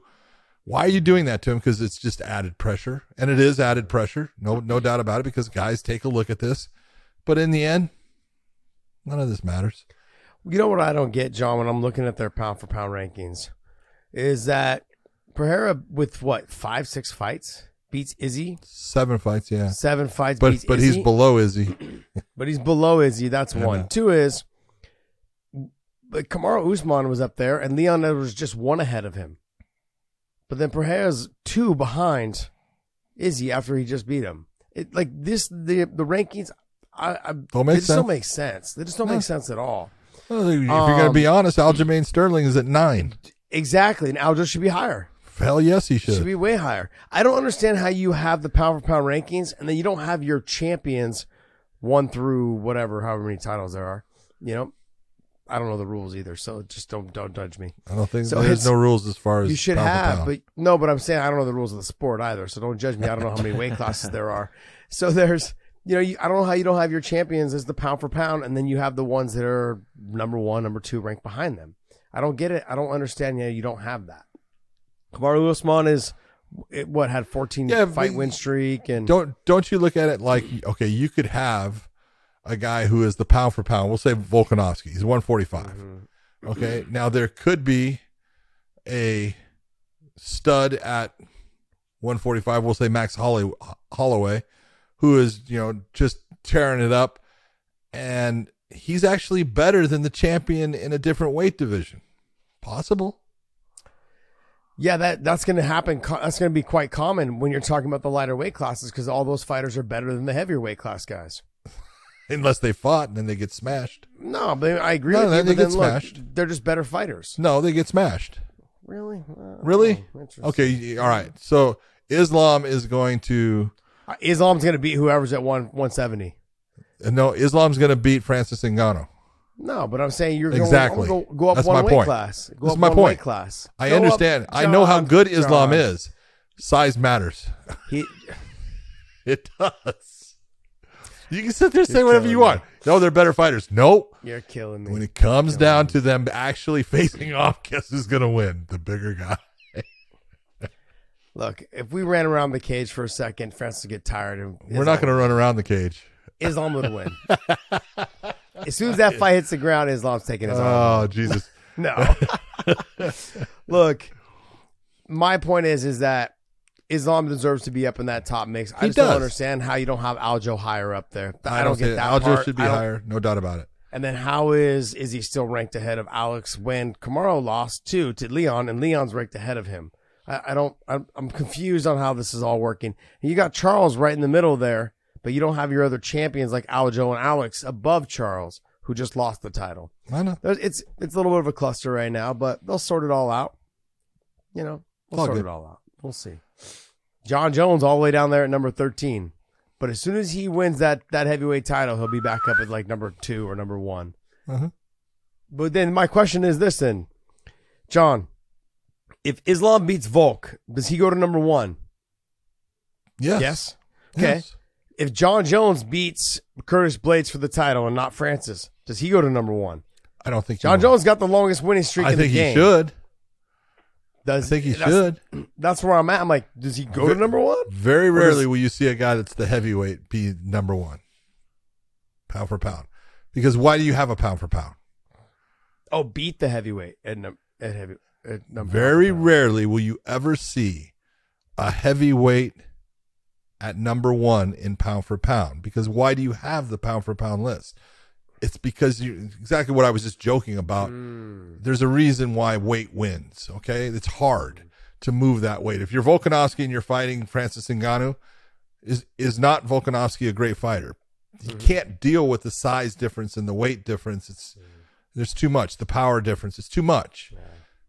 Why 0.64 0.86
are 0.86 0.90
you 0.90 1.02
doing 1.02 1.26
that 1.26 1.42
to 1.44 1.52
him? 1.52 1.60
Because 1.60 1.80
it's 1.80 2.00
just 2.00 2.22
added 2.22 2.58
pressure, 2.58 3.04
and 3.18 3.30
it 3.30 3.40
is 3.40 3.60
added 3.60 3.88
pressure. 3.88 4.32
No, 4.40 4.60
no 4.60 4.80
doubt 4.80 5.00
about 5.00 5.20
it. 5.20 5.24
Because 5.24 5.48
guys 5.50 5.84
take 5.84 6.04
a 6.04 6.10
look 6.10 6.30
at 6.30 6.40
this, 6.40 6.70
but 7.24 7.38
in 7.38 7.52
the 7.52 7.64
end, 7.64 7.90
none 9.06 9.20
of 9.20 9.30
this 9.30 9.44
matters. 9.44 9.86
You 10.48 10.58
know 10.58 10.68
what 10.68 10.80
I 10.80 10.94
don't 10.94 11.12
get, 11.12 11.34
John, 11.34 11.58
when 11.58 11.68
I'm 11.68 11.82
looking 11.82 12.06
at 12.06 12.18
their 12.18 12.30
pound 12.30 12.60
for 12.60 12.68
pound 12.68 12.92
rankings, 12.94 13.50
is 14.14 14.46
that 14.46 14.84
Pereira 15.34 15.82
with 15.90 16.22
what 16.22 16.50
five, 16.50 16.88
six 16.88 17.12
fights 17.12 17.70
beats 17.92 18.16
Izzy, 18.20 18.58
Seven 18.64 19.18
fights, 19.18 19.50
yeah. 19.50 19.70
seven 19.70 20.08
fights 20.08 20.40
But 20.40 20.52
beats 20.52 20.66
but 20.66 20.80
Izzy, 20.80 20.96
he's 20.96 21.04
below 21.04 21.38
Izzy. 21.38 21.76
but 22.38 22.48
he's 22.48 22.60
below 22.60 23.02
Izzy. 23.02 23.28
That's 23.28 23.56
one. 23.56 23.82
know. 23.82 23.88
Two 23.90 24.10
is, 24.10 24.44
but 26.10 26.30
Kamaru 26.30 26.72
Usman 26.72 27.10
was 27.10 27.22
up 27.22 27.36
there, 27.38 27.60
and 27.60 27.76
Leon 27.76 28.02
was 28.18 28.34
just 28.34 28.56
one 28.56 28.80
ahead 28.80 29.06
of 29.06 29.16
him. 29.16 29.38
But 30.48 30.60
then 30.60 30.70
Pereira's 30.70 31.30
two 31.44 31.74
behind 31.74 32.50
Izzy 33.16 33.52
after 33.52 33.78
he 33.78 33.86
just 33.86 34.06
beat 34.06 34.24
him. 34.24 34.46
It 34.72 34.94
like 34.94 35.10
this 35.12 35.48
the 35.48 35.86
the 35.86 36.06
rankings. 36.06 36.52
I, 36.98 37.18
I 37.24 37.34
Don't 37.34 37.66
make 37.66 37.76
they 37.76 37.80
just 37.82 37.90
don't 37.90 38.08
make 38.08 38.24
sense. 38.24 38.74
They 38.74 38.84
just 38.84 38.98
don't 38.98 39.08
No. 39.08 39.14
make 39.16 39.24
sense 39.24 39.50
at 39.50 39.58
all. 39.58 39.92
Well, 40.30 40.48
if 40.50 40.60
you're 40.60 40.68
going 40.68 41.06
to 41.08 41.12
be 41.14 41.28
Um, 41.28 41.36
honest, 41.36 41.58
Aljamain 41.58 42.06
Sterling 42.06 42.46
is 42.46 42.56
at 42.58 42.66
nine. 42.66 43.14
Exactly, 43.52 44.10
and 44.10 44.18
Aljo 44.18 44.46
should 44.48 44.62
be 44.62 44.70
higher. 44.70 45.10
Hell 45.38 45.60
yes, 45.62 45.90
he 45.90 45.98
should. 45.98 46.16
should 46.16 46.26
be 46.26 46.36
way 46.36 46.56
higher. 46.56 46.90
I 47.12 47.22
don't 47.22 47.38
understand 47.38 47.78
how 47.78 47.90
you 47.90 48.14
have 48.14 48.42
the 48.42 48.50
pound 48.50 48.82
for 48.82 48.88
pound 48.88 49.06
rankings 49.06 49.54
and 49.60 49.68
then 49.68 49.76
you 49.76 49.84
don't 49.84 50.00
have 50.00 50.24
your 50.24 50.40
champions 50.40 51.26
one 51.82 52.08
through 52.08 52.54
whatever, 52.54 53.02
however 53.02 53.24
many 53.26 53.38
titles 53.38 53.74
there 53.74 53.86
are. 53.86 54.06
You 54.40 54.56
know, 54.56 54.74
I 55.48 55.60
don't 55.60 55.68
know 55.68 55.78
the 55.78 55.86
rules 55.86 56.16
either, 56.16 56.36
so 56.38 56.64
just 56.64 56.90
don't 56.90 57.14
don't 57.14 57.36
judge 57.36 57.60
me. 57.60 57.74
I 57.92 57.96
don't 57.96 58.10
think 58.10 58.28
So 58.28 58.42
there's 58.42 58.66
no 58.66 58.74
rules 58.74 59.06
as 59.08 59.18
far 59.18 59.44
as 59.44 59.50
You 59.50 59.58
should 59.58 59.78
have, 59.78 60.26
but 60.26 60.40
no, 60.56 60.78
but 60.78 60.90
I'm 60.90 61.00
saying 61.00 61.20
I 61.20 61.30
don't 61.30 61.38
know 61.38 61.46
the 61.46 61.54
rules 61.54 61.72
of 61.74 61.78
the 61.80 61.84
sport 61.84 62.22
either, 62.22 62.48
so 62.48 62.62
don't 62.62 62.78
judge 62.80 62.98
me. 62.98 63.08
I 63.08 63.16
don't 63.16 63.26
know 63.26 63.30
how 63.36 63.44
many 63.44 63.52
weight 63.56 63.74
classes 63.74 64.10
there 64.12 64.32
are. 64.32 64.52
So 64.90 65.12
there's, 65.12 65.54
you 65.86 65.96
know, 65.96 66.02
you, 66.02 66.18
I 66.20 66.28
don't 66.28 66.38
know 66.38 66.44
how 66.44 66.54
you 66.54 66.64
don't 66.64 66.80
have 66.80 66.92
your 66.92 67.02
champions 67.02 67.54
as 67.54 67.66
the 67.66 67.74
pound 67.74 68.00
for 68.00 68.10
pound, 68.10 68.44
and 68.44 68.58
then 68.58 68.68
you 68.68 68.78
have 68.78 68.96
the 68.96 69.06
ones 69.06 69.34
that 69.36 69.46
are 69.46 69.82
number 69.98 70.38
one, 70.38 70.64
number 70.64 70.80
two 70.80 71.00
ranked 71.00 71.24
behind 71.24 71.58
them. 71.58 71.76
I 72.14 72.22
don't 72.22 72.36
get 72.36 72.52
it. 72.52 72.64
I 72.68 72.76
don't 72.76 72.90
understand. 72.90 73.40
Yeah, 73.40 73.50
you 73.50 73.62
don't 73.62 73.82
have 73.82 74.08
that. 74.08 74.26
Kamaru 75.14 75.50
Usman 75.50 75.88
is 75.88 76.14
it, 76.70 76.88
what 76.88 77.10
had 77.10 77.28
14 77.28 77.70
Yeah, 77.70 77.86
fight 77.86 78.14
win 78.14 78.32
streak, 78.32 78.90
and 78.90 79.08
don't 79.08 79.36
don't 79.46 79.72
you 79.72 79.80
look 79.80 79.96
at 79.96 80.10
it 80.10 80.22
like 80.22 80.46
okay, 80.66 80.88
you 80.88 81.10
could 81.10 81.28
have 81.28 81.88
a 82.46 82.56
guy 82.58 82.88
who 82.88 83.04
is 83.04 83.18
the 83.18 83.26
pound 83.26 83.54
for 83.54 83.64
pound. 83.64 83.90
We'll 83.90 83.98
say 83.98 84.14
Volkanovski. 84.14 84.90
He's 84.92 85.04
145. 85.04 85.66
Mm-hmm. 85.66 86.48
Okay, 86.48 86.86
now 86.90 87.10
there 87.10 87.28
could 87.28 87.64
be 87.64 88.02
a 88.88 89.36
stud 90.16 90.74
at 90.76 91.14
145. 92.02 92.64
We'll 92.64 92.74
say 92.74 92.88
Max 92.88 93.16
Holly, 93.16 93.52
Holloway, 93.92 94.44
who 95.14 95.20
is 95.20 95.42
you 95.48 95.58
know 95.58 95.82
just 95.94 96.20
tearing 96.44 96.82
it 96.84 96.92
up, 96.92 97.20
and 97.94 98.50
he's 98.70 99.04
actually 99.04 99.44
better 99.44 99.88
than 99.88 100.02
the 100.02 100.10
champion 100.10 100.74
in 100.74 100.92
a 100.94 100.98
different 101.00 101.34
weight 101.34 101.58
division. 101.58 102.02
Possible. 102.62 103.20
yeah, 104.78 104.98
that 104.98 105.24
that's 105.24 105.46
going 105.46 105.56
to 105.56 105.62
happen. 105.62 106.02
That's 106.04 106.40
going 106.40 106.50
to 106.52 106.54
be 106.54 106.64
quite 106.64 106.92
common 106.92 107.40
when 107.40 107.52
you're 107.52 107.62
talking 107.62 107.88
about 107.88 108.02
the 108.02 108.10
lighter 108.10 108.36
weight 108.36 108.54
classes 108.54 108.92
because 108.92 109.08
all 109.08 109.24
those 109.24 109.44
fighters 109.44 109.78
are 109.78 109.84
better 109.84 110.14
than 110.14 110.26
the 110.26 110.34
heavier 110.34 110.60
weight 110.60 110.78
class 110.78 111.06
guys. 111.06 111.42
Unless 112.30 112.60
they 112.60 112.72
fought 112.74 113.10
and 113.10 113.18
then 113.18 113.28
they 113.28 113.36
get 113.36 113.52
smashed. 113.52 114.08
No, 114.20 114.56
but 114.56 114.82
I 114.82 114.94
agree 114.94 115.14
No, 115.14 115.30
with 115.30 115.38
you. 115.38 115.44
they 115.44 115.56
get 115.56 115.70
look, 115.72 115.90
smashed. 115.90 116.22
they're 116.34 116.48
just 116.48 116.64
better 116.64 116.84
fighters. 116.84 117.36
No, 117.38 117.62
they 117.62 117.72
get 117.72 117.88
smashed. 117.88 118.40
Really? 118.86 119.24
Uh, 119.30 119.58
Really? 119.62 120.06
Okay, 120.44 120.98
all 120.98 121.08
right. 121.08 121.32
So 121.40 121.80
Islam 122.10 122.66
is 122.66 122.88
going 122.88 123.20
to 123.22 123.72
Islam's 124.22 124.64
going 124.64 124.74
to 124.74 124.80
beat 124.80 124.94
whoever's 124.96 125.34
at 125.34 125.42
one 125.44 125.66
one 125.72 125.92
seventy. 125.92 126.36
uh, 127.06 127.10
no. 127.10 127.32
Islam's 127.34 127.78
going 127.78 127.90
to 127.90 127.96
beat 127.96 128.24
Francis 128.24 128.62
Ngannou. 128.62 129.08
No, 129.58 129.88
but 129.88 130.02
I'm 130.02 130.12
saying 130.12 130.40
you're 130.40 130.52
Exactly. 130.52 131.08
going 131.08 131.24
to 131.26 131.30
go, 131.30 131.34
go 131.36 131.50
up 131.50 131.56
That's 131.56 131.68
one 131.68 131.78
my 131.78 131.82
weight 131.84 131.92
point. 131.94 132.06
class. 132.06 132.52
Go 132.60 132.68
is 132.68 132.78
my 132.78 132.90
one 132.90 132.96
point. 132.98 133.20
class. 133.20 133.70
I 133.80 133.90
Go 133.90 133.96
up, 133.98 134.04
understand. 134.04 134.46
I 134.50 134.66
know 134.66 134.86
how 134.86 135.00
good 135.00 135.28
Islam 135.30 135.70
John. 135.72 135.80
is. 135.80 136.10
Size 136.58 136.98
matters. 136.98 137.48
He, 137.90 138.04
It 139.26 139.50
does. 139.60 140.36
You 141.32 141.42
can 141.42 141.52
sit 141.52 141.72
there 141.72 141.82
and 141.82 141.90
say 141.90 142.04
whatever 142.04 142.28
you 142.28 142.38
killing 142.38 142.48
want. 142.60 142.62
No, 142.86 143.00
they're 143.00 143.10
better 143.12 143.34
fighters. 143.34 143.72
Nope. 143.72 144.16
you're 144.24 144.42
killing 144.42 144.84
me. 144.84 144.92
When 144.92 145.02
it 145.02 145.16
comes 145.16 145.58
down 145.58 145.88
to 145.88 146.02
them 146.02 146.28
actually 146.32 146.84
facing 146.84 147.34
off, 147.34 147.64
guess 147.64 147.90
who's 147.90 148.06
going 148.06 148.22
to 148.22 148.30
win? 148.30 148.66
The 148.70 148.78
bigger 148.78 149.14
guy. 149.16 149.38
Look, 151.36 151.64
if 151.74 151.92
we 151.92 152.02
ran 152.04 152.26
around 152.26 152.52
the 152.52 152.60
cage 152.62 152.92
for 152.92 153.04
a 153.04 153.10
second, 153.10 153.54
Francis 153.54 153.84
would 153.84 153.90
get 153.90 154.06
tired. 154.06 154.40
And 154.40 154.58
We're 154.70 154.86
not 154.86 155.02
going 155.02 155.10
to 155.10 155.14
run 155.14 155.32
around 155.32 155.58
the 155.58 155.64
cage. 155.64 156.06
Islam 156.40 156.74
would 156.74 156.92
win. 156.94 157.10
as 158.56 158.76
soon 158.76 158.92
as 158.92 158.98
that 158.98 159.16
fight 159.16 159.34
hits 159.34 159.50
the 159.50 159.58
ground, 159.58 159.90
Islam's 159.90 160.24
taking 160.24 160.50
his 160.50 160.58
arm. 160.60 161.04
Oh, 161.04 161.08
Jesus. 161.08 161.50
No. 161.78 162.16
Look, 163.68 164.10
my 165.10 165.36
point 165.38 165.66
is, 165.66 165.84
is 165.84 166.00
that 166.00 166.36
Islam 166.88 167.28
deserves 167.28 167.64
to 167.64 167.72
be 167.72 167.86
up 167.86 168.00
in 168.00 168.06
that 168.06 168.26
top 168.26 168.48
mix. 168.48 168.72
I 168.74 168.80
He 168.80 168.86
just 168.88 168.96
don't 168.96 169.08
does. 169.08 169.16
understand 169.16 169.62
how 169.62 169.76
you 169.76 169.86
don't 169.86 170.00
have 170.00 170.16
Aljo 170.16 170.58
higher 170.58 170.94
up 170.94 171.10
there. 171.12 171.34
I, 171.44 171.60
I 171.60 171.64
don't, 171.66 171.78
get 171.78 171.96
that. 171.96 172.22
Aljo 172.22 172.36
part. 172.36 172.46
should 172.46 172.56
be 172.56 172.64
higher. 172.64 173.04
No 173.06 173.20
doubt 173.20 173.38
about 173.38 173.60
it. 173.60 173.68
And 173.92 174.04
then 174.06 174.16
how 174.16 174.52
is 174.52 174.94
is 174.94 175.12
he 175.12 175.22
still 175.22 175.48
ranked 175.48 175.76
ahead 175.76 175.98
of 175.98 176.08
Alex 176.12 176.58
when 176.58 176.94
Kamaru 176.96 177.44
lost 177.44 177.86
too 177.86 178.14
to 178.14 178.32
Leon 178.32 178.70
and 178.70 178.80
Leon's 178.80 179.14
ranked 179.14 179.36
ahead 179.36 179.58
of 179.58 179.68
him? 179.68 179.92
I, 180.28 180.42
I 180.48 180.54
don't. 180.54 180.76
I'm, 180.88 181.08
I'm 181.16 181.30
confused 181.30 181.86
on 181.88 181.98
how 181.98 182.14
this 182.14 182.34
is 182.34 182.42
all 182.44 182.60
working. 182.60 182.96
You 183.22 183.36
got 183.36 183.54
Charles 183.54 183.98
right 183.98 184.14
in 184.14 184.22
the 184.22 184.28
middle 184.28 184.58
there, 184.58 184.94
but 185.24 185.34
you 185.34 185.40
don't 185.40 185.56
have 185.56 185.72
your 185.72 185.84
other 185.84 185.98
champions 185.98 186.52
like 186.52 186.68
Aljo 186.68 187.16
and 187.16 187.24
Alex 187.24 187.64
above 187.64 188.08
Charles, 188.08 188.62
who 188.84 188.94
just 188.94 189.16
lost 189.16 189.42
the 189.42 189.50
title. 189.50 189.92
I 190.12 190.24
know. 190.24 190.38
There's, 190.42 190.58
it's 190.60 190.84
it's 191.00 191.14
a 191.16 191.18
little 191.18 191.32
bit 191.34 191.40
of 191.40 191.48
a 191.48 191.54
cluster 191.54 191.92
right 191.92 192.12
now, 192.12 192.34
but 192.34 192.66
they'll 192.66 192.80
sort 192.80 193.04
it 193.04 193.12
all 193.12 193.30
out. 193.30 193.56
You 194.54 194.64
know, 194.64 194.84
we'll 195.10 195.20
All 195.20 195.26
sort 195.28 195.38
good. 195.38 195.46
it 195.46 195.50
all 195.50 195.66
out. 195.66 195.80
We'll 196.02 196.14
see. 196.14 196.40
Jon 197.28 197.54
Jones 197.54 197.84
all 197.84 197.98
the 197.98 198.02
way 198.02 198.12
down 198.12 198.30
there 198.30 198.44
at 198.44 198.50
number 198.50 198.72
thirteen, 198.72 199.32
but 199.80 199.90
as 199.90 200.00
soon 200.00 200.16
as 200.16 200.32
he 200.32 200.48
wins 200.48 200.80
that 200.80 201.02
that 201.12 201.28
heavyweight 201.28 201.66
title, 201.66 201.98
he'll 201.98 202.08
be 202.08 202.20
back 202.20 202.48
up 202.48 202.58
at 202.62 202.70
like 202.70 202.88
number 202.88 203.14
two 203.22 203.50
or 203.50 203.56
number 203.56 203.78
one. 203.80 204.16
Uh-huh. 204.48 204.70
But 205.52 205.74
then 205.74 205.94
my 205.94 206.08
question 206.08 206.44
is 206.44 206.60
this: 206.60 206.78
then, 206.78 207.08
John, 207.90 208.28
if 209.26 209.42
Islam 209.46 209.86
beats 209.86 210.06
Volk, 210.08 210.56
does 210.74 210.88
he 210.88 210.96
go 210.98 211.10
to 211.10 211.16
number 211.18 211.40
one? 211.40 211.76
Yes. 213.20 213.42
Yes. 213.42 213.76
Okay. 214.18 214.28
Yes. 214.36 214.56
If 214.98 215.12
Jon 215.12 215.44
Jones 215.44 215.84
beats 215.84 216.40
Curtis 216.66 216.98
Blaydes 216.98 217.30
for 217.30 217.38
the 217.40 217.50
title 217.50 217.86
and 217.86 217.96
not 217.96 218.14
Francis, 218.14 218.70
does 218.86 219.00
he 219.00 219.10
go 219.10 219.20
to 219.20 219.30
number 219.30 219.52
one? 219.52 219.84
I 220.26 220.30
don't 220.30 220.46
think 220.46 220.62
John. 220.62 220.80
Jones 220.80 221.04
got 221.04 221.20
the 221.20 221.28
longest 221.28 221.62
winning 221.62 221.84
streak 221.84 222.08
I 222.08 222.12
in 222.14 222.18
think 222.18 222.32
the 222.32 222.38
he 222.40 222.44
game. 222.46 222.56
should. 222.56 222.92
I 224.28 224.32
Does 224.38 224.50
think 224.50 224.64
he 224.64 224.72
that's- 224.72 224.90
should. 224.90 225.48
That's 225.58 225.84
where 225.84 225.94
I'm 225.94 226.10
at. 226.10 226.20
I'm 226.22 226.28
like, 226.28 226.48
does 226.58 226.78
he 226.78 226.86
go 226.86 227.08
to 227.08 227.14
number 227.16 227.40
one? 227.40 227.58
Very 227.70 228.08
does- 228.08 228.16
rarely 228.18 228.46
will 228.48 228.58
you 228.58 228.70
see 228.70 228.88
a 228.88 228.96
guy 228.96 229.16
that's 229.16 229.36
the 229.36 229.46
heavyweight 229.46 230.10
be 230.10 230.34
number 230.44 230.74
one, 230.76 231.00
pound 232.28 232.50
for 232.50 232.58
pound. 232.58 232.88
Because 233.34 233.56
why 233.58 233.78
do 233.78 233.84
you 233.84 233.94
have 233.94 234.10
a 234.10 234.16
pound 234.16 234.40
for 234.40 234.48
pound? 234.48 234.76
Oh, 235.92 236.04
beat 236.04 236.40
the 236.40 236.50
heavyweight 236.50 236.96
at, 237.06 237.18
num- 237.20 237.38
at 237.62 237.76
heavy. 237.76 237.96
At 238.28 238.52
number 238.52 238.72
Very 238.72 239.12
rarely 239.12 239.66
will 239.66 239.80
you 239.80 240.00
ever 240.06 240.36
see 240.36 240.94
a 241.58 241.72
heavyweight 241.72 242.54
at 243.62 243.78
number 243.78 244.14
one 244.14 244.54
in 244.54 244.76
pound 244.76 245.06
for 245.06 245.18
pound. 245.18 245.62
Because 245.62 245.88
why 245.88 246.14
do 246.14 246.22
you 246.22 246.34
have 246.34 246.70
the 246.70 246.78
pound 246.78 247.06
for 247.06 247.16
pound 247.16 247.44
list? 247.44 247.78
It's 248.42 248.58
because 248.58 249.02
you 249.02 249.30
exactly 249.40 249.74
what 249.74 249.86
I 249.86 249.92
was 249.92 250.04
just 250.04 250.20
joking 250.20 250.58
about. 250.58 250.90
Hmm. 250.90 251.56
There's 251.62 251.82
a 251.82 251.88
reason 251.88 252.36
why 252.36 252.58
weight 252.58 252.94
wins. 252.94 253.50
Okay, 253.50 253.88
it's 253.88 254.08
hard 254.08 254.64
to 255.02 255.12
move 255.12 255.42
that 255.42 255.64
weight. 255.64 255.82
If 255.82 255.92
you're 255.92 256.04
Volkanovski 256.04 256.64
and 256.64 256.72
you're 256.72 256.82
fighting 256.82 257.26
Francis 257.26 257.68
Ngannou, 257.68 258.16
is 258.84 259.06
is 259.18 259.40
not 259.40 259.66
Volkanovski 259.66 260.30
a 260.30 260.34
great 260.34 260.58
fighter? 260.58 260.96
You 261.42 261.50
mm-hmm. 261.50 261.60
can't 261.60 262.00
deal 262.00 262.28
with 262.28 262.42
the 262.42 262.52
size 262.52 262.94
difference 262.96 263.38
and 263.38 263.48
the 263.48 263.54
weight 263.54 263.86
difference. 263.86 264.30
It's 264.30 264.56
mm. 264.60 264.64
there's 265.16 265.34
too 265.34 265.50
much. 265.50 265.78
The 265.78 265.86
power 265.86 266.22
difference. 266.22 266.60
It's 266.60 266.70
too 266.70 266.84
much. 266.84 267.34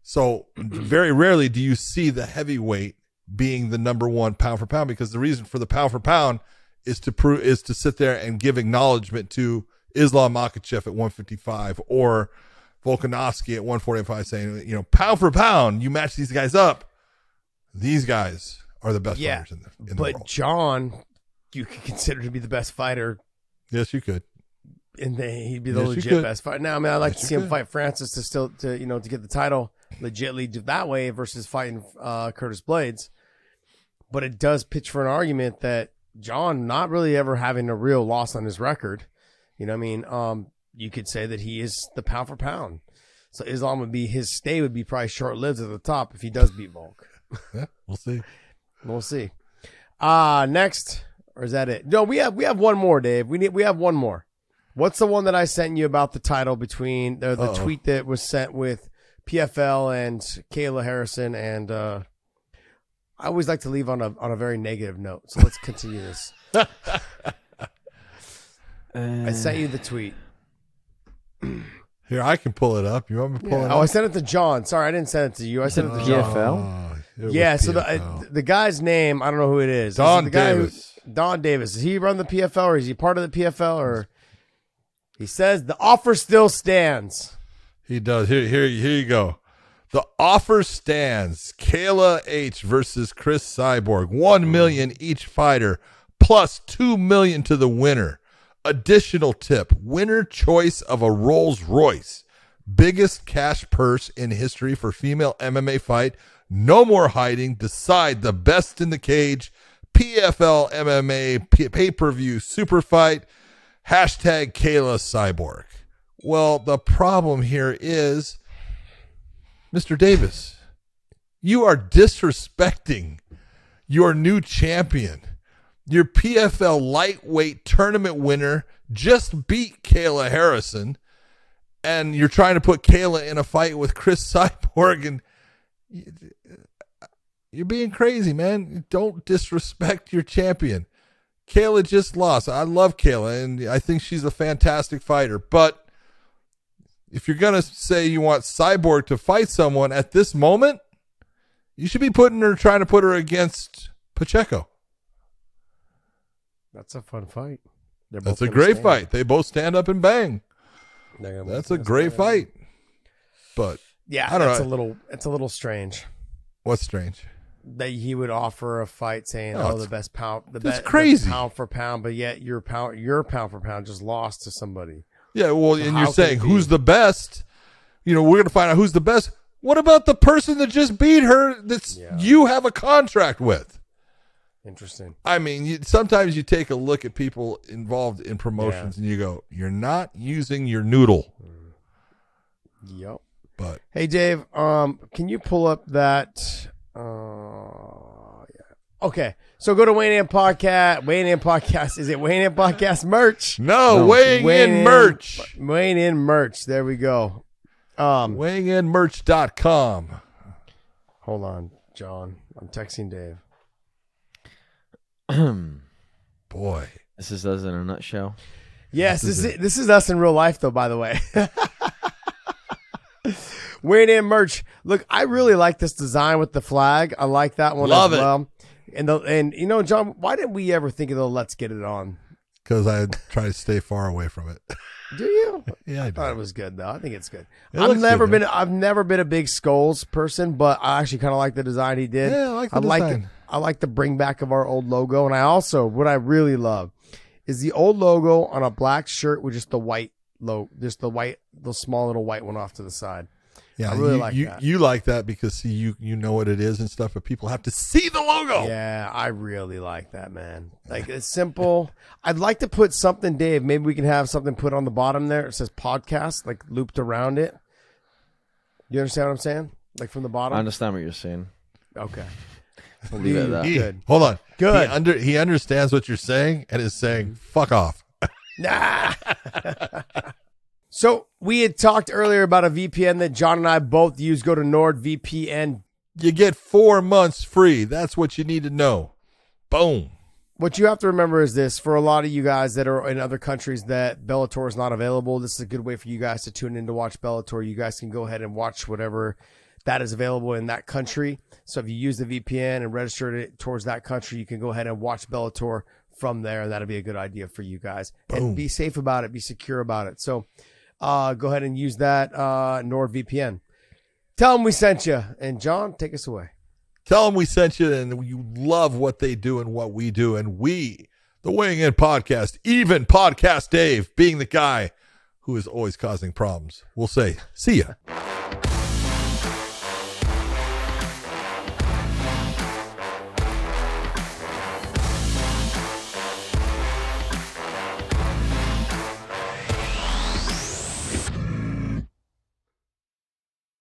So 0.09 0.45
very 0.57 1.11
rarely 1.11 1.49
do 1.49 1.59
you 1.59 1.75
see 1.75 2.09
the 2.11 2.25
heavyweight 2.25 2.95
being 3.35 3.71
the 3.71 3.77
number 3.77 4.07
one 4.07 4.35
pound 4.35 4.59
for 4.59 4.65
pound 4.65 4.87
because 4.87 5.11
the 5.11 5.19
reason 5.19 5.43
for 5.43 5.59
the 5.59 5.67
pound 5.67 5.91
for 5.91 5.99
pound 5.99 6.39
is 6.85 6.97
to 7.01 7.11
prove 7.11 7.41
is 7.41 7.61
to 7.63 7.73
sit 7.73 7.97
there 7.97 8.15
and 8.17 8.39
give 8.39 8.57
acknowledgement 8.57 9.29
to 9.31 9.65
Islam 9.95 10.33
Makhachev 10.35 10.87
at 10.87 10.93
155 10.93 11.81
or 11.87 12.29
Volkanovski 12.85 13.57
at 13.57 13.65
145 13.65 14.25
saying, 14.27 14.63
you 14.65 14.75
know, 14.75 14.83
pound 14.83 15.19
for 15.19 15.29
pound, 15.29 15.83
you 15.83 15.89
match 15.89 16.15
these 16.15 16.31
guys 16.31 16.55
up. 16.55 16.89
These 17.73 18.05
guys 18.05 18.59
are 18.81 18.93
the 18.93 19.01
best 19.01 19.19
Yeah, 19.19 19.39
fighters 19.39 19.51
in 19.51 19.59
the, 19.63 19.69
in 19.79 19.85
the 19.87 19.95
But 19.95 20.13
world. 20.13 20.25
John, 20.27 20.93
you 21.53 21.65
could 21.65 21.83
consider 21.83 22.21
to 22.21 22.31
be 22.31 22.39
the 22.39 22.47
best 22.47 22.71
fighter, 22.71 23.19
Yes, 23.69 23.93
you 23.93 23.99
could. 23.99 24.23
and 24.97 25.17
then 25.17 25.47
he'd 25.47 25.63
be 25.65 25.71
the 25.71 25.81
Yes, 25.81 25.89
legit 25.97 26.23
best 26.23 26.43
fighter. 26.43 26.59
Now, 26.59 26.77
I 26.77 26.79
mean, 26.79 26.93
I'd 26.93 26.97
like 26.97 27.11
Yes, 27.15 27.21
to 27.21 27.27
see 27.27 27.35
him 27.35 27.41
could. 27.41 27.49
fight 27.49 27.67
Francis 27.67 28.11
to 28.11 28.23
still 28.23 28.47
to 28.59 28.79
you 28.79 28.85
know 28.85 28.99
to 28.99 29.09
get 29.09 29.21
the 29.21 29.27
title 29.27 29.73
legitly 30.01 30.49
do 30.49 30.61
that 30.61 30.87
way 30.87 31.09
versus 31.09 31.47
fighting 31.47 31.83
uh, 31.99 32.31
Curtis 32.31 32.61
Blaydes. 32.61 33.09
But 34.11 34.23
it 34.23 34.39
does 34.39 34.63
pitch 34.63 34.89
for 34.89 35.01
an 35.01 35.07
argument 35.07 35.59
that 35.61 35.91
John 36.19 36.65
not 36.65 36.89
really 36.89 37.15
ever 37.15 37.35
having 37.35 37.69
a 37.69 37.75
real 37.75 38.05
loss 38.05 38.35
on 38.35 38.45
his 38.45 38.59
record. 38.59 39.03
You 39.57 39.65
know, 39.65 39.73
what 39.73 39.77
I 39.77 39.81
mean, 39.81 40.05
um, 40.05 40.47
you 40.75 40.89
could 40.89 41.07
say 41.07 41.25
that 41.25 41.41
he 41.41 41.59
is 41.59 41.89
the 41.95 42.03
pound 42.03 42.27
for 42.27 42.37
pound. 42.37 42.79
So 43.31 43.43
Islam 43.45 43.79
would 43.79 43.91
be 43.91 44.07
his 44.07 44.35
stay 44.35 44.61
would 44.61 44.73
be 44.73 44.83
probably 44.83 45.09
short 45.09 45.37
lived 45.37 45.59
at 45.59 45.69
the 45.69 45.79
top 45.79 46.15
if 46.15 46.21
he 46.21 46.29
does 46.29 46.51
beat 46.51 46.71
Volk. 46.71 47.07
Yeah, 47.53 47.65
we'll 47.85 47.97
see. 47.97 48.21
We'll 48.85 49.01
see. 49.01 49.31
Uh 49.99 50.47
next, 50.49 51.03
or 51.35 51.43
is 51.43 51.51
that 51.51 51.67
it? 51.67 51.85
No, 51.85 52.03
we 52.03 52.17
have 52.17 52.35
we 52.35 52.45
have 52.45 52.57
one 52.57 52.77
more, 52.77 53.01
Dave. 53.01 53.27
We 53.27 53.37
need 53.37 53.49
we 53.49 53.63
have 53.63 53.77
one 53.77 53.95
more. 53.95 54.25
What's 54.75 54.99
the 54.99 55.07
one 55.07 55.25
that 55.25 55.35
I 55.35 55.45
sent 55.45 55.75
you 55.75 55.85
about 55.85 56.13
the 56.13 56.19
title 56.19 56.55
between 56.55 57.19
the, 57.19 57.35
the 57.35 57.53
tweet 57.53 57.83
that 57.85 58.05
was 58.05 58.21
sent 58.21 58.53
with 58.53 58.87
PFL 59.27 60.07
and 60.07 60.21
Kayla 60.51 60.83
Harrison 60.83 61.35
and 61.35 61.69
uh 61.71 62.01
I 63.19 63.27
always 63.27 63.47
like 63.47 63.61
to 63.61 63.69
leave 63.69 63.89
on 63.89 64.01
a 64.01 64.15
on 64.19 64.31
a 64.31 64.35
very 64.35 64.57
negative 64.57 64.97
note. 64.99 65.23
So 65.31 65.41
let's 65.41 65.57
continue 65.57 65.99
this. 66.01 66.33
I 68.93 69.31
sent 69.31 69.57
you 69.57 69.67
the 69.67 69.77
tweet. 69.79 70.13
Here, 72.09 72.21
I 72.21 72.37
can 72.37 72.53
pull 72.53 72.77
it 72.77 72.85
up. 72.85 73.09
You 73.09 73.17
want 73.17 73.33
me 73.33 73.39
to 73.39 73.47
pull 73.49 73.65
it 73.65 73.69
Oh, 73.69 73.79
I 73.81 73.85
sent 73.85 74.05
it 74.05 74.13
to 74.13 74.21
John. 74.21 74.65
Sorry, 74.65 74.87
I 74.87 74.91
didn't 74.91 75.09
send 75.09 75.33
it 75.33 75.37
to 75.37 75.47
you. 75.47 75.61
I 75.63 75.67
sent 75.67 75.87
it 75.87 75.99
to 75.99 76.05
John. 76.05 76.23
PFL? 76.23 76.93
Oh, 77.19 77.25
it 77.27 77.31
Yeah, 77.33 77.57
so 77.57 77.73
the 77.73 77.87
uh, 77.87 78.23
the 78.31 78.41
guy's 78.41 78.81
name, 78.81 79.21
I 79.21 79.29
don't 79.29 79.39
know 79.39 79.49
who 79.51 79.59
it 79.59 79.69
is. 79.69 79.93
Is 79.93 79.99
it 79.99 80.03
Don 80.03 80.23
the 80.25 80.29
guy 80.29 80.51
who- 80.53 80.57
Davis. 80.63 80.93
Donn 81.11 81.41
Davis. 81.41 81.73
Does 81.73 81.81
he 81.83 81.97
run 81.97 82.17
the 82.17 82.25
PFL 82.25 82.65
or 82.65 82.77
is 82.77 82.85
he 82.87 82.93
part 82.93 83.17
of 83.17 83.29
the 83.31 83.39
PFL 83.39 83.77
or 83.77 84.07
he 85.17 85.25
says 85.25 85.63
the 85.65 85.77
offer 85.79 86.15
still 86.15 86.49
stands. 86.49 87.36
He 87.87 88.01
does. 88.01 88.27
Here, 88.27 88.47
here, 88.47 88.67
here 88.67 88.99
you 88.99 89.05
go. 89.05 89.39
The 89.91 90.05
offer 90.19 90.63
stands. 90.63 91.53
Kayla 91.57 92.21
H 92.27 92.61
versus 92.61 93.13
Cris 93.13 93.43
Cyborg. 93.43 94.09
One 94.09 94.51
million 94.51 94.91
each 94.99 95.25
fighter, 95.25 95.79
plus 96.19 96.59
two 96.59 96.97
million 96.97 97.43
to 97.43 97.55
the 97.55 97.69
winner. 97.69 98.19
Additional 98.65 99.31
tip: 99.31 99.71
winner 99.81 100.25
choice 100.25 100.81
of 100.81 101.01
a 101.01 101.11
Rolls 101.11 101.63
Royce. 101.63 102.25
Biggest 102.75 103.25
cash 103.25 103.63
purse 103.69 104.09
in 104.09 104.31
history 104.31 104.75
for 104.75 104.91
female 104.91 105.35
MMA 105.39 105.79
fight. 105.79 106.15
No 106.49 106.83
more 106.83 107.07
hiding. 107.09 107.55
Decide 107.55 108.21
the 108.21 108.33
best 108.33 108.81
in 108.81 108.89
the 108.89 108.99
cage. 108.99 109.53
PFL 109.93 110.69
MMA 110.71 111.71
pay 111.71 111.91
per 111.91 112.11
view 112.11 112.41
super 112.41 112.81
fight. 112.81 113.23
Hashtag 113.87 114.51
Kayla 114.51 114.97
Cyborg. 114.97 115.63
Well, 116.27 116.59
the 116.59 116.77
problem 116.77 117.43
here 117.43 117.77
is, 117.79 118.37
Mr. 119.73 119.97
Davis, 119.97 120.57
you 121.41 121.63
are 121.63 121.77
disrespecting 121.77 123.19
your 123.87 124.13
new 124.13 124.41
champion. 124.41 125.21
Your 125.85 126.03
PFL 126.03 126.81
lightweight 126.81 127.63
tournament 127.63 128.17
winner 128.17 128.65
just 128.91 129.47
beat 129.47 129.83
Kayla 129.83 130.29
Harrison, 130.29 130.97
and 131.81 132.13
you're 132.13 132.27
trying 132.27 132.55
to 132.55 132.61
put 132.61 132.83
Kayla 132.83 133.25
in 133.25 133.37
a 133.37 133.43
fight 133.45 133.77
with 133.77 133.95
Cris 133.95 134.21
Cyborg, 134.33 135.07
and 135.07 135.21
you're 137.53 137.65
being 137.65 137.89
crazy, 137.89 138.33
man. 138.33 138.83
Don't 138.89 139.23
disrespect 139.23 140.11
your 140.11 140.23
champion. 140.23 140.87
Kayla 141.49 141.87
just 141.87 142.17
lost. 142.17 142.49
I 142.49 142.63
love 142.63 142.97
Kayla, 142.97 143.45
and 143.45 143.63
I 143.69 143.79
think 143.79 144.01
she's 144.01 144.25
a 144.25 144.29
fantastic 144.29 145.01
fighter, 145.01 145.39
but 145.39 145.86
if 147.11 147.27
you're 147.27 147.37
gonna 147.37 147.61
say 147.61 148.07
you 148.07 148.21
want 148.21 148.43
Cyborg 148.43 149.05
to 149.07 149.17
fight 149.17 149.49
someone 149.49 149.91
at 149.91 150.11
this 150.11 150.35
moment, 150.35 150.79
you 151.75 151.87
should 151.87 152.01
be 152.01 152.09
putting 152.09 152.41
her 152.41 152.55
trying 152.55 152.79
to 152.79 152.85
put 152.85 153.03
her 153.03 153.13
against 153.13 153.89
Pacheco. 154.15 154.67
That's 156.73 156.95
a 156.95 157.01
fun 157.01 157.25
fight. 157.25 157.59
They're 158.11 158.21
That's 158.21 158.41
a 158.41 158.47
great 158.47 158.77
stand. 158.77 158.83
fight. 158.83 159.11
They 159.11 159.23
both 159.23 159.45
stand 159.45 159.75
up 159.75 159.87
and 159.87 160.01
bang. 160.01 160.41
That's 161.19 161.71
a 161.71 161.77
great 161.77 162.13
fight. 162.13 162.49
But 163.55 163.79
yeah, 164.07 164.27
I 164.29 164.37
don't 164.37 164.47
that's 164.47 164.59
know. 164.59 164.65
a 164.65 164.69
little. 164.69 164.97
It's 165.09 165.25
a 165.25 165.29
little 165.29 165.49
strange. 165.49 166.05
What's 166.63 166.83
strange? 166.83 167.25
That 167.65 167.89
he 167.89 168.15
would 168.15 168.29
offer 168.29 168.81
a 168.81 168.87
fight 168.87 169.27
saying, 169.27 169.55
"Oh, 169.55 169.71
oh 169.71 169.77
the 169.77 169.89
best 169.89 170.13
pound, 170.13 170.43
the 170.51 170.59
best 170.59 170.85
crazy 170.85 171.29
pound 171.29 171.53
for 171.53 171.67
pound," 171.67 172.03
but 172.03 172.13
yet 172.13 172.41
your 172.41 172.61
pound, 172.61 172.99
your 172.99 173.23
pound 173.23 173.51
for 173.51 173.59
pound 173.59 173.87
just 173.87 174.01
lost 174.01 174.43
to 174.43 174.51
somebody. 174.51 175.03
Yeah, 175.37 175.51
well, 175.51 175.75
so 175.75 175.83
and 175.83 175.97
you're 175.97 176.07
saying 176.07 176.39
who's 176.39 176.67
the 176.67 176.79
best? 176.79 177.43
You 178.05 178.15
know, 178.15 178.23
we're 178.23 178.37
going 178.37 178.45
to 178.45 178.49
find 178.49 178.71
out 178.71 178.75
who's 178.75 178.93
the 178.93 179.01
best. 179.01 179.31
What 179.61 179.77
about 179.77 180.05
the 180.05 180.15
person 180.15 180.57
that 180.59 180.67
just 180.67 180.97
beat 180.97 181.23
her? 181.23 181.61
That's 181.61 181.97
yeah. 181.97 182.17
you 182.17 182.45
have 182.45 182.65
a 182.65 182.71
contract 182.71 183.39
with. 183.39 183.79
Interesting. 184.65 185.15
I 185.23 185.39
mean, 185.39 185.65
you, 185.65 185.79
sometimes 185.83 186.35
you 186.35 186.43
take 186.43 186.69
a 186.69 186.75
look 186.75 187.05
at 187.05 187.15
people 187.15 187.59
involved 187.69 188.19
in 188.19 188.37
promotions 188.37 188.97
yeah. 188.97 189.01
and 189.01 189.09
you 189.09 189.17
go, 189.17 189.43
"You're 189.49 189.71
not 189.71 190.11
using 190.13 190.67
your 190.67 190.83
noodle." 190.83 191.33
Mm. 191.41 192.99
Yep. 192.99 193.17
But 193.55 193.81
hey, 193.91 194.07
Dave, 194.07 194.45
um, 194.53 194.99
can 195.13 195.29
you 195.29 195.39
pull 195.39 195.67
up 195.67 195.85
that? 195.87 196.67
Uh. 196.95 197.86
Okay. 199.01 199.35
So 199.59 199.75
go 199.75 199.85
to 199.85 199.93
Weighing 199.93 200.17
In 200.17 200.27
Podcast. 200.27 201.05
Weighing 201.05 201.27
In 201.27 201.39
Podcast. 201.39 201.97
Is 201.99 202.09
it 202.09 202.19
Weighing 202.19 202.43
In 202.43 202.53
Podcast 202.55 203.05
merch? 203.05 203.59
No, 203.59 203.97
no 203.97 204.05
Weighing, 204.07 204.43
weighing 204.43 204.71
In, 204.71 204.77
in 204.79 204.83
merch. 204.83 205.55
Weighing 205.57 205.97
In 205.97 206.17
merch. 206.17 206.65
There 206.65 206.83
we 206.85 206.95
go. 206.95 207.43
Um, 207.97 208.35
WeighingInMerch.com. 208.37 210.21
Hold 211.21 211.43
on, 211.43 211.71
John. 211.95 212.37
I'm 212.59 212.67
texting 212.67 213.09
Dave. 213.09 213.37
Boy, 216.49 216.87
this 217.17 217.31
is 217.31 217.45
us 217.45 217.63
in 217.63 217.69
a 217.69 217.83
nutshell. 217.83 218.35
Yes, 218.91 219.21
this, 219.21 219.37
this 219.41 219.53
is, 219.53 219.59
this 219.59 219.77
is 219.77 219.89
us 219.89 220.09
in 220.09 220.19
real 220.19 220.33
life, 220.33 220.59
though. 220.59 220.71
By 220.71 220.87
the 220.87 220.97
way, 220.97 221.19
Weighing 223.81 224.09
In 224.09 224.25
merch. 224.25 224.63
Look, 224.83 225.05
I 225.09 225.23
really 225.23 225.55
like 225.55 225.79
this 225.79 225.93
design 225.93 226.39
with 226.39 226.53
the 226.53 226.61
flag. 226.61 227.13
I 227.17 227.25
like 227.25 227.55
that 227.55 227.75
one 227.75 227.89
Love 227.89 228.13
as 228.13 228.19
well. 228.19 228.47
And 228.97 229.07
the 229.07 229.19
and 229.19 229.53
you 229.53 229.67
know, 229.67 229.83
John, 229.83 230.15
why 230.17 230.35
didn't 230.35 230.53
we 230.53 230.73
ever 230.73 230.89
think 230.89 231.11
of 231.11 231.17
the 231.17 231.29
let's 231.29 231.53
get 231.53 231.71
it 231.71 231.83
on? 231.83 232.17
Because 232.63 232.87
I 232.87 233.05
try 233.29 233.45
to 233.45 233.53
stay 233.53 233.79
far 233.79 234.07
away 234.07 234.27
from 234.27 234.49
it. 234.49 234.59
Do 235.15 235.23
you? 235.23 235.63
yeah, 235.85 236.03
I, 236.03 236.07
I 236.07 236.11
thought 236.11 236.29
oh, 236.29 236.31
it 236.31 236.37
was 236.37 236.51
good 236.51 236.77
though. 236.77 236.89
I 236.89 236.97
think 236.97 237.13
it's 237.13 237.29
good. 237.29 237.45
It 237.73 237.79
I've 237.79 237.99
never 237.99 238.25
good, 238.25 238.31
been 238.31 238.41
man. 238.41 238.49
I've 238.51 238.71
never 238.71 239.03
been 239.03 239.19
a 239.19 239.25
big 239.25 239.49
skulls 239.49 240.03
person, 240.03 240.53
but 240.53 240.79
I 240.81 240.99
actually 240.99 241.19
kind 241.19 241.31
of 241.31 241.37
like 241.37 241.53
the 241.53 241.63
design 241.63 241.99
he 241.99 242.07
did. 242.07 242.31
Yeah, 242.31 242.49
I 242.49 242.53
like 242.53 242.71
the 242.71 242.77
I 242.77 242.79
design. 242.79 242.99
Like 242.99 243.21
the, 243.21 243.29
I 243.49 243.57
like 243.59 243.79
the 243.81 243.87
bring 243.87 244.17
back 244.17 244.41
of 244.41 244.51
our 244.51 244.65
old 244.65 244.89
logo, 244.89 245.27
and 245.27 245.35
I 245.35 245.41
also 245.41 245.85
what 245.85 246.07
I 246.07 246.15
really 246.15 246.55
love 246.55 246.89
is 247.45 247.61
the 247.61 247.73
old 247.73 247.97
logo 247.97 248.45
on 248.45 248.63
a 248.63 248.71
black 248.71 249.07
shirt 249.07 249.43
with 249.43 249.53
just 249.53 249.69
the 249.69 249.79
white 249.79 250.11
logo, 250.41 250.71
just 250.79 251.01
the 251.01 251.09
white, 251.09 251.37
the 251.53 251.71
small 251.71 252.07
little 252.07 252.25
white 252.25 252.43
one 252.43 252.57
off 252.57 252.73
to 252.73 252.83
the 252.83 252.91
side. 252.91 253.27
Yeah, 253.77 253.91
I 253.91 253.95
really 253.95 254.13
you, 254.13 254.17
like 254.17 254.33
you, 254.33 254.45
that. 254.45 254.63
You 254.63 254.77
like 254.79 255.03
that 255.03 255.27
because 255.27 255.53
see, 255.53 255.69
you 255.69 255.95
you 255.99 256.15
know 256.15 256.33
what 256.33 256.47
it 256.47 256.59
is 256.59 256.79
and 256.79 256.89
stuff, 256.89 257.13
but 257.13 257.23
people 257.23 257.49
have 257.49 257.61
to 257.63 257.71
see 257.71 258.09
the 258.09 258.19
logo. 258.19 258.67
Yeah, 258.67 259.09
I 259.13 259.27
really 259.27 259.79
like 259.79 260.13
that, 260.13 260.31
man. 260.31 260.71
Like 260.89 261.07
it's 261.09 261.27
simple. 261.27 261.91
I'd 262.23 262.39
like 262.39 262.57
to 262.59 262.67
put 262.67 262.91
something, 262.93 263.37
Dave. 263.37 263.63
Maybe 263.63 263.83
we 263.83 263.93
can 263.93 264.05
have 264.05 264.29
something 264.29 264.55
put 264.55 264.73
on 264.73 264.83
the 264.83 264.91
bottom 264.91 265.27
there. 265.27 265.45
It 265.45 265.53
says 265.53 265.69
podcast, 265.69 266.47
like 266.47 266.63
looped 266.69 266.97
around 266.97 267.37
it. 267.37 267.55
You 268.89 268.99
understand 268.99 269.27
what 269.27 269.31
I'm 269.31 269.37
saying? 269.37 269.71
Like 269.99 270.09
from 270.09 270.23
the 270.23 270.29
bottom. 270.29 270.55
I 270.55 270.59
understand 270.59 270.93
what 270.93 271.03
you're 271.03 271.11
saying. 271.11 271.47
Okay. 271.95 272.25
We'll 273.11 273.21
leave 273.21 273.35
it 273.35 273.43
at 273.43 273.49
that. 273.51 273.65
He, 273.65 273.75
Good. 273.75 274.01
Hold 274.07 274.23
on. 274.23 274.39
Good. 274.57 274.89
He, 274.89 274.95
under, 274.95 275.17
he 275.17 275.37
understands 275.37 275.93
what 275.93 276.07
you're 276.07 276.17
saying 276.17 276.65
and 276.69 276.81
is 276.81 276.95
saying, 276.95 277.27
mm-hmm. 277.27 277.35
"Fuck 277.35 277.71
off." 277.71 278.03
Nah. 278.59 279.13
So 280.97 281.27
we 281.39 281.61
had 281.61 281.77
talked 281.77 282.09
earlier 282.11 282.41
about 282.41 282.65
a 282.65 282.71
VPN 282.71 283.19
that 283.19 283.31
John 283.31 283.59
and 283.59 283.67
I 283.67 283.77
both 283.77 284.19
use. 284.19 284.41
Go 284.41 284.55
to 284.55 284.61
NordVPN. 284.61 285.83
You 286.19 286.31
get 286.31 286.55
four 286.55 287.03
months 287.03 287.43
free. 287.43 287.83
That's 287.83 288.17
what 288.17 288.39
you 288.39 288.43
need 288.43 288.63
to 288.63 288.71
know. 288.71 289.13
Boom. 289.69 290.09
What 290.55 290.79
you 290.79 290.87
have 290.87 290.97
to 290.97 291.05
remember 291.05 291.43
is 291.43 291.53
this 291.53 291.77
for 291.77 291.93
a 291.93 292.01
lot 292.01 292.25
of 292.25 292.31
you 292.31 292.41
guys 292.41 292.73
that 292.73 292.87
are 292.87 293.07
in 293.07 293.19
other 293.19 293.37
countries 293.37 293.83
that 293.83 294.25
Bellator 294.25 294.67
is 294.67 294.75
not 294.75 294.91
available, 294.91 295.37
this 295.37 295.53
is 295.53 295.59
a 295.59 295.67
good 295.67 295.85
way 295.85 295.97
for 295.97 296.07
you 296.07 296.17
guys 296.17 296.41
to 296.45 296.51
tune 296.51 296.75
in 296.75 296.87
to 296.87 296.93
watch 296.93 297.21
Bellator. 297.21 297.63
You 297.63 297.75
guys 297.75 297.99
can 297.99 298.09
go 298.09 298.25
ahead 298.25 298.41
and 298.41 298.55
watch 298.55 298.87
whatever 298.87 299.37
that 299.85 300.01
is 300.01 300.13
available 300.13 300.55
in 300.55 300.65
that 300.65 300.87
country. 300.87 301.37
So 301.65 301.79
if 301.79 301.87
you 301.87 301.93
use 301.93 302.17
the 302.17 302.25
VPN 302.25 302.77
and 302.77 302.91
registered 302.91 303.35
it 303.35 303.59
towards 303.59 303.85
that 303.85 304.03
country, 304.03 304.39
you 304.39 304.47
can 304.47 304.59
go 304.59 304.71
ahead 304.71 304.87
and 304.87 304.99
watch 304.99 305.29
Bellator 305.29 305.83
from 306.17 306.41
there. 306.41 306.63
And 306.63 306.71
That'll 306.71 306.87
be 306.87 306.97
a 306.97 307.03
good 307.03 307.15
idea 307.15 307.47
for 307.47 307.61
you 307.61 307.77
guys. 307.77 308.13
Boom. 308.29 308.37
And 308.39 308.55
be 308.55 308.67
safe 308.67 308.97
about 308.97 309.25
it, 309.25 309.31
be 309.31 309.39
secure 309.39 309.79
about 309.79 310.07
it. 310.07 310.19
So 310.19 310.47
uh, 310.99 311.33
go 311.33 311.49
ahead 311.49 311.63
and 311.63 311.77
use 311.77 311.97
that 311.97 312.33
uh, 312.33 312.81
NordVPN. 312.83 313.61
Tell 314.35 314.55
them 314.55 314.63
we 314.63 314.71
sent 314.71 315.05
you. 315.05 315.23
And 315.39 315.59
John, 315.59 315.95
take 315.95 316.13
us 316.13 316.27
away. 316.27 316.49
Tell 317.05 317.25
them 317.25 317.35
we 317.35 317.45
sent 317.45 317.79
you 317.79 317.93
and 317.93 318.25
you 318.25 318.45
love 318.55 318.95
what 318.95 319.19
they 319.19 319.35
do 319.35 319.59
and 319.59 319.73
what 319.73 319.93
we 319.93 320.11
do. 320.11 320.35
And 320.35 320.59
we, 320.59 321.07
the 321.41 321.51
Weighing 321.51 321.79
In 321.79 321.93
podcast, 321.93 322.57
even 322.63 323.05
Podcast 323.05 323.69
Dave, 323.69 324.15
being 324.15 324.37
the 324.37 324.45
guy 324.45 324.91
who 325.41 325.55
is 325.55 325.67
always 325.67 325.95
causing 325.95 326.33
problems, 326.33 326.83
we 326.95 327.01
will 327.01 327.07
say, 327.07 327.37
see 327.53 327.79
ya. 327.79 327.93